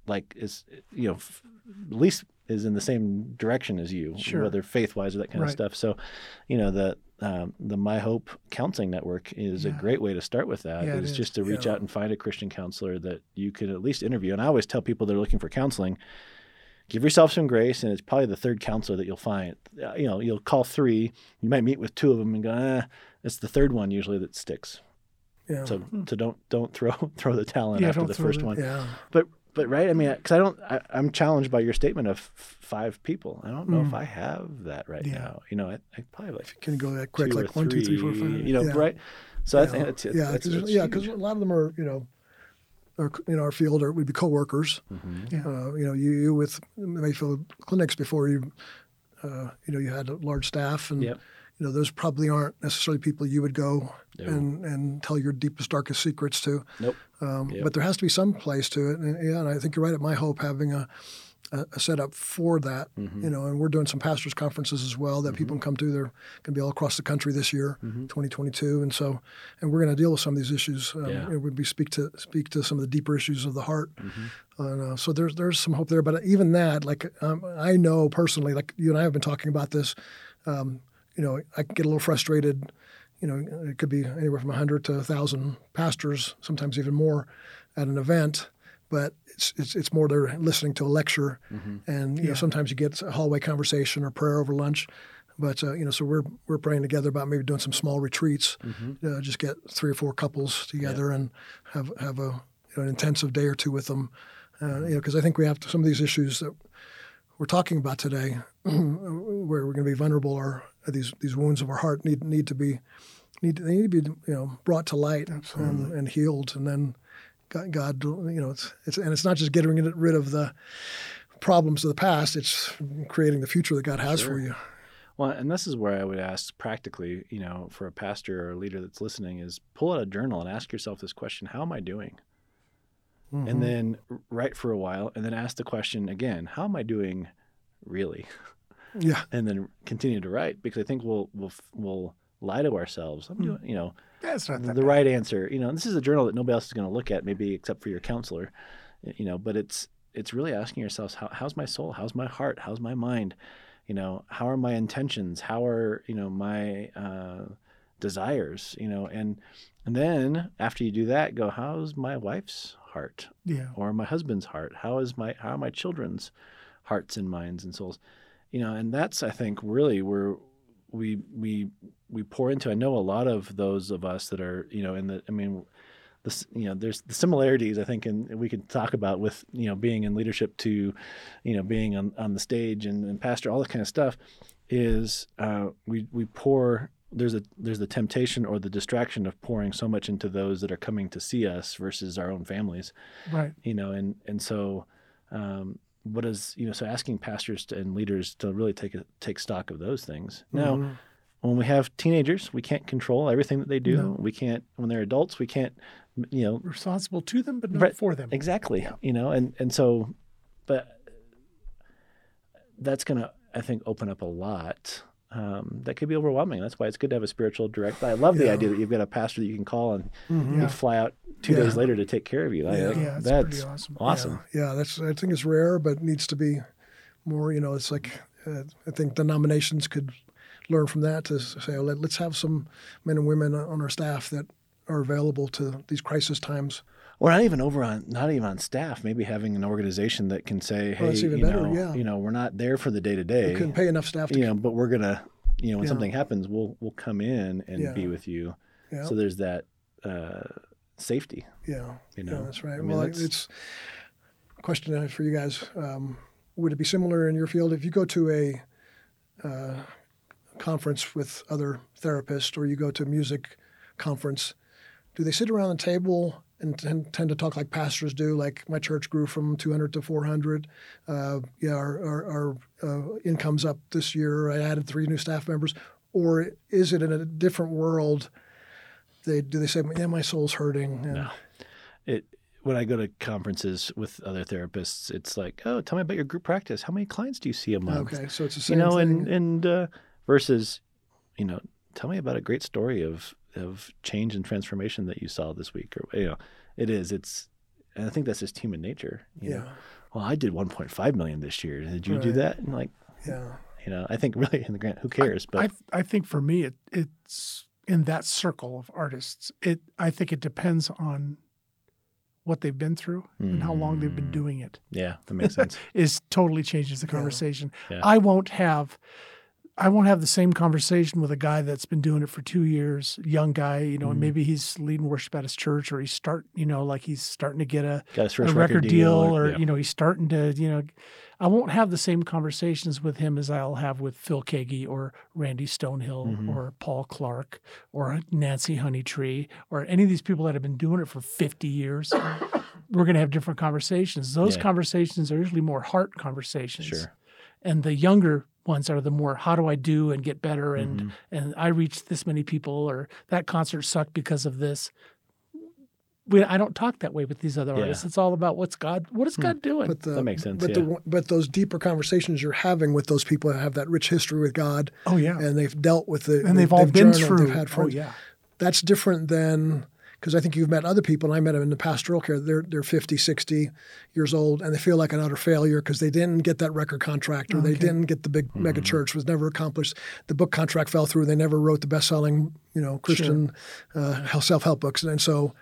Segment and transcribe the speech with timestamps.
[0.06, 1.42] like is you know f-
[1.90, 4.42] at least is in the same direction as you, Sure.
[4.42, 5.48] whether faith wise or that kind Right.
[5.48, 5.74] of stuff.
[5.74, 5.96] So,
[6.46, 10.46] you know the um, the My Hope Counseling Network is a great way to start
[10.48, 10.84] with that.
[10.84, 11.16] Yeah, it is is.
[11.16, 11.72] just to reach Yeah.
[11.72, 14.32] out and find a Christian counselor that you could at least interview.
[14.32, 15.96] And I always tell people that are looking for counseling.
[16.90, 19.56] Give yourself some grace, and it's probably the third counselor that you'll find.
[19.82, 21.12] Uh, You know, you'll call three.
[21.40, 22.82] You might meet with two of them and go, eh,
[23.22, 24.80] it's the third one usually that sticks.
[25.48, 25.64] Yeah.
[25.64, 28.58] So, so don't don't throw throw the towel Yeah, after the first the- one.
[28.58, 28.86] yeah.
[29.12, 32.18] But but right, I mean, because I don't, I, I'm challenged by your statement of
[32.18, 33.40] f- five people.
[33.44, 35.12] I don't know if I have that right Mm.
[35.12, 35.18] Yeah.
[35.18, 35.40] now.
[35.50, 37.96] You know, I, I probably like Can you go that quick, like one, two, three,
[37.98, 38.46] four, five?
[38.46, 38.72] You know, yeah.
[38.74, 38.96] right?
[39.44, 41.14] So I think it's, it's yeah, it's, because it's yeah, 'cause huge.
[41.14, 42.06] a lot of them are you know,
[42.98, 44.80] are in our field or we'd be coworkers.
[44.92, 45.32] Mhm.
[45.32, 48.52] yeah Uh, you know, you, you with Mayfield clinics before you,
[49.22, 51.18] uh, you know, you had a large staff, and Yep.
[51.58, 54.24] You know, those probably aren't necessarily people you would go No.
[54.26, 56.64] and and tell your deepest, darkest secrets to.
[56.80, 56.96] Nope.
[57.20, 57.62] Um, Yep.
[57.64, 59.84] But there has to be some place to it, and yeah, and I think you're
[59.84, 59.94] right.
[59.94, 60.88] At my hope, having a
[61.52, 63.22] a, a setup for that, Mm-hmm.
[63.24, 65.92] you know, and we're doing some pastors conferences as well that people can come to.
[65.92, 66.10] They're
[66.42, 68.06] going to be all across the country this year, Mm-hmm.
[68.06, 69.20] 2022, and so,
[69.60, 70.92] and we're going to deal with some of these issues.
[70.96, 71.30] Um, Yeah.
[71.34, 73.90] It would be speak to speak to some of the deeper issues of the heart.
[73.96, 74.62] Mm-hmm.
[74.66, 78.08] And, uh, so there's there's some hope there, but even that, like um, I know
[78.08, 79.94] personally, like you and I have been talking about this.
[80.46, 80.80] Um,
[81.16, 82.72] you know, I can get a little frustrated.
[83.20, 87.26] You know, it could be anywhere from 100 to 1,000 pastors, sometimes even more,
[87.76, 88.50] at an event.
[88.90, 91.38] But it's it's, it's more they're listening to a lecture,
[91.86, 94.86] and you know sometimes you get a hallway conversation or prayer over lunch.
[95.38, 98.56] But uh, you know, so we're we're praying together about maybe doing some small retreats.
[99.02, 101.30] Uh, just get three or four couples together and
[101.72, 102.22] have have a
[102.76, 104.10] you know, an intensive day or two with them,
[104.62, 106.54] Uh, you know, because I think we have to, some of these issues that
[107.38, 111.70] we're talking about today, where we're going to be vulnerable, or these these wounds of
[111.70, 112.80] our heart need need to be
[113.42, 115.44] need they need to be you know brought to light and,
[115.92, 116.94] and, healed, and then
[117.48, 120.52] God, God, you know, it's it's and it's not just getting rid of the
[121.40, 122.72] problems of the past; it's
[123.08, 124.30] creating the future that God has sure.
[124.30, 124.54] for you.
[125.16, 128.52] Well, and this is where I would ask practically, you know, for a pastor or
[128.52, 131.62] a leader that's listening, is pull out a journal and ask yourself this question: How
[131.62, 132.18] am I doing?
[133.32, 133.48] Mm-hmm.
[133.48, 133.98] And then
[134.30, 137.28] write for a while, and then ask the question again: How am I doing,
[137.84, 138.26] really?
[138.98, 139.22] Yeah.
[139.32, 143.28] and then continue to write because I think we'll we'll we'll lie to ourselves.
[143.30, 144.84] I'm doing, you know, That's not the bad.
[144.84, 145.48] right answer.
[145.50, 147.24] You know, and this is a journal that nobody else is going to look at,
[147.24, 148.52] maybe except for your counselor.
[149.02, 151.92] You know, but it's it's really asking yourselves, how, how's my soul?
[151.92, 152.58] How's my heart?
[152.60, 153.34] How's my mind?
[153.86, 155.40] You know, how are my intentions?
[155.40, 157.46] How are you know my uh,
[158.00, 158.76] desires?
[158.78, 159.40] You know, and
[159.86, 163.28] and then after you do that, go, how's my wife's heart?
[163.44, 163.68] Yeah.
[163.76, 164.74] Or my husband's heart?
[164.76, 166.30] How is my how are my children's
[166.84, 167.98] hearts and minds and souls?
[168.54, 170.36] You know, and that's I think really where
[170.92, 171.70] we we
[172.08, 172.70] we pour into.
[172.70, 175.24] I know a lot of those of us that are you know in the.
[175.28, 175.66] I mean,
[176.22, 179.66] this you know there's the similarities I think and we could talk about with you
[179.66, 180.94] know being in leadership to
[181.42, 184.16] you know being on, on the stage and, and pastor all that kind of stuff
[184.70, 189.72] is uh, we we pour there's a there's the temptation or the distraction of pouring
[189.72, 192.92] so much into those that are coming to see us versus our own families
[193.32, 194.86] right you know and and so
[195.32, 199.04] um, what is you know so asking pastors to, and leaders to really take a,
[199.20, 200.92] take stock of those things now mm-hmm.
[201.40, 204.16] when we have teenagers we can't control everything that they do no.
[204.18, 205.72] we can't when they're adults we can't
[206.30, 208.92] you know responsible to them but not right, for them exactly yeah.
[209.00, 210.14] you know and and so
[210.66, 211.00] but
[212.78, 215.02] that's going to i think open up a lot
[215.34, 216.60] um, that could be overwhelming.
[216.60, 218.06] That's why it's good to have a spiritual director.
[218.06, 218.52] I love the yeah.
[218.52, 220.60] idea that you've got a pastor that you can call and mm-hmm.
[220.60, 220.68] yeah.
[220.68, 221.64] fly out two yeah.
[221.64, 222.64] days later to take care of you.
[222.64, 223.96] Yeah, I, that's, that's awesome.
[223.98, 224.40] Awesome.
[224.54, 224.74] Yeah.
[224.74, 226.60] that's I think it's rare, but needs to be
[227.24, 227.52] more.
[227.52, 228.10] You know, it's like
[228.46, 230.12] uh, I think denominations could
[230.68, 232.66] learn from that to say, oh, let, us have some
[233.04, 234.46] men and women on our staff that
[234.88, 236.82] are available to these crisis times.
[237.20, 239.04] Or not even over on, not even on staff.
[239.04, 241.94] Maybe having an organization that can say, "Hey, you better, know, yeah.
[241.94, 243.52] you know, we're not there for the day to day.
[243.52, 245.22] We couldn't pay enough staff, to you know, but we're gonna,
[245.58, 245.88] you know, when yeah.
[245.88, 247.92] something happens, we'll we'll come in and yeah.
[247.92, 248.56] be with you.
[248.90, 249.04] Yeah.
[249.04, 249.64] So there's that
[250.04, 250.42] uh,
[250.96, 251.46] safety.
[251.66, 252.74] Yeah, you know, that's right.
[252.74, 253.20] I mean, well, that's...
[253.20, 253.48] it's
[254.58, 255.64] a question for you guys.
[255.76, 256.18] Um,
[256.56, 258.62] would it be similar in your field if you go to a
[259.46, 259.76] uh,
[260.58, 263.56] conference with other therapists, or you go to a music
[263.98, 264.54] conference?
[265.14, 268.36] Do they sit around the table and tend, tend, to talk like pastors do.
[268.36, 270.66] Like my church grew from 200 to 400.
[271.06, 274.50] Uh, yeah, our, our, our uh, income's up this year.
[274.50, 275.74] I added three new staff members.
[276.12, 278.30] Or is it in a different world?
[279.24, 281.30] They do they say, "Yeah, my soul's hurting." And, no,
[282.06, 282.24] it.
[282.62, 286.24] When I go to conferences with other therapists, it's like, "Oh, tell me about your
[286.24, 286.82] group practice.
[286.82, 288.78] How many clients do you see a month?" Okay, so it's the same.
[288.78, 289.10] You know, thing.
[289.10, 289.86] and and uh,
[290.26, 290.80] versus,
[291.36, 291.60] you know,
[291.94, 295.74] tell me about a great story of of change and transformation that you saw this
[295.74, 296.36] week or you know
[296.76, 297.48] it is it's
[297.96, 299.68] and i think that's just human nature yeah know?
[300.14, 302.22] well i did 1.5 million this year did you right.
[302.22, 302.90] do that and like
[303.26, 303.44] yeah
[303.84, 306.40] you know i think really in the grant who cares but I, I think for
[306.40, 311.38] me it, it's in that circle of artists it i think it depends on
[312.44, 313.48] what they've been through mm.
[313.48, 314.32] and how long they've been mm.
[314.32, 317.96] doing it yeah that makes sense is totally changes the conversation yeah.
[317.96, 318.02] Yeah.
[318.04, 318.98] i won't have
[319.76, 322.62] I won't have the same conversation with a guy that's been doing it for two
[322.62, 324.12] years, young guy, you know, mm-hmm.
[324.12, 327.22] and maybe he's leading worship at his church or he's start, you know, like he's
[327.22, 329.56] starting to get a, a record, record, deal, or, yeah.
[329.56, 330.82] you know, he's starting to, you know,
[331.40, 335.12] I won't have the same conversations with him as I'll have with Phil Keaggy or
[335.34, 336.50] Randy Stonehill mm-hmm.
[336.50, 337.60] or Paul Clark
[337.92, 341.66] or Nancy Honeytree or any of these people that have been doing it for 50
[341.66, 342.12] years.
[342.90, 344.34] We're going to have different conversations.
[344.34, 344.62] Those yeah.
[344.62, 346.86] conversations are usually more heart conversations.
[346.86, 347.12] Sure.
[347.64, 351.00] And the younger ones are the more how do I do and get better and
[351.00, 351.08] mm-hmm.
[351.30, 354.90] and I reached this many people or that concert sucked because of this.
[356.26, 358.02] We, I don't talk that way with these other artists.
[358.02, 359.06] It's all about what's God.
[359.10, 359.42] What is hmm.
[359.42, 359.88] God doing?
[359.88, 360.58] But the, that makes sense.
[360.58, 360.82] But yeah.
[360.82, 364.40] the, but those deeper conversations you're having with those people that have that rich history
[364.40, 364.90] with God.
[365.06, 366.46] Oh yeah, and they've dealt with it.
[366.46, 367.48] And they've, they've all been through.
[367.48, 367.94] They've had friends.
[367.94, 368.12] Oh yeah,
[368.56, 369.84] that's different than
[370.24, 372.40] because I think you've met other people, and I met them in the pastoral care.
[372.40, 373.68] They're they're 50, 60
[374.14, 377.00] years old, and they feel like an utter failure because they didn't get that record
[377.00, 377.68] contract, or okay.
[377.68, 378.62] they didn't get the big mm-hmm.
[378.62, 379.98] mega church was never accomplished.
[380.28, 381.26] The book contract fell through.
[381.26, 383.52] They never wrote the best selling, you know, Christian
[383.92, 384.02] sure.
[384.02, 385.52] uh, self help books, and so.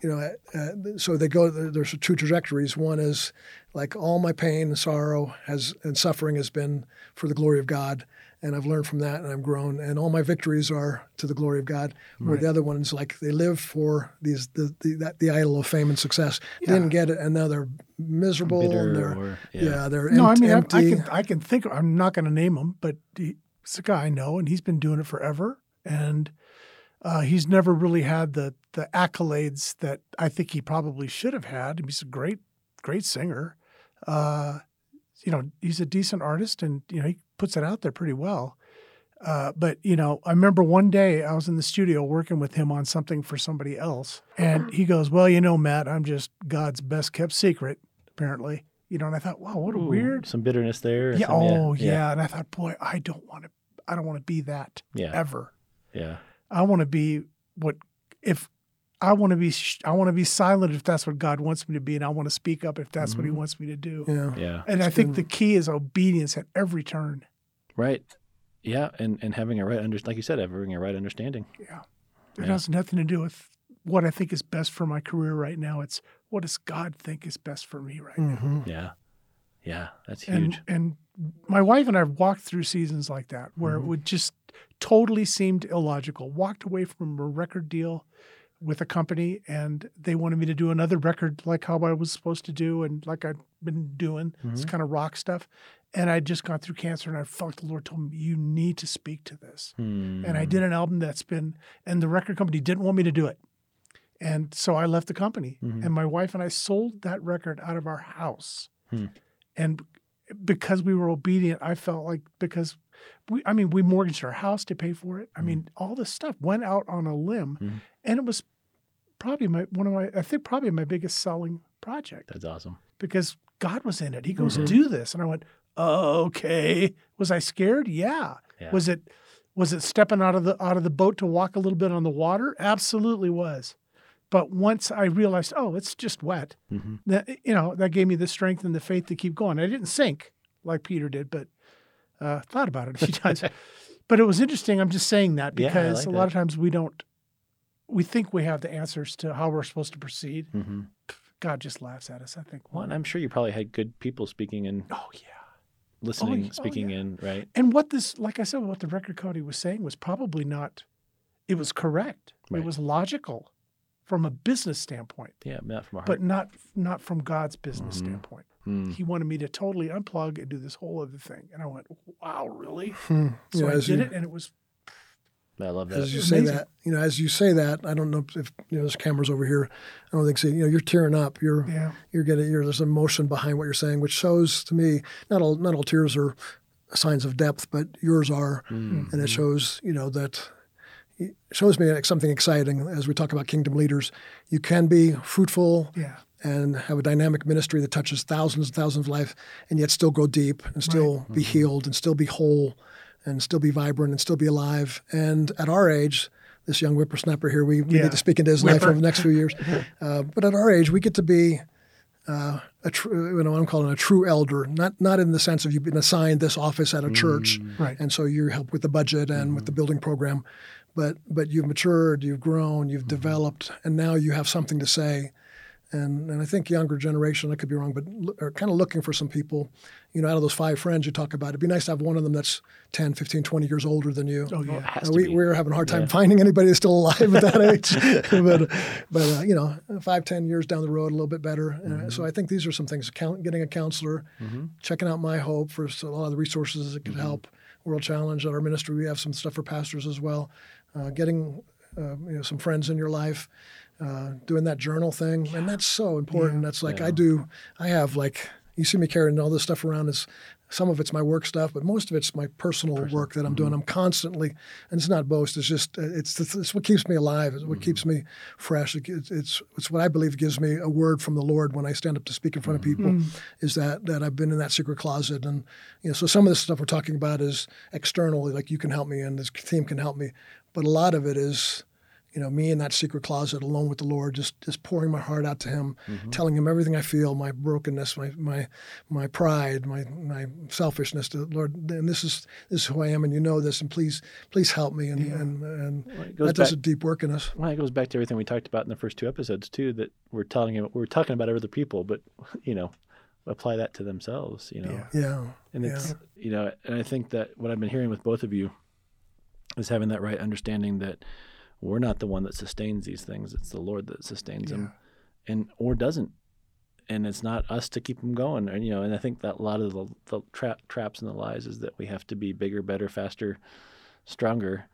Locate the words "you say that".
177.20-177.86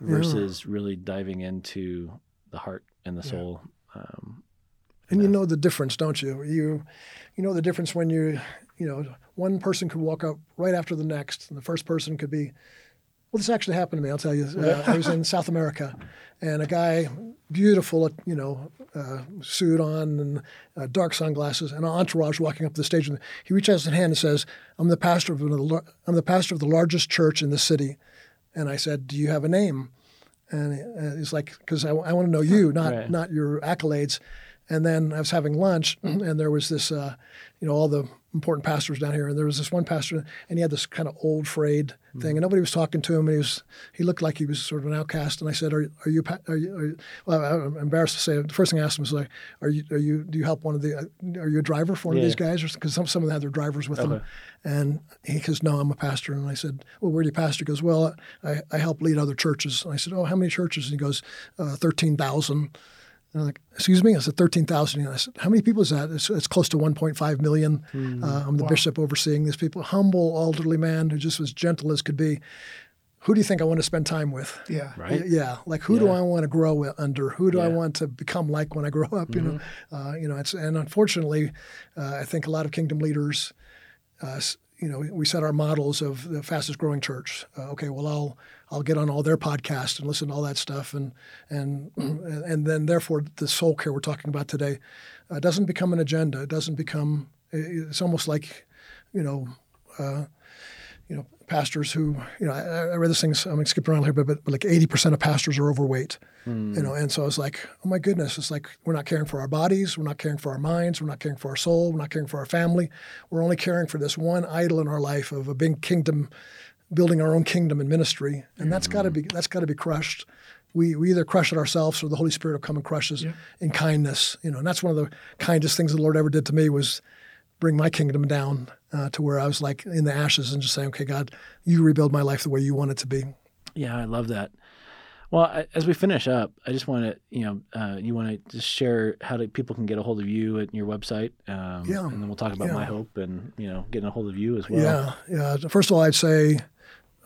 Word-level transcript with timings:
versus 0.00 0.64
really 0.64 0.96
diving 0.96 1.40
into 1.40 2.12
the 2.52 2.58
heart 2.58 2.84
and 3.04 3.18
the 3.18 3.22
Yeah. 3.22 3.30
soul. 3.30 3.60
Um, 3.94 4.44
And 5.10 5.22
you 5.22 5.28
know 5.28 5.46
the 5.46 5.56
difference, 5.56 5.96
don't 5.96 6.22
you? 6.22 6.42
You, 6.44 6.84
you 7.34 7.42
know 7.42 7.52
the 7.52 7.62
difference 7.62 7.94
when 7.94 8.08
you, 8.08 8.40
you 8.76 8.86
know, 8.86 9.04
one 9.34 9.58
person 9.58 9.88
could 9.88 10.00
walk 10.00 10.22
up 10.22 10.38
right 10.56 10.74
after 10.74 10.94
the 10.94 11.04
next, 11.04 11.50
and 11.50 11.58
the 11.58 11.62
first 11.62 11.84
person 11.86 12.16
could 12.16 12.30
be. 12.30 12.52
Well, 13.30 13.38
this 13.38 13.48
actually 13.48 13.74
happened 13.74 13.98
to 14.00 14.02
me. 14.02 14.10
I'll 14.10 14.18
tell 14.18 14.34
you. 14.34 14.44
Uh, 14.58 14.82
I 14.86 14.96
was 14.96 15.06
in 15.08 15.22
South 15.24 15.48
America, 15.48 15.94
and 16.40 16.62
a 16.62 16.66
guy, 16.66 17.08
beautiful, 17.50 18.10
you 18.24 18.34
know, 18.34 18.70
uh, 18.94 19.18
suit 19.42 19.80
on 19.80 20.18
and 20.18 20.42
uh, 20.76 20.86
dark 20.90 21.14
sunglasses, 21.14 21.72
and 21.72 21.84
an 21.84 21.90
entourage 21.90 22.40
walking 22.40 22.66
up 22.66 22.74
the 22.74 22.84
stage. 22.84 23.08
And 23.08 23.18
he 23.44 23.52
reaches 23.54 23.86
out 23.86 23.90
his 23.90 23.98
hand 23.98 24.10
and 24.12 24.18
says, 24.18 24.46
"I'm 24.78 24.88
the 24.88 24.96
pastor 24.96 25.32
of 25.32 25.40
the, 25.40 25.82
I'm 26.06 26.14
the 26.14 26.22
pastor 26.22 26.54
of 26.54 26.60
the 26.60 26.66
largest 26.68 27.10
church 27.10 27.42
in 27.42 27.50
the 27.50 27.58
city." 27.58 27.96
And 28.54 28.68
I 28.68 28.76
said, 28.76 29.06
"Do 29.06 29.16
you 29.16 29.28
have 29.28 29.44
a 29.44 29.48
name?" 29.48 29.90
And 30.50 30.72
uh, 30.98 31.16
he's 31.16 31.32
like, 31.32 31.56
"Because 31.58 31.84
I, 31.84 31.90
I 31.90 32.12
want 32.14 32.26
to 32.26 32.32
know 32.32 32.40
you, 32.40 32.72
not 32.72 32.94
Right. 32.94 33.10
not 33.10 33.30
your 33.32 33.60
accolades." 33.60 34.18
And 34.70 34.84
then 34.84 35.12
I 35.12 35.18
was 35.18 35.30
having 35.30 35.54
lunch, 35.54 35.96
and 36.02 36.38
there 36.38 36.50
was 36.50 36.68
this, 36.68 36.92
uh, 36.92 37.14
you 37.60 37.66
know, 37.66 37.74
all 37.74 37.88
the 37.88 38.08
important 38.34 38.64
pastors 38.64 38.98
down 38.98 39.14
here, 39.14 39.28
and 39.28 39.38
there 39.38 39.46
was 39.46 39.56
this 39.56 39.72
one 39.72 39.84
pastor, 39.84 40.24
and 40.48 40.58
he 40.58 40.62
had 40.62 40.70
this 40.70 40.84
kind 40.84 41.08
of 41.08 41.16
old 41.22 41.48
frayed 41.48 41.94
thing, 42.20 42.36
and 42.36 42.42
nobody 42.42 42.60
was 42.60 42.70
talking 42.70 43.00
to 43.00 43.14
him, 43.14 43.20
and 43.20 43.30
he 43.30 43.38
was, 43.38 43.62
he 43.94 44.04
looked 44.04 44.20
like 44.20 44.36
he 44.36 44.44
was 44.44 44.60
sort 44.60 44.82
of 44.82 44.86
an 44.86 44.94
outcast. 44.98 45.40
And 45.40 45.48
I 45.48 45.52
said, 45.52 45.72
"Are, 45.72 45.90
are 46.04 46.10
you, 46.10 46.22
are 46.46 46.56
you?" 46.56 46.76
Are 46.76 46.84
you 46.84 46.96
well, 47.24 47.42
I'm 47.42 47.76
embarrassed 47.78 48.16
to 48.16 48.20
say, 48.20 48.36
it. 48.36 48.48
the 48.48 48.54
first 48.54 48.70
thing 48.70 48.80
I 48.80 48.84
asked 48.84 48.98
him 48.98 49.02
was 49.02 49.12
like, 49.12 49.28
"Are 49.62 49.68
you, 49.68 49.84
are 49.90 49.96
you, 49.96 50.24
do 50.24 50.38
you 50.38 50.44
help 50.44 50.64
one 50.64 50.74
of 50.74 50.82
the, 50.82 50.98
uh, 50.98 51.40
are 51.40 51.48
you 51.48 51.60
a 51.60 51.62
driver 51.62 51.96
for 51.96 52.08
one 52.08 52.18
of 52.18 52.22
these 52.22 52.34
guys?" 52.34 52.62
Because 52.62 52.92
some 52.94 53.06
some 53.06 53.22
of 53.22 53.28
them 53.28 53.34
had 53.34 53.42
their 53.42 53.50
drivers 53.50 53.88
with 53.88 53.98
them, 53.98 54.22
and 54.64 55.00
he 55.24 55.38
goes, 55.40 55.62
"No, 55.62 55.80
I'm 55.80 55.90
a 55.90 55.96
pastor." 55.96 56.32
And 56.34 56.48
I 56.48 56.54
said, 56.54 56.84
"Well, 57.00 57.10
where 57.12 57.22
do 57.22 57.28
you 57.28 57.32
pastor?" 57.32 57.62
He 57.62 57.66
goes, 57.66 57.82
"Well, 57.82 58.14
I, 58.44 58.60
I 58.70 58.78
help 58.78 59.00
lead 59.00 59.16
other 59.16 59.34
churches." 59.34 59.84
And 59.84 59.94
I 59.94 59.96
said, 59.96 60.12
"Oh, 60.12 60.24
how 60.24 60.36
many 60.36 60.50
churches?" 60.50 60.84
And 60.86 60.92
he 60.92 60.98
goes, 60.98 61.22
uh, 61.58 61.76
13,000. 61.76 62.76
And 63.32 63.40
I'm 63.42 63.46
like, 63.46 63.60
excuse 63.72 64.02
me? 64.02 64.16
I 64.16 64.20
said, 64.20 64.36
13,000. 64.38 65.00
And 65.02 65.10
I 65.10 65.16
said, 65.16 65.34
how 65.38 65.50
many 65.50 65.60
people 65.62 65.82
is 65.82 65.90
that? 65.90 66.10
It's, 66.10 66.30
it's 66.30 66.46
close 66.46 66.68
to 66.70 66.78
1.5 66.78 67.40
million. 67.42 67.84
Uh, 67.94 68.44
I'm 68.46 68.56
the 68.56 68.64
bishop 68.70 68.98
overseeing 68.98 69.44
these 69.44 69.56
people. 69.56 69.82
Humble, 69.82 70.34
elderly 70.36 70.78
man 70.78 71.10
who 71.10 71.18
just 71.18 71.38
was 71.38 71.52
gentle 71.52 71.92
as 71.92 72.00
could 72.00 72.16
be. 72.16 72.40
Who 73.22 73.34
do 73.34 73.40
you 73.40 73.44
think 73.44 73.60
I 73.60 73.64
want 73.64 73.78
to 73.78 73.82
spend 73.82 74.06
time 74.06 74.30
with? 74.30 74.58
Yeah. 74.70 74.92
Right. 74.96 75.26
Yeah, 75.26 75.58
like 75.66 75.82
who 75.82 75.98
do 75.98 76.08
I 76.08 76.20
want 76.22 76.44
to 76.44 76.48
grow 76.48 76.90
under? 76.96 77.30
Who 77.30 77.50
do 77.50 77.60
I 77.60 77.66
want 77.68 77.96
to 77.96 78.06
become 78.06 78.48
like 78.48 78.74
when 78.76 78.86
I 78.86 78.90
grow 78.90 79.08
up? 79.08 79.34
You 79.34 79.40
know, 79.42 79.60
uh, 79.92 80.14
you 80.14 80.28
know. 80.28 80.36
It's 80.36 80.54
and 80.54 80.76
unfortunately, 80.78 81.50
uh, 81.96 82.14
I 82.20 82.24
think 82.24 82.46
a 82.46 82.50
lot 82.50 82.64
of 82.64 82.70
kingdom 82.72 83.00
leaders, 83.00 83.52
uh, 84.22 84.36
s- 84.36 84.56
you 84.78 84.88
know, 84.88 85.00
we 85.10 85.26
set 85.26 85.42
our 85.42 85.52
models 85.52 86.00
of 86.00 86.28
the 86.28 86.42
fastest 86.42 86.78
growing 86.78 87.00
church. 87.00 87.44
Uh, 87.56 87.70
okay, 87.70 87.88
well, 87.88 88.06
I'll 88.06 88.38
I'll 88.70 88.82
get 88.82 88.96
on 88.96 89.10
all 89.10 89.22
their 89.22 89.36
podcasts 89.36 89.98
and 89.98 90.06
listen 90.06 90.28
to 90.28 90.34
all 90.34 90.42
that 90.42 90.56
stuff, 90.56 90.94
and 90.94 91.12
and 91.50 91.90
and 91.96 92.66
then 92.66 92.86
therefore 92.86 93.24
the 93.36 93.48
soul 93.48 93.74
care 93.74 93.92
we're 93.92 94.00
talking 94.00 94.28
about 94.28 94.48
today 94.48 94.78
uh, 95.30 95.40
doesn't 95.40 95.66
become 95.66 95.92
an 95.92 95.98
agenda. 95.98 96.42
It 96.42 96.48
doesn't 96.48 96.76
become. 96.76 97.28
It's 97.50 98.02
almost 98.02 98.28
like, 98.28 98.66
you 99.12 99.22
know. 99.22 99.48
Uh, 99.98 100.26
you 101.08 101.16
know, 101.16 101.26
pastors 101.48 101.92
who, 101.92 102.16
you 102.38 102.46
know, 102.46 102.52
I, 102.52 102.60
I 102.60 102.96
read 102.96 103.10
this 103.10 103.20
thing, 103.20 103.34
I'm 103.46 103.54
going 103.54 103.64
to 103.64 103.70
skip 103.70 103.88
around 103.88 104.04
here, 104.04 104.12
but, 104.12 104.26
but, 104.26 104.44
but 104.44 104.52
like 104.52 104.60
80% 104.60 105.12
of 105.12 105.18
pastors 105.18 105.58
are 105.58 105.70
overweight, 105.70 106.18
hmm. 106.44 106.74
you 106.74 106.82
know, 106.82 106.94
and 106.94 107.10
so 107.10 107.22
I 107.22 107.24
was 107.24 107.38
like, 107.38 107.66
oh 107.84 107.88
my 107.88 107.98
goodness, 107.98 108.38
it's 108.38 108.50
like 108.50 108.68
we're 108.84 108.92
not 108.92 109.06
caring 109.06 109.24
for 109.24 109.40
our 109.40 109.48
bodies, 109.48 109.98
we're 109.98 110.04
not 110.04 110.18
caring 110.18 110.38
for 110.38 110.52
our 110.52 110.58
minds, 110.58 111.00
we're 111.00 111.08
not 111.08 111.18
caring 111.18 111.38
for 111.38 111.48
our 111.48 111.56
soul, 111.56 111.92
we're 111.92 111.98
not 111.98 112.10
caring 112.10 112.28
for 112.28 112.38
our 112.38 112.46
family. 112.46 112.90
We're 113.30 113.42
only 113.42 113.56
caring 113.56 113.86
for 113.86 113.98
this 113.98 114.16
one 114.16 114.44
idol 114.44 114.80
in 114.80 114.88
our 114.88 115.00
life 115.00 115.32
of 115.32 115.48
a 115.48 115.54
big 115.54 115.80
kingdom, 115.82 116.28
building 116.92 117.20
our 117.20 117.34
own 117.34 117.44
kingdom 117.44 117.80
and 117.80 117.88
ministry. 117.88 118.44
And 118.58 118.72
that's 118.72 118.86
got 118.86 119.02
to 119.02 119.08
hmm. 119.08 119.14
be, 119.14 119.22
that's 119.32 119.48
got 119.48 119.60
to 119.60 119.66
be 119.66 119.74
crushed. 119.74 120.26
We, 120.74 120.94
we 120.94 121.10
either 121.10 121.24
crush 121.24 121.50
it 121.50 121.58
ourselves 121.58 122.02
or 122.02 122.08
the 122.08 122.16
Holy 122.16 122.30
Spirit 122.30 122.54
will 122.54 122.60
come 122.60 122.76
and 122.76 122.84
crush 122.84 123.10
us 123.10 123.24
in 123.60 123.70
kindness, 123.70 124.36
you 124.42 124.50
know, 124.50 124.58
and 124.58 124.66
that's 124.66 124.82
one 124.82 124.96
of 124.96 124.96
the 124.96 125.10
kindest 125.38 125.76
things 125.76 125.92
the 125.92 126.00
Lord 126.00 126.16
ever 126.16 126.28
did 126.28 126.44
to 126.46 126.54
me 126.54 126.68
was 126.68 127.00
bring 127.58 127.76
my 127.76 127.90
kingdom 127.90 128.26
down 128.26 128.68
uh, 128.92 129.10
to 129.10 129.22
where 129.22 129.38
I 129.38 129.46
was 129.46 129.60
like 129.60 129.84
in 129.86 130.04
the 130.04 130.14
ashes 130.14 130.52
and 130.52 130.62
just 130.62 130.74
saying, 130.74 130.88
okay, 130.88 131.04
God, 131.04 131.30
you 131.64 131.82
rebuild 131.82 132.12
my 132.12 132.22
life 132.22 132.42
the 132.42 132.50
way 132.50 132.60
you 132.60 132.74
want 132.74 132.90
it 132.90 132.98
to 132.98 133.06
be. 133.06 133.24
Yeah, 133.74 133.96
I 133.96 134.04
love 134.04 134.28
that. 134.28 134.50
Well, 135.30 135.44
I, 135.44 135.66
as 135.74 135.86
we 135.86 135.92
finish 135.92 136.26
up, 136.26 136.52
I 136.66 136.72
just 136.72 136.88
want 136.88 137.04
to, 137.04 137.18
you 137.30 137.44
know, 137.44 137.60
uh, 137.78 137.96
you 138.00 138.14
want 138.14 138.28
to 138.28 138.56
just 138.56 138.66
share 138.66 139.16
how 139.20 139.36
do 139.36 139.46
people 139.46 139.74
can 139.74 139.84
get 139.84 139.98
a 139.98 140.02
hold 140.02 140.20
of 140.20 140.28
you 140.28 140.58
at 140.58 140.74
your 140.74 140.86
website, 140.86 141.32
um, 141.46 141.84
Yeah, 141.86 142.06
and 142.06 142.22
then 142.22 142.28
we'll 142.28 142.36
talk 142.36 142.54
about 142.54 142.68
yeah. 142.68 142.74
My 142.74 142.86
Hope 142.86 143.16
and 143.18 143.52
you 143.58 143.68
know 143.68 143.84
getting 143.90 144.08
a 144.08 144.10
hold 144.10 144.28
of 144.28 144.38
you 144.38 144.56
as 144.56 144.70
well. 144.70 145.16
Yeah, 145.28 145.56
yeah. 145.60 145.68
First 145.68 145.90
of 145.90 145.96
all, 145.96 146.02
I'd 146.02 146.14
say 146.14 146.58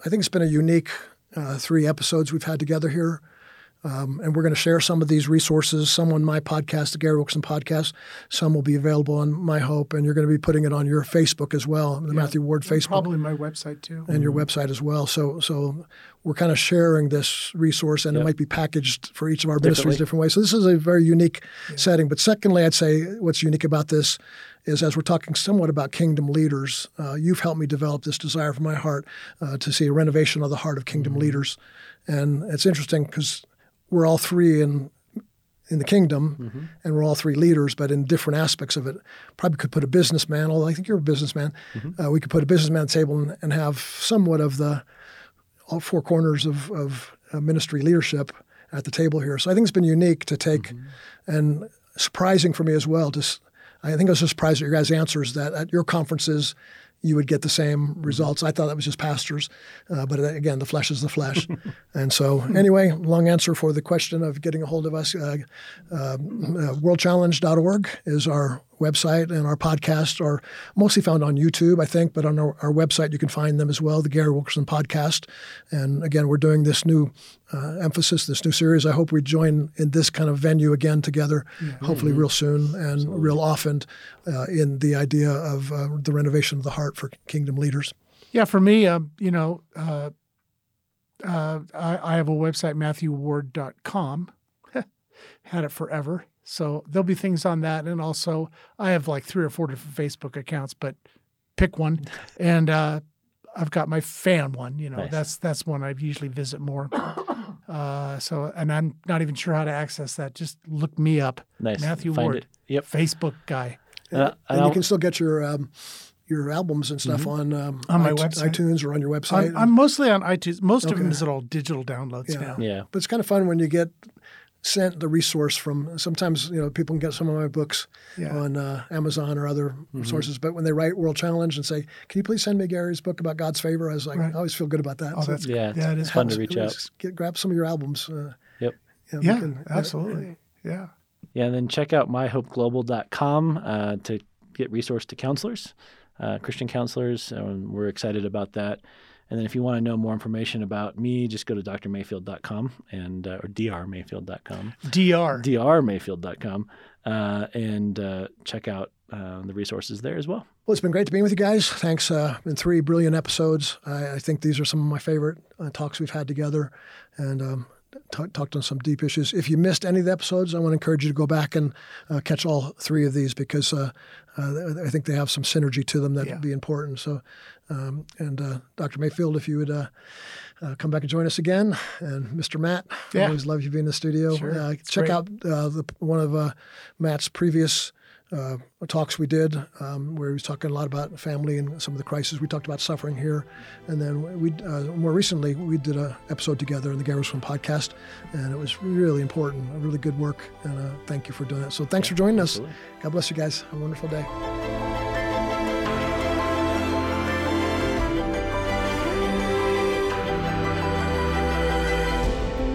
I 0.05 0.09
think 0.09 0.20
it's 0.20 0.28
been 0.28 0.43
a 0.43 0.47
unique 0.47 0.91
uh, 1.37 1.59
three 1.59 1.87
episodes 1.87 2.33
we've 2.33 2.43
had 2.43 2.59
together 2.59 2.89
here. 2.89 3.20
Um, 3.85 4.20
and 4.22 4.37
we're 4.37 4.43
going 4.43 4.55
to 4.55 4.61
share 4.61 4.78
some 4.78 5.03
of 5.03 5.09
these 5.09 5.28
resources, 5.28 5.91
some 5.91 6.12
on 6.12 6.24
my 6.24 6.39
podcast, 6.39 6.93
the 6.93 6.99
Gary 6.99 7.16
Wilkerson 7.16 7.43
podcast. 7.43 7.93
Some 8.28 8.55
will 8.55 8.62
be 8.62 8.76
available 8.76 9.16
on 9.16 9.33
My 9.33 9.59
Hope, 9.59 9.93
and 9.93 10.05
you're 10.05 10.14
going 10.14 10.26
to 10.26 10.33
be 10.33 10.39
putting 10.39 10.64
it 10.64 10.72
on 10.72 10.87
your 10.87 11.03
Facebook 11.03 11.53
as 11.53 11.66
well, 11.66 12.01
the 12.01 12.14
Matthew 12.14 12.41
Ward 12.41 12.62
Facebook. 12.62 12.89
Probably 12.89 13.18
my 13.18 13.35
website 13.35 13.83
too. 13.83 14.05
and 14.09 14.22
your 14.22 14.33
website 14.33 14.70
as 14.70 14.80
well. 14.80 15.07
So 15.07 15.41
so 15.41 15.85
we're 16.24 16.35
kind 16.35 16.53
of 16.53 16.59
sharing 16.59 17.09
this 17.09 17.53
resource, 17.55 18.05
and 18.05 18.16
it 18.16 18.22
might 18.22 18.37
be 18.37 18.47
packaged 18.47 19.11
for 19.14 19.28
each 19.28 19.43
of 19.43 19.51
our 19.51 19.59
ministries 19.61 19.99
different 19.99 20.20
ways. 20.20 20.35
So 20.35 20.41
this 20.41 20.53
is 20.53 20.64
a 20.64 20.76
very 20.76 21.03
unique 21.05 21.43
setting. 21.74 22.07
But 22.07 22.20
secondly, 22.20 22.64
I'd 22.64 22.74
say 22.74 23.03
what's 23.18 23.43
unique 23.43 23.64
about 23.64 23.89
this 23.89 24.18
is 24.64 24.80
as 24.85 24.95
we're 24.97 25.03
talking 25.03 25.35
somewhat 25.35 25.68
about 25.70 25.91
kingdom 25.91 26.28
leaders, 26.28 26.87
uh, 27.01 27.14
you've 27.14 27.41
helped 27.41 27.59
me 27.59 27.66
develop 27.66 28.05
this 28.05 28.16
desire 28.16 28.53
from 28.53 28.62
my 28.62 28.76
heart 28.76 29.05
uh, 29.41 29.57
to 29.59 29.72
see 29.72 29.87
a 29.87 29.93
renovation 29.93 30.41
of 30.45 30.51
the 30.51 30.57
heart 30.57 30.78
of 30.78 30.85
kingdom 30.85 31.16
leaders, 31.16 31.59
and 32.07 32.45
it's 32.45 32.64
interesting 32.64 33.03
because 33.03 33.43
we're 33.93 34.07
all 34.07 34.18
three 34.18 34.61
in 34.61 34.90
in 35.70 35.78
the 35.78 35.84
kingdom, 35.84 36.68
and 36.84 36.95
we're 36.95 37.05
all 37.05 37.14
three 37.14 37.34
leaders, 37.34 37.74
but 37.74 37.90
in 37.90 38.05
different 38.05 38.38
aspects 38.38 38.76
of 38.76 38.86
it. 38.86 38.97
Probably 39.38 39.57
could 39.57 39.72
put 39.72 39.84
a 39.84 39.86
businessman, 39.86 40.51
although 40.51 40.66
I 40.66 40.74
think 40.74 40.86
you're 40.86 40.99
a 40.99 41.01
businessman. 41.01 41.55
Uh, 41.99 42.11
we 42.11 42.20
could 42.20 42.30
put 42.30 42.43
a 42.43 42.47
businessman 42.47 42.82
at 42.82 42.88
the 42.88 42.95
table 42.95 43.18
and, 43.18 43.36
and 43.40 43.53
have 43.53 43.78
somewhat 43.78 44.40
of 44.40 44.57
the 44.57 44.82
all 45.68 45.80
four 45.80 46.03
corners 46.03 46.45
of, 46.45 46.70
of 46.72 47.16
uh, 47.32 47.40
ministry 47.40 47.80
leadership 47.80 48.32
at 48.72 48.84
the 48.84 48.90
table 48.90 49.20
here. 49.20 49.38
So 49.38 49.51
I 49.51 49.55
think 49.55 49.64
it's 49.64 49.70
been 49.70 49.84
unique 49.84 50.24
to 50.26 50.36
take 50.36 50.72
and 51.26 51.68
surprising 51.97 52.53
for 52.53 52.64
me 52.64 52.74
as 52.74 52.86
well. 52.86 53.11
Just 53.11 53.40
I 53.82 53.97
think 53.97 54.11
I 54.11 54.12
was 54.12 54.18
surprised 54.28 54.59
at 54.59 54.66
your 54.66 54.70
guys' 54.70 54.90
answers 54.90 55.34
that 55.34 55.55
at 55.55 55.72
your 55.72 55.84
conferences 55.84 56.55
you 57.03 57.16
would 57.16 57.26
get 57.26 57.42
the 57.42 57.48
same 57.48 58.00
results. 58.00 58.42
I 58.42 58.53
thought 58.53 58.66
that 58.66 58.76
was 58.76 58.84
just 58.84 58.98
pastors, 58.98 59.48
uh, 59.90 60.07
but 60.07 60.20
again, 60.20 60.59
the 60.59 60.66
flesh 60.66 60.90
is 60.90 61.03
the 61.03 61.09
flesh. 61.09 61.48
and 61.94 62.12
so, 62.12 62.42
anyway, 62.57 62.92
long 62.92 63.28
answer 63.28 63.55
for 63.55 63.72
the 63.72 63.82
question 63.82 64.22
of 64.22 64.40
getting 64.40 64.62
a 64.62 64.66
hold 64.66 64.86
of 64.86 64.94
us. 64.94 65.14
Uh, 65.14 65.38
uh, 65.90 66.16
worldchallenge.org 66.16 67.88
is 68.07 68.26
our 68.26 68.62
website, 68.83 69.30
and 69.30 69.47
our 69.47 69.57
podcasts 69.57 70.20
are 70.20 70.43
mostly 70.76 71.03
found 71.03 71.22
on 71.22 71.37
YouTube, 71.37 71.80
I 71.80 71.87
think, 71.87 72.12
but 72.12 72.24
on 72.24 72.39
our, 72.39 72.57
our 72.62 72.72
website 72.72 73.12
you 73.12 73.18
can 73.18 73.28
find 73.28 73.59
them 73.61 73.70
as 73.70 73.80
well, 73.80 74.03
the 74.03 74.09
Gary 74.09 74.30
Wilkerson 74.30 74.66
podcast. 74.66 75.28
And 75.70 76.03
again, 76.03 76.28
we're 76.28 76.37
doing 76.37 76.64
this 76.64 76.85
new 76.85 77.12
uh, 77.53 77.76
emphasis, 77.80 78.26
this 78.26 78.45
new 78.45 78.53
series. 78.53 78.87
I 78.87 78.93
hope 78.93 79.12
we 79.12 79.22
join 79.22 79.70
in 79.76 79.91
this 79.91 80.11
kind 80.11 80.28
of 80.28 80.39
venue 80.39 80.72
again 80.72 81.03
together, 81.03 81.45
hopefully 81.83 82.12
real 82.12 82.28
soon 82.28 82.74
and 82.74 83.22
real 83.22 83.41
often 83.41 83.83
uh, 84.26 84.45
in 84.45 84.78
the 84.80 84.95
idea 84.95 85.30
of 85.30 85.72
uh, 85.72 85.89
the 86.01 86.12
renovation 86.12 86.59
of 86.59 86.64
the 86.64 86.70
heart 86.70 86.97
for 86.97 87.11
kingdom 87.26 87.57
leaders. 87.57 87.95
Yeah, 88.33 88.47
for 88.47 88.61
me, 88.61 88.87
um, 88.87 89.11
you 89.18 89.30
know, 89.30 89.62
uh, 89.76 90.11
uh, 91.22 91.61
I, 91.74 92.14
I 92.14 92.16
have 92.16 92.28
a 92.28 92.33
website, 92.33 92.74
MatthewWard.com. 92.74 94.30
Had 95.45 95.64
it 95.64 95.70
forever. 95.70 96.24
So 96.45 96.84
there'll 96.88 97.05
be 97.05 97.14
things 97.14 97.45
on 97.47 97.61
that. 97.61 97.86
And 97.86 98.01
also, 98.01 98.51
I 98.78 98.90
have 98.90 99.07
like 99.09 99.24
three 99.24 99.45
or 99.45 99.51
four 99.51 99.66
different 99.68 99.95
Facebook 99.97 100.36
accounts, 100.36 100.74
but 100.74 100.97
pick 101.57 101.78
one. 101.78 102.01
And 102.40 102.68
uh, 102.70 103.01
I've 103.57 103.70
got 103.70 103.88
my 103.88 104.01
fan 104.01 104.53
one. 104.53 104.78
You 104.78 104.90
know, 104.90 104.97
Nice. 104.97 105.11
that's 105.11 105.36
that's 105.36 105.66
one 105.66 105.82
I 105.84 105.95
usually 105.99 106.28
visit 106.28 106.61
more. 106.61 106.88
Uh, 107.68 108.18
so, 108.18 108.53
and 108.55 108.70
I'm 108.72 108.97
not 109.07 109.22
even 109.22 109.34
sure 109.34 109.55
how 109.55 109.64
to 109.64 109.70
access 109.70 110.16
that. 110.16 110.34
Just 110.34 110.59
look 110.68 110.99
me 110.99 111.20
up, 111.22 111.40
Nice. 111.59 111.80
Matthew 111.80 112.12
Find 112.12 112.24
Ward, 112.26 112.36
it. 112.38 112.47
Yep. 112.68 112.84
Facebook 112.86 113.34
guy. 113.47 113.78
Uh, 114.12 114.32
and 114.49 114.59
And 114.59 114.66
you 114.66 114.72
can 114.72 114.82
still 114.82 114.99
get 114.99 115.18
your 115.18 115.43
um, 115.43 115.70
your 116.26 116.51
albums 116.51 116.90
and 116.90 117.01
stuff 117.01 117.26
on 117.26 117.55
um, 117.55 117.80
On 117.88 118.01
my 118.03 118.11
iT- 118.11 118.16
website. 118.18 118.51
iTunes 118.51 118.84
or 118.84 118.93
on 118.93 119.01
your 119.01 119.09
website. 119.11 119.49
I'm, 119.51 119.57
I'm 119.57 119.70
mostly 119.70 120.11
on 120.11 120.20
iTunes. 120.22 120.61
Most 120.61 120.90
of 120.90 120.99
them 120.99 121.11
is 121.11 121.22
all 121.22 121.40
digital 121.40 121.82
downloads 121.84 122.34
Yeah. 122.34 122.40
now. 122.40 122.57
yeah. 122.59 122.82
But 122.90 122.99
it's 122.99 123.07
kind 123.07 123.20
of 123.20 123.26
fun 123.26 123.47
when 123.47 123.59
you 123.59 123.68
get 123.68 123.90
sent 124.62 125.00
the 125.00 125.08
resource 125.08 125.56
from. 125.56 125.98
Sometimes 125.98 126.48
you 126.50 126.60
know 126.60 126.70
people 126.70 126.94
can 126.94 127.00
get 127.00 127.12
some 127.12 127.28
of 127.28 127.34
my 127.34 127.48
books 127.48 127.86
Yeah. 128.16 128.36
on 128.36 128.56
uh, 128.56 128.84
Amazon 128.90 129.36
or 129.38 129.46
other 129.46 129.70
Mm-hmm. 129.94 130.04
sources, 130.04 130.38
but 130.38 130.54
when 130.54 130.64
they 130.64 130.72
write 130.72 130.96
World 130.96 131.16
Challenge 131.16 131.56
and 131.56 131.66
say, 131.66 131.82
"Can 132.08 132.18
you 132.20 132.22
please 132.22 132.42
send 132.42 132.58
me 132.58 132.66
Gary's 132.66 133.00
book 133.00 133.20
about 133.20 133.36
God's 133.36 133.60
favor?" 133.60 133.90
I 133.90 133.94
was 133.94 134.06
like, 134.06 134.18
Right. 134.18 134.32
I 134.32 134.36
always 134.36 134.54
feel 134.54 134.66
good 134.68 134.80
about 134.80 134.98
that. 134.98 135.14
Oh, 135.16 135.22
So 135.22 135.32
that's 135.32 135.46
Yeah, 135.46 135.70
it's 135.70 135.78
yeah, 135.78 135.92
it 135.92 135.98
is 135.98 136.10
fun 136.10 136.28
to 136.28 136.34
helps- 136.34 136.38
reach 136.38 136.56
out. 136.56 136.90
Get, 136.98 137.14
grab 137.16 137.36
some 137.36 137.50
of 137.50 137.56
your 137.56 137.66
albums. 137.66 138.08
Uh, 138.08 138.32
Yep. 138.60 138.74
yeah, 139.12 139.18
we 139.18 139.26
Yeah, 139.26 139.38
can- 139.40 139.64
absolutely. 139.68 140.36
Yeah. 140.64 140.88
Yeah, 141.34 141.46
and 141.46 141.54
then 141.54 141.66
check 141.68 141.92
out 141.92 142.08
myhopeglobal.com 142.10 143.58
uh, 143.64 143.96
to 144.04 144.20
get 144.54 144.70
resource 144.70 145.04
to 145.06 145.16
counselors, 145.16 145.74
uh, 146.20 146.38
Christian 146.38 146.68
counselors. 146.68 147.32
Um, 147.32 147.72
we're 147.72 147.88
excited 147.88 148.24
about 148.24 148.52
that. 148.52 148.80
And 149.33 149.39
then 149.39 149.47
if 149.47 149.55
you 149.55 149.62
want 149.62 149.78
to 149.78 149.80
know 149.80 149.97
more 149.97 150.12
information 150.12 150.62
about 150.62 150.99
me, 150.99 151.26
just 151.26 151.47
go 151.47 151.55
to 151.55 151.62
drmayfield.com 151.62 152.70
and 152.91 153.26
uh, 153.26 153.39
or 153.43 153.49
drmayfield.com, 153.49 154.74
Dr. 154.83 155.41
drmayfield.com, 155.43 156.70
uh, 157.07 157.47
and 157.55 157.99
uh, 157.99 158.28
check 158.45 158.68
out 158.68 158.93
uh, 159.11 159.41
the 159.41 159.55
resources 159.55 160.03
there 160.03 160.18
as 160.18 160.28
well. 160.28 160.47
Well, 160.66 160.74
it's 160.74 160.83
been 160.83 160.91
great 160.91 161.07
to 161.07 161.12
be 161.12 161.22
with 161.22 161.33
you 161.33 161.37
guys. 161.37 161.66
Thanks. 161.66 162.11
Uh, 162.11 162.37
been 162.45 162.57
three 162.57 162.80
brilliant 162.80 163.16
episodes. 163.16 163.78
I, 163.87 164.16
I 164.16 164.18
think 164.18 164.43
these 164.43 164.61
are 164.61 164.66
some 164.66 164.80
of 164.80 164.87
my 164.87 164.99
favorite 164.99 165.39
uh, 165.59 165.70
talks 165.72 165.99
we've 165.99 166.11
had 166.11 166.28
together, 166.28 166.70
and 167.16 167.41
um, 167.41 167.66
t- 168.14 168.26
talked 168.35 168.55
on 168.55 168.61
some 168.61 168.80
deep 168.80 169.03
issues. 169.03 169.33
If 169.33 169.49
you 169.49 169.57
missed 169.57 169.87
any 169.87 170.01
of 170.01 170.05
the 170.05 170.12
episodes, 170.12 170.55
I 170.55 170.59
want 170.59 170.72
to 170.72 170.74
encourage 170.74 171.05
you 171.05 171.11
to 171.11 171.14
go 171.14 171.26
back 171.26 171.57
and 171.57 171.72
uh, 172.11 172.20
catch 172.20 172.45
all 172.45 172.74
three 172.78 173.07
of 173.07 173.14
these 173.14 173.33
because 173.33 173.72
uh, 174.39 174.83
I 174.85 174.89
think 174.91 175.05
they 175.05 175.14
have 175.14 175.30
some 175.30 175.43
synergy 175.45 175.85
to 175.87 176.01
them 176.01 176.14
that 176.14 176.26
Yeah. 176.26 176.33
would 176.35 176.41
be 176.43 176.53
important. 176.53 176.99
So, 176.99 177.20
um, 177.70 178.07
and 178.18 178.41
uh, 178.41 178.59
Dr. 178.76 178.99
Mayfield, 178.99 179.37
if 179.37 179.49
you 179.49 179.59
would. 179.59 179.70
Uh, 179.70 179.87
uh, 180.61 180.76
come 180.76 180.93
back 180.93 181.01
and 181.03 181.11
join 181.11 181.26
us 181.26 181.41
again, 181.41 181.76
and 181.99 182.26
Mr. 182.28 182.61
Matt. 182.61 182.87
Yeah. 183.12 183.26
always 183.26 183.47
love 183.47 183.62
you 183.62 183.70
being 183.70 183.80
in 183.80 183.87
the 183.87 183.93
studio. 183.93 184.37
Sure. 184.37 184.57
Uh, 184.57 184.74
check 184.89 185.07
great. 185.07 185.11
out 185.11 185.28
uh, 185.45 185.68
the, 185.68 185.85
one 185.99 186.20
of 186.20 186.37
uh, 186.37 186.53
Matt's 187.01 187.28
previous 187.28 187.91
uh, 188.33 188.57
talks 188.89 189.18
we 189.18 189.26
did, 189.26 189.57
um, 189.80 190.14
where 190.16 190.30
he 190.30 190.33
was 190.35 190.43
talking 190.43 190.70
a 190.70 190.74
lot 190.74 190.87
about 190.87 191.18
family 191.18 191.59
and 191.59 191.80
some 191.80 191.95
of 191.95 191.99
the 191.99 192.05
crises. 192.05 192.41
We 192.41 192.49
talked 192.49 192.66
about 192.66 192.80
suffering 192.80 193.16
here, 193.16 193.47
and 193.87 194.01
then 194.01 194.41
we 194.41 194.53
uh, 194.64 194.85
more 194.95 195.12
recently 195.12 195.55
we 195.55 195.78
did 195.78 195.97
a 195.97 196.16
episode 196.30 196.59
together 196.59 196.93
in 196.93 196.99
the 196.99 197.05
Gary 197.05 197.24
Swim 197.24 197.41
podcast, 197.41 197.91
and 198.33 198.53
it 198.53 198.59
was 198.59 198.83
really 198.83 199.22
important, 199.22 199.68
a 199.74 199.78
really 199.78 199.99
good 199.99 200.18
work, 200.18 200.51
and 200.64 200.78
uh, 200.78 200.91
thank 201.07 201.28
you 201.28 201.35
for 201.35 201.45
doing 201.45 201.62
that. 201.62 201.72
So 201.72 201.85
thanks 201.85 202.09
for 202.09 202.14
joining 202.14 202.41
us. 202.41 202.53
Absolutely. 202.53 202.76
God 203.03 203.12
bless 203.12 203.30
you 203.30 203.37
guys. 203.37 203.62
Have 203.62 203.74
a 203.74 203.76
wonderful 203.76 204.09
day. 204.09 204.26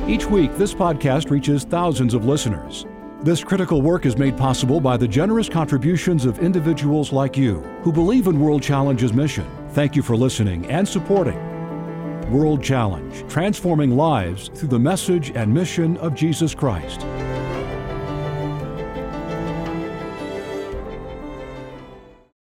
Each 0.07 0.25
week, 0.25 0.55
this 0.55 0.73
podcast 0.73 1.29
reaches 1.29 1.65
thousands 1.65 2.13
of 2.13 2.23
listeners. 2.23 2.85
This 3.23 3.43
critical 3.43 3.81
work 3.81 4.05
is 4.05 4.15
made 4.15 4.37
possible 4.37 4.79
by 4.79 4.95
the 4.95 5.07
generous 5.07 5.49
contributions 5.49 6.23
of 6.23 6.37
individuals 6.37 7.11
like 7.11 7.35
you 7.35 7.61
who 7.81 7.91
believe 7.91 8.27
in 8.27 8.39
World 8.39 8.61
Challenge's 8.61 9.11
mission. 9.11 9.45
Thank 9.71 9.95
you 9.95 10.03
for 10.03 10.15
listening 10.15 10.67
and 10.67 10.87
supporting 10.87 11.39
World 12.31 12.63
Challenge, 12.63 13.27
transforming 13.27 13.97
lives 13.97 14.49
through 14.49 14.69
the 14.69 14.79
message 14.79 15.31
and 15.31 15.51
mission 15.51 15.97
of 15.97 16.13
Jesus 16.13 16.53
Christ. 16.53 17.01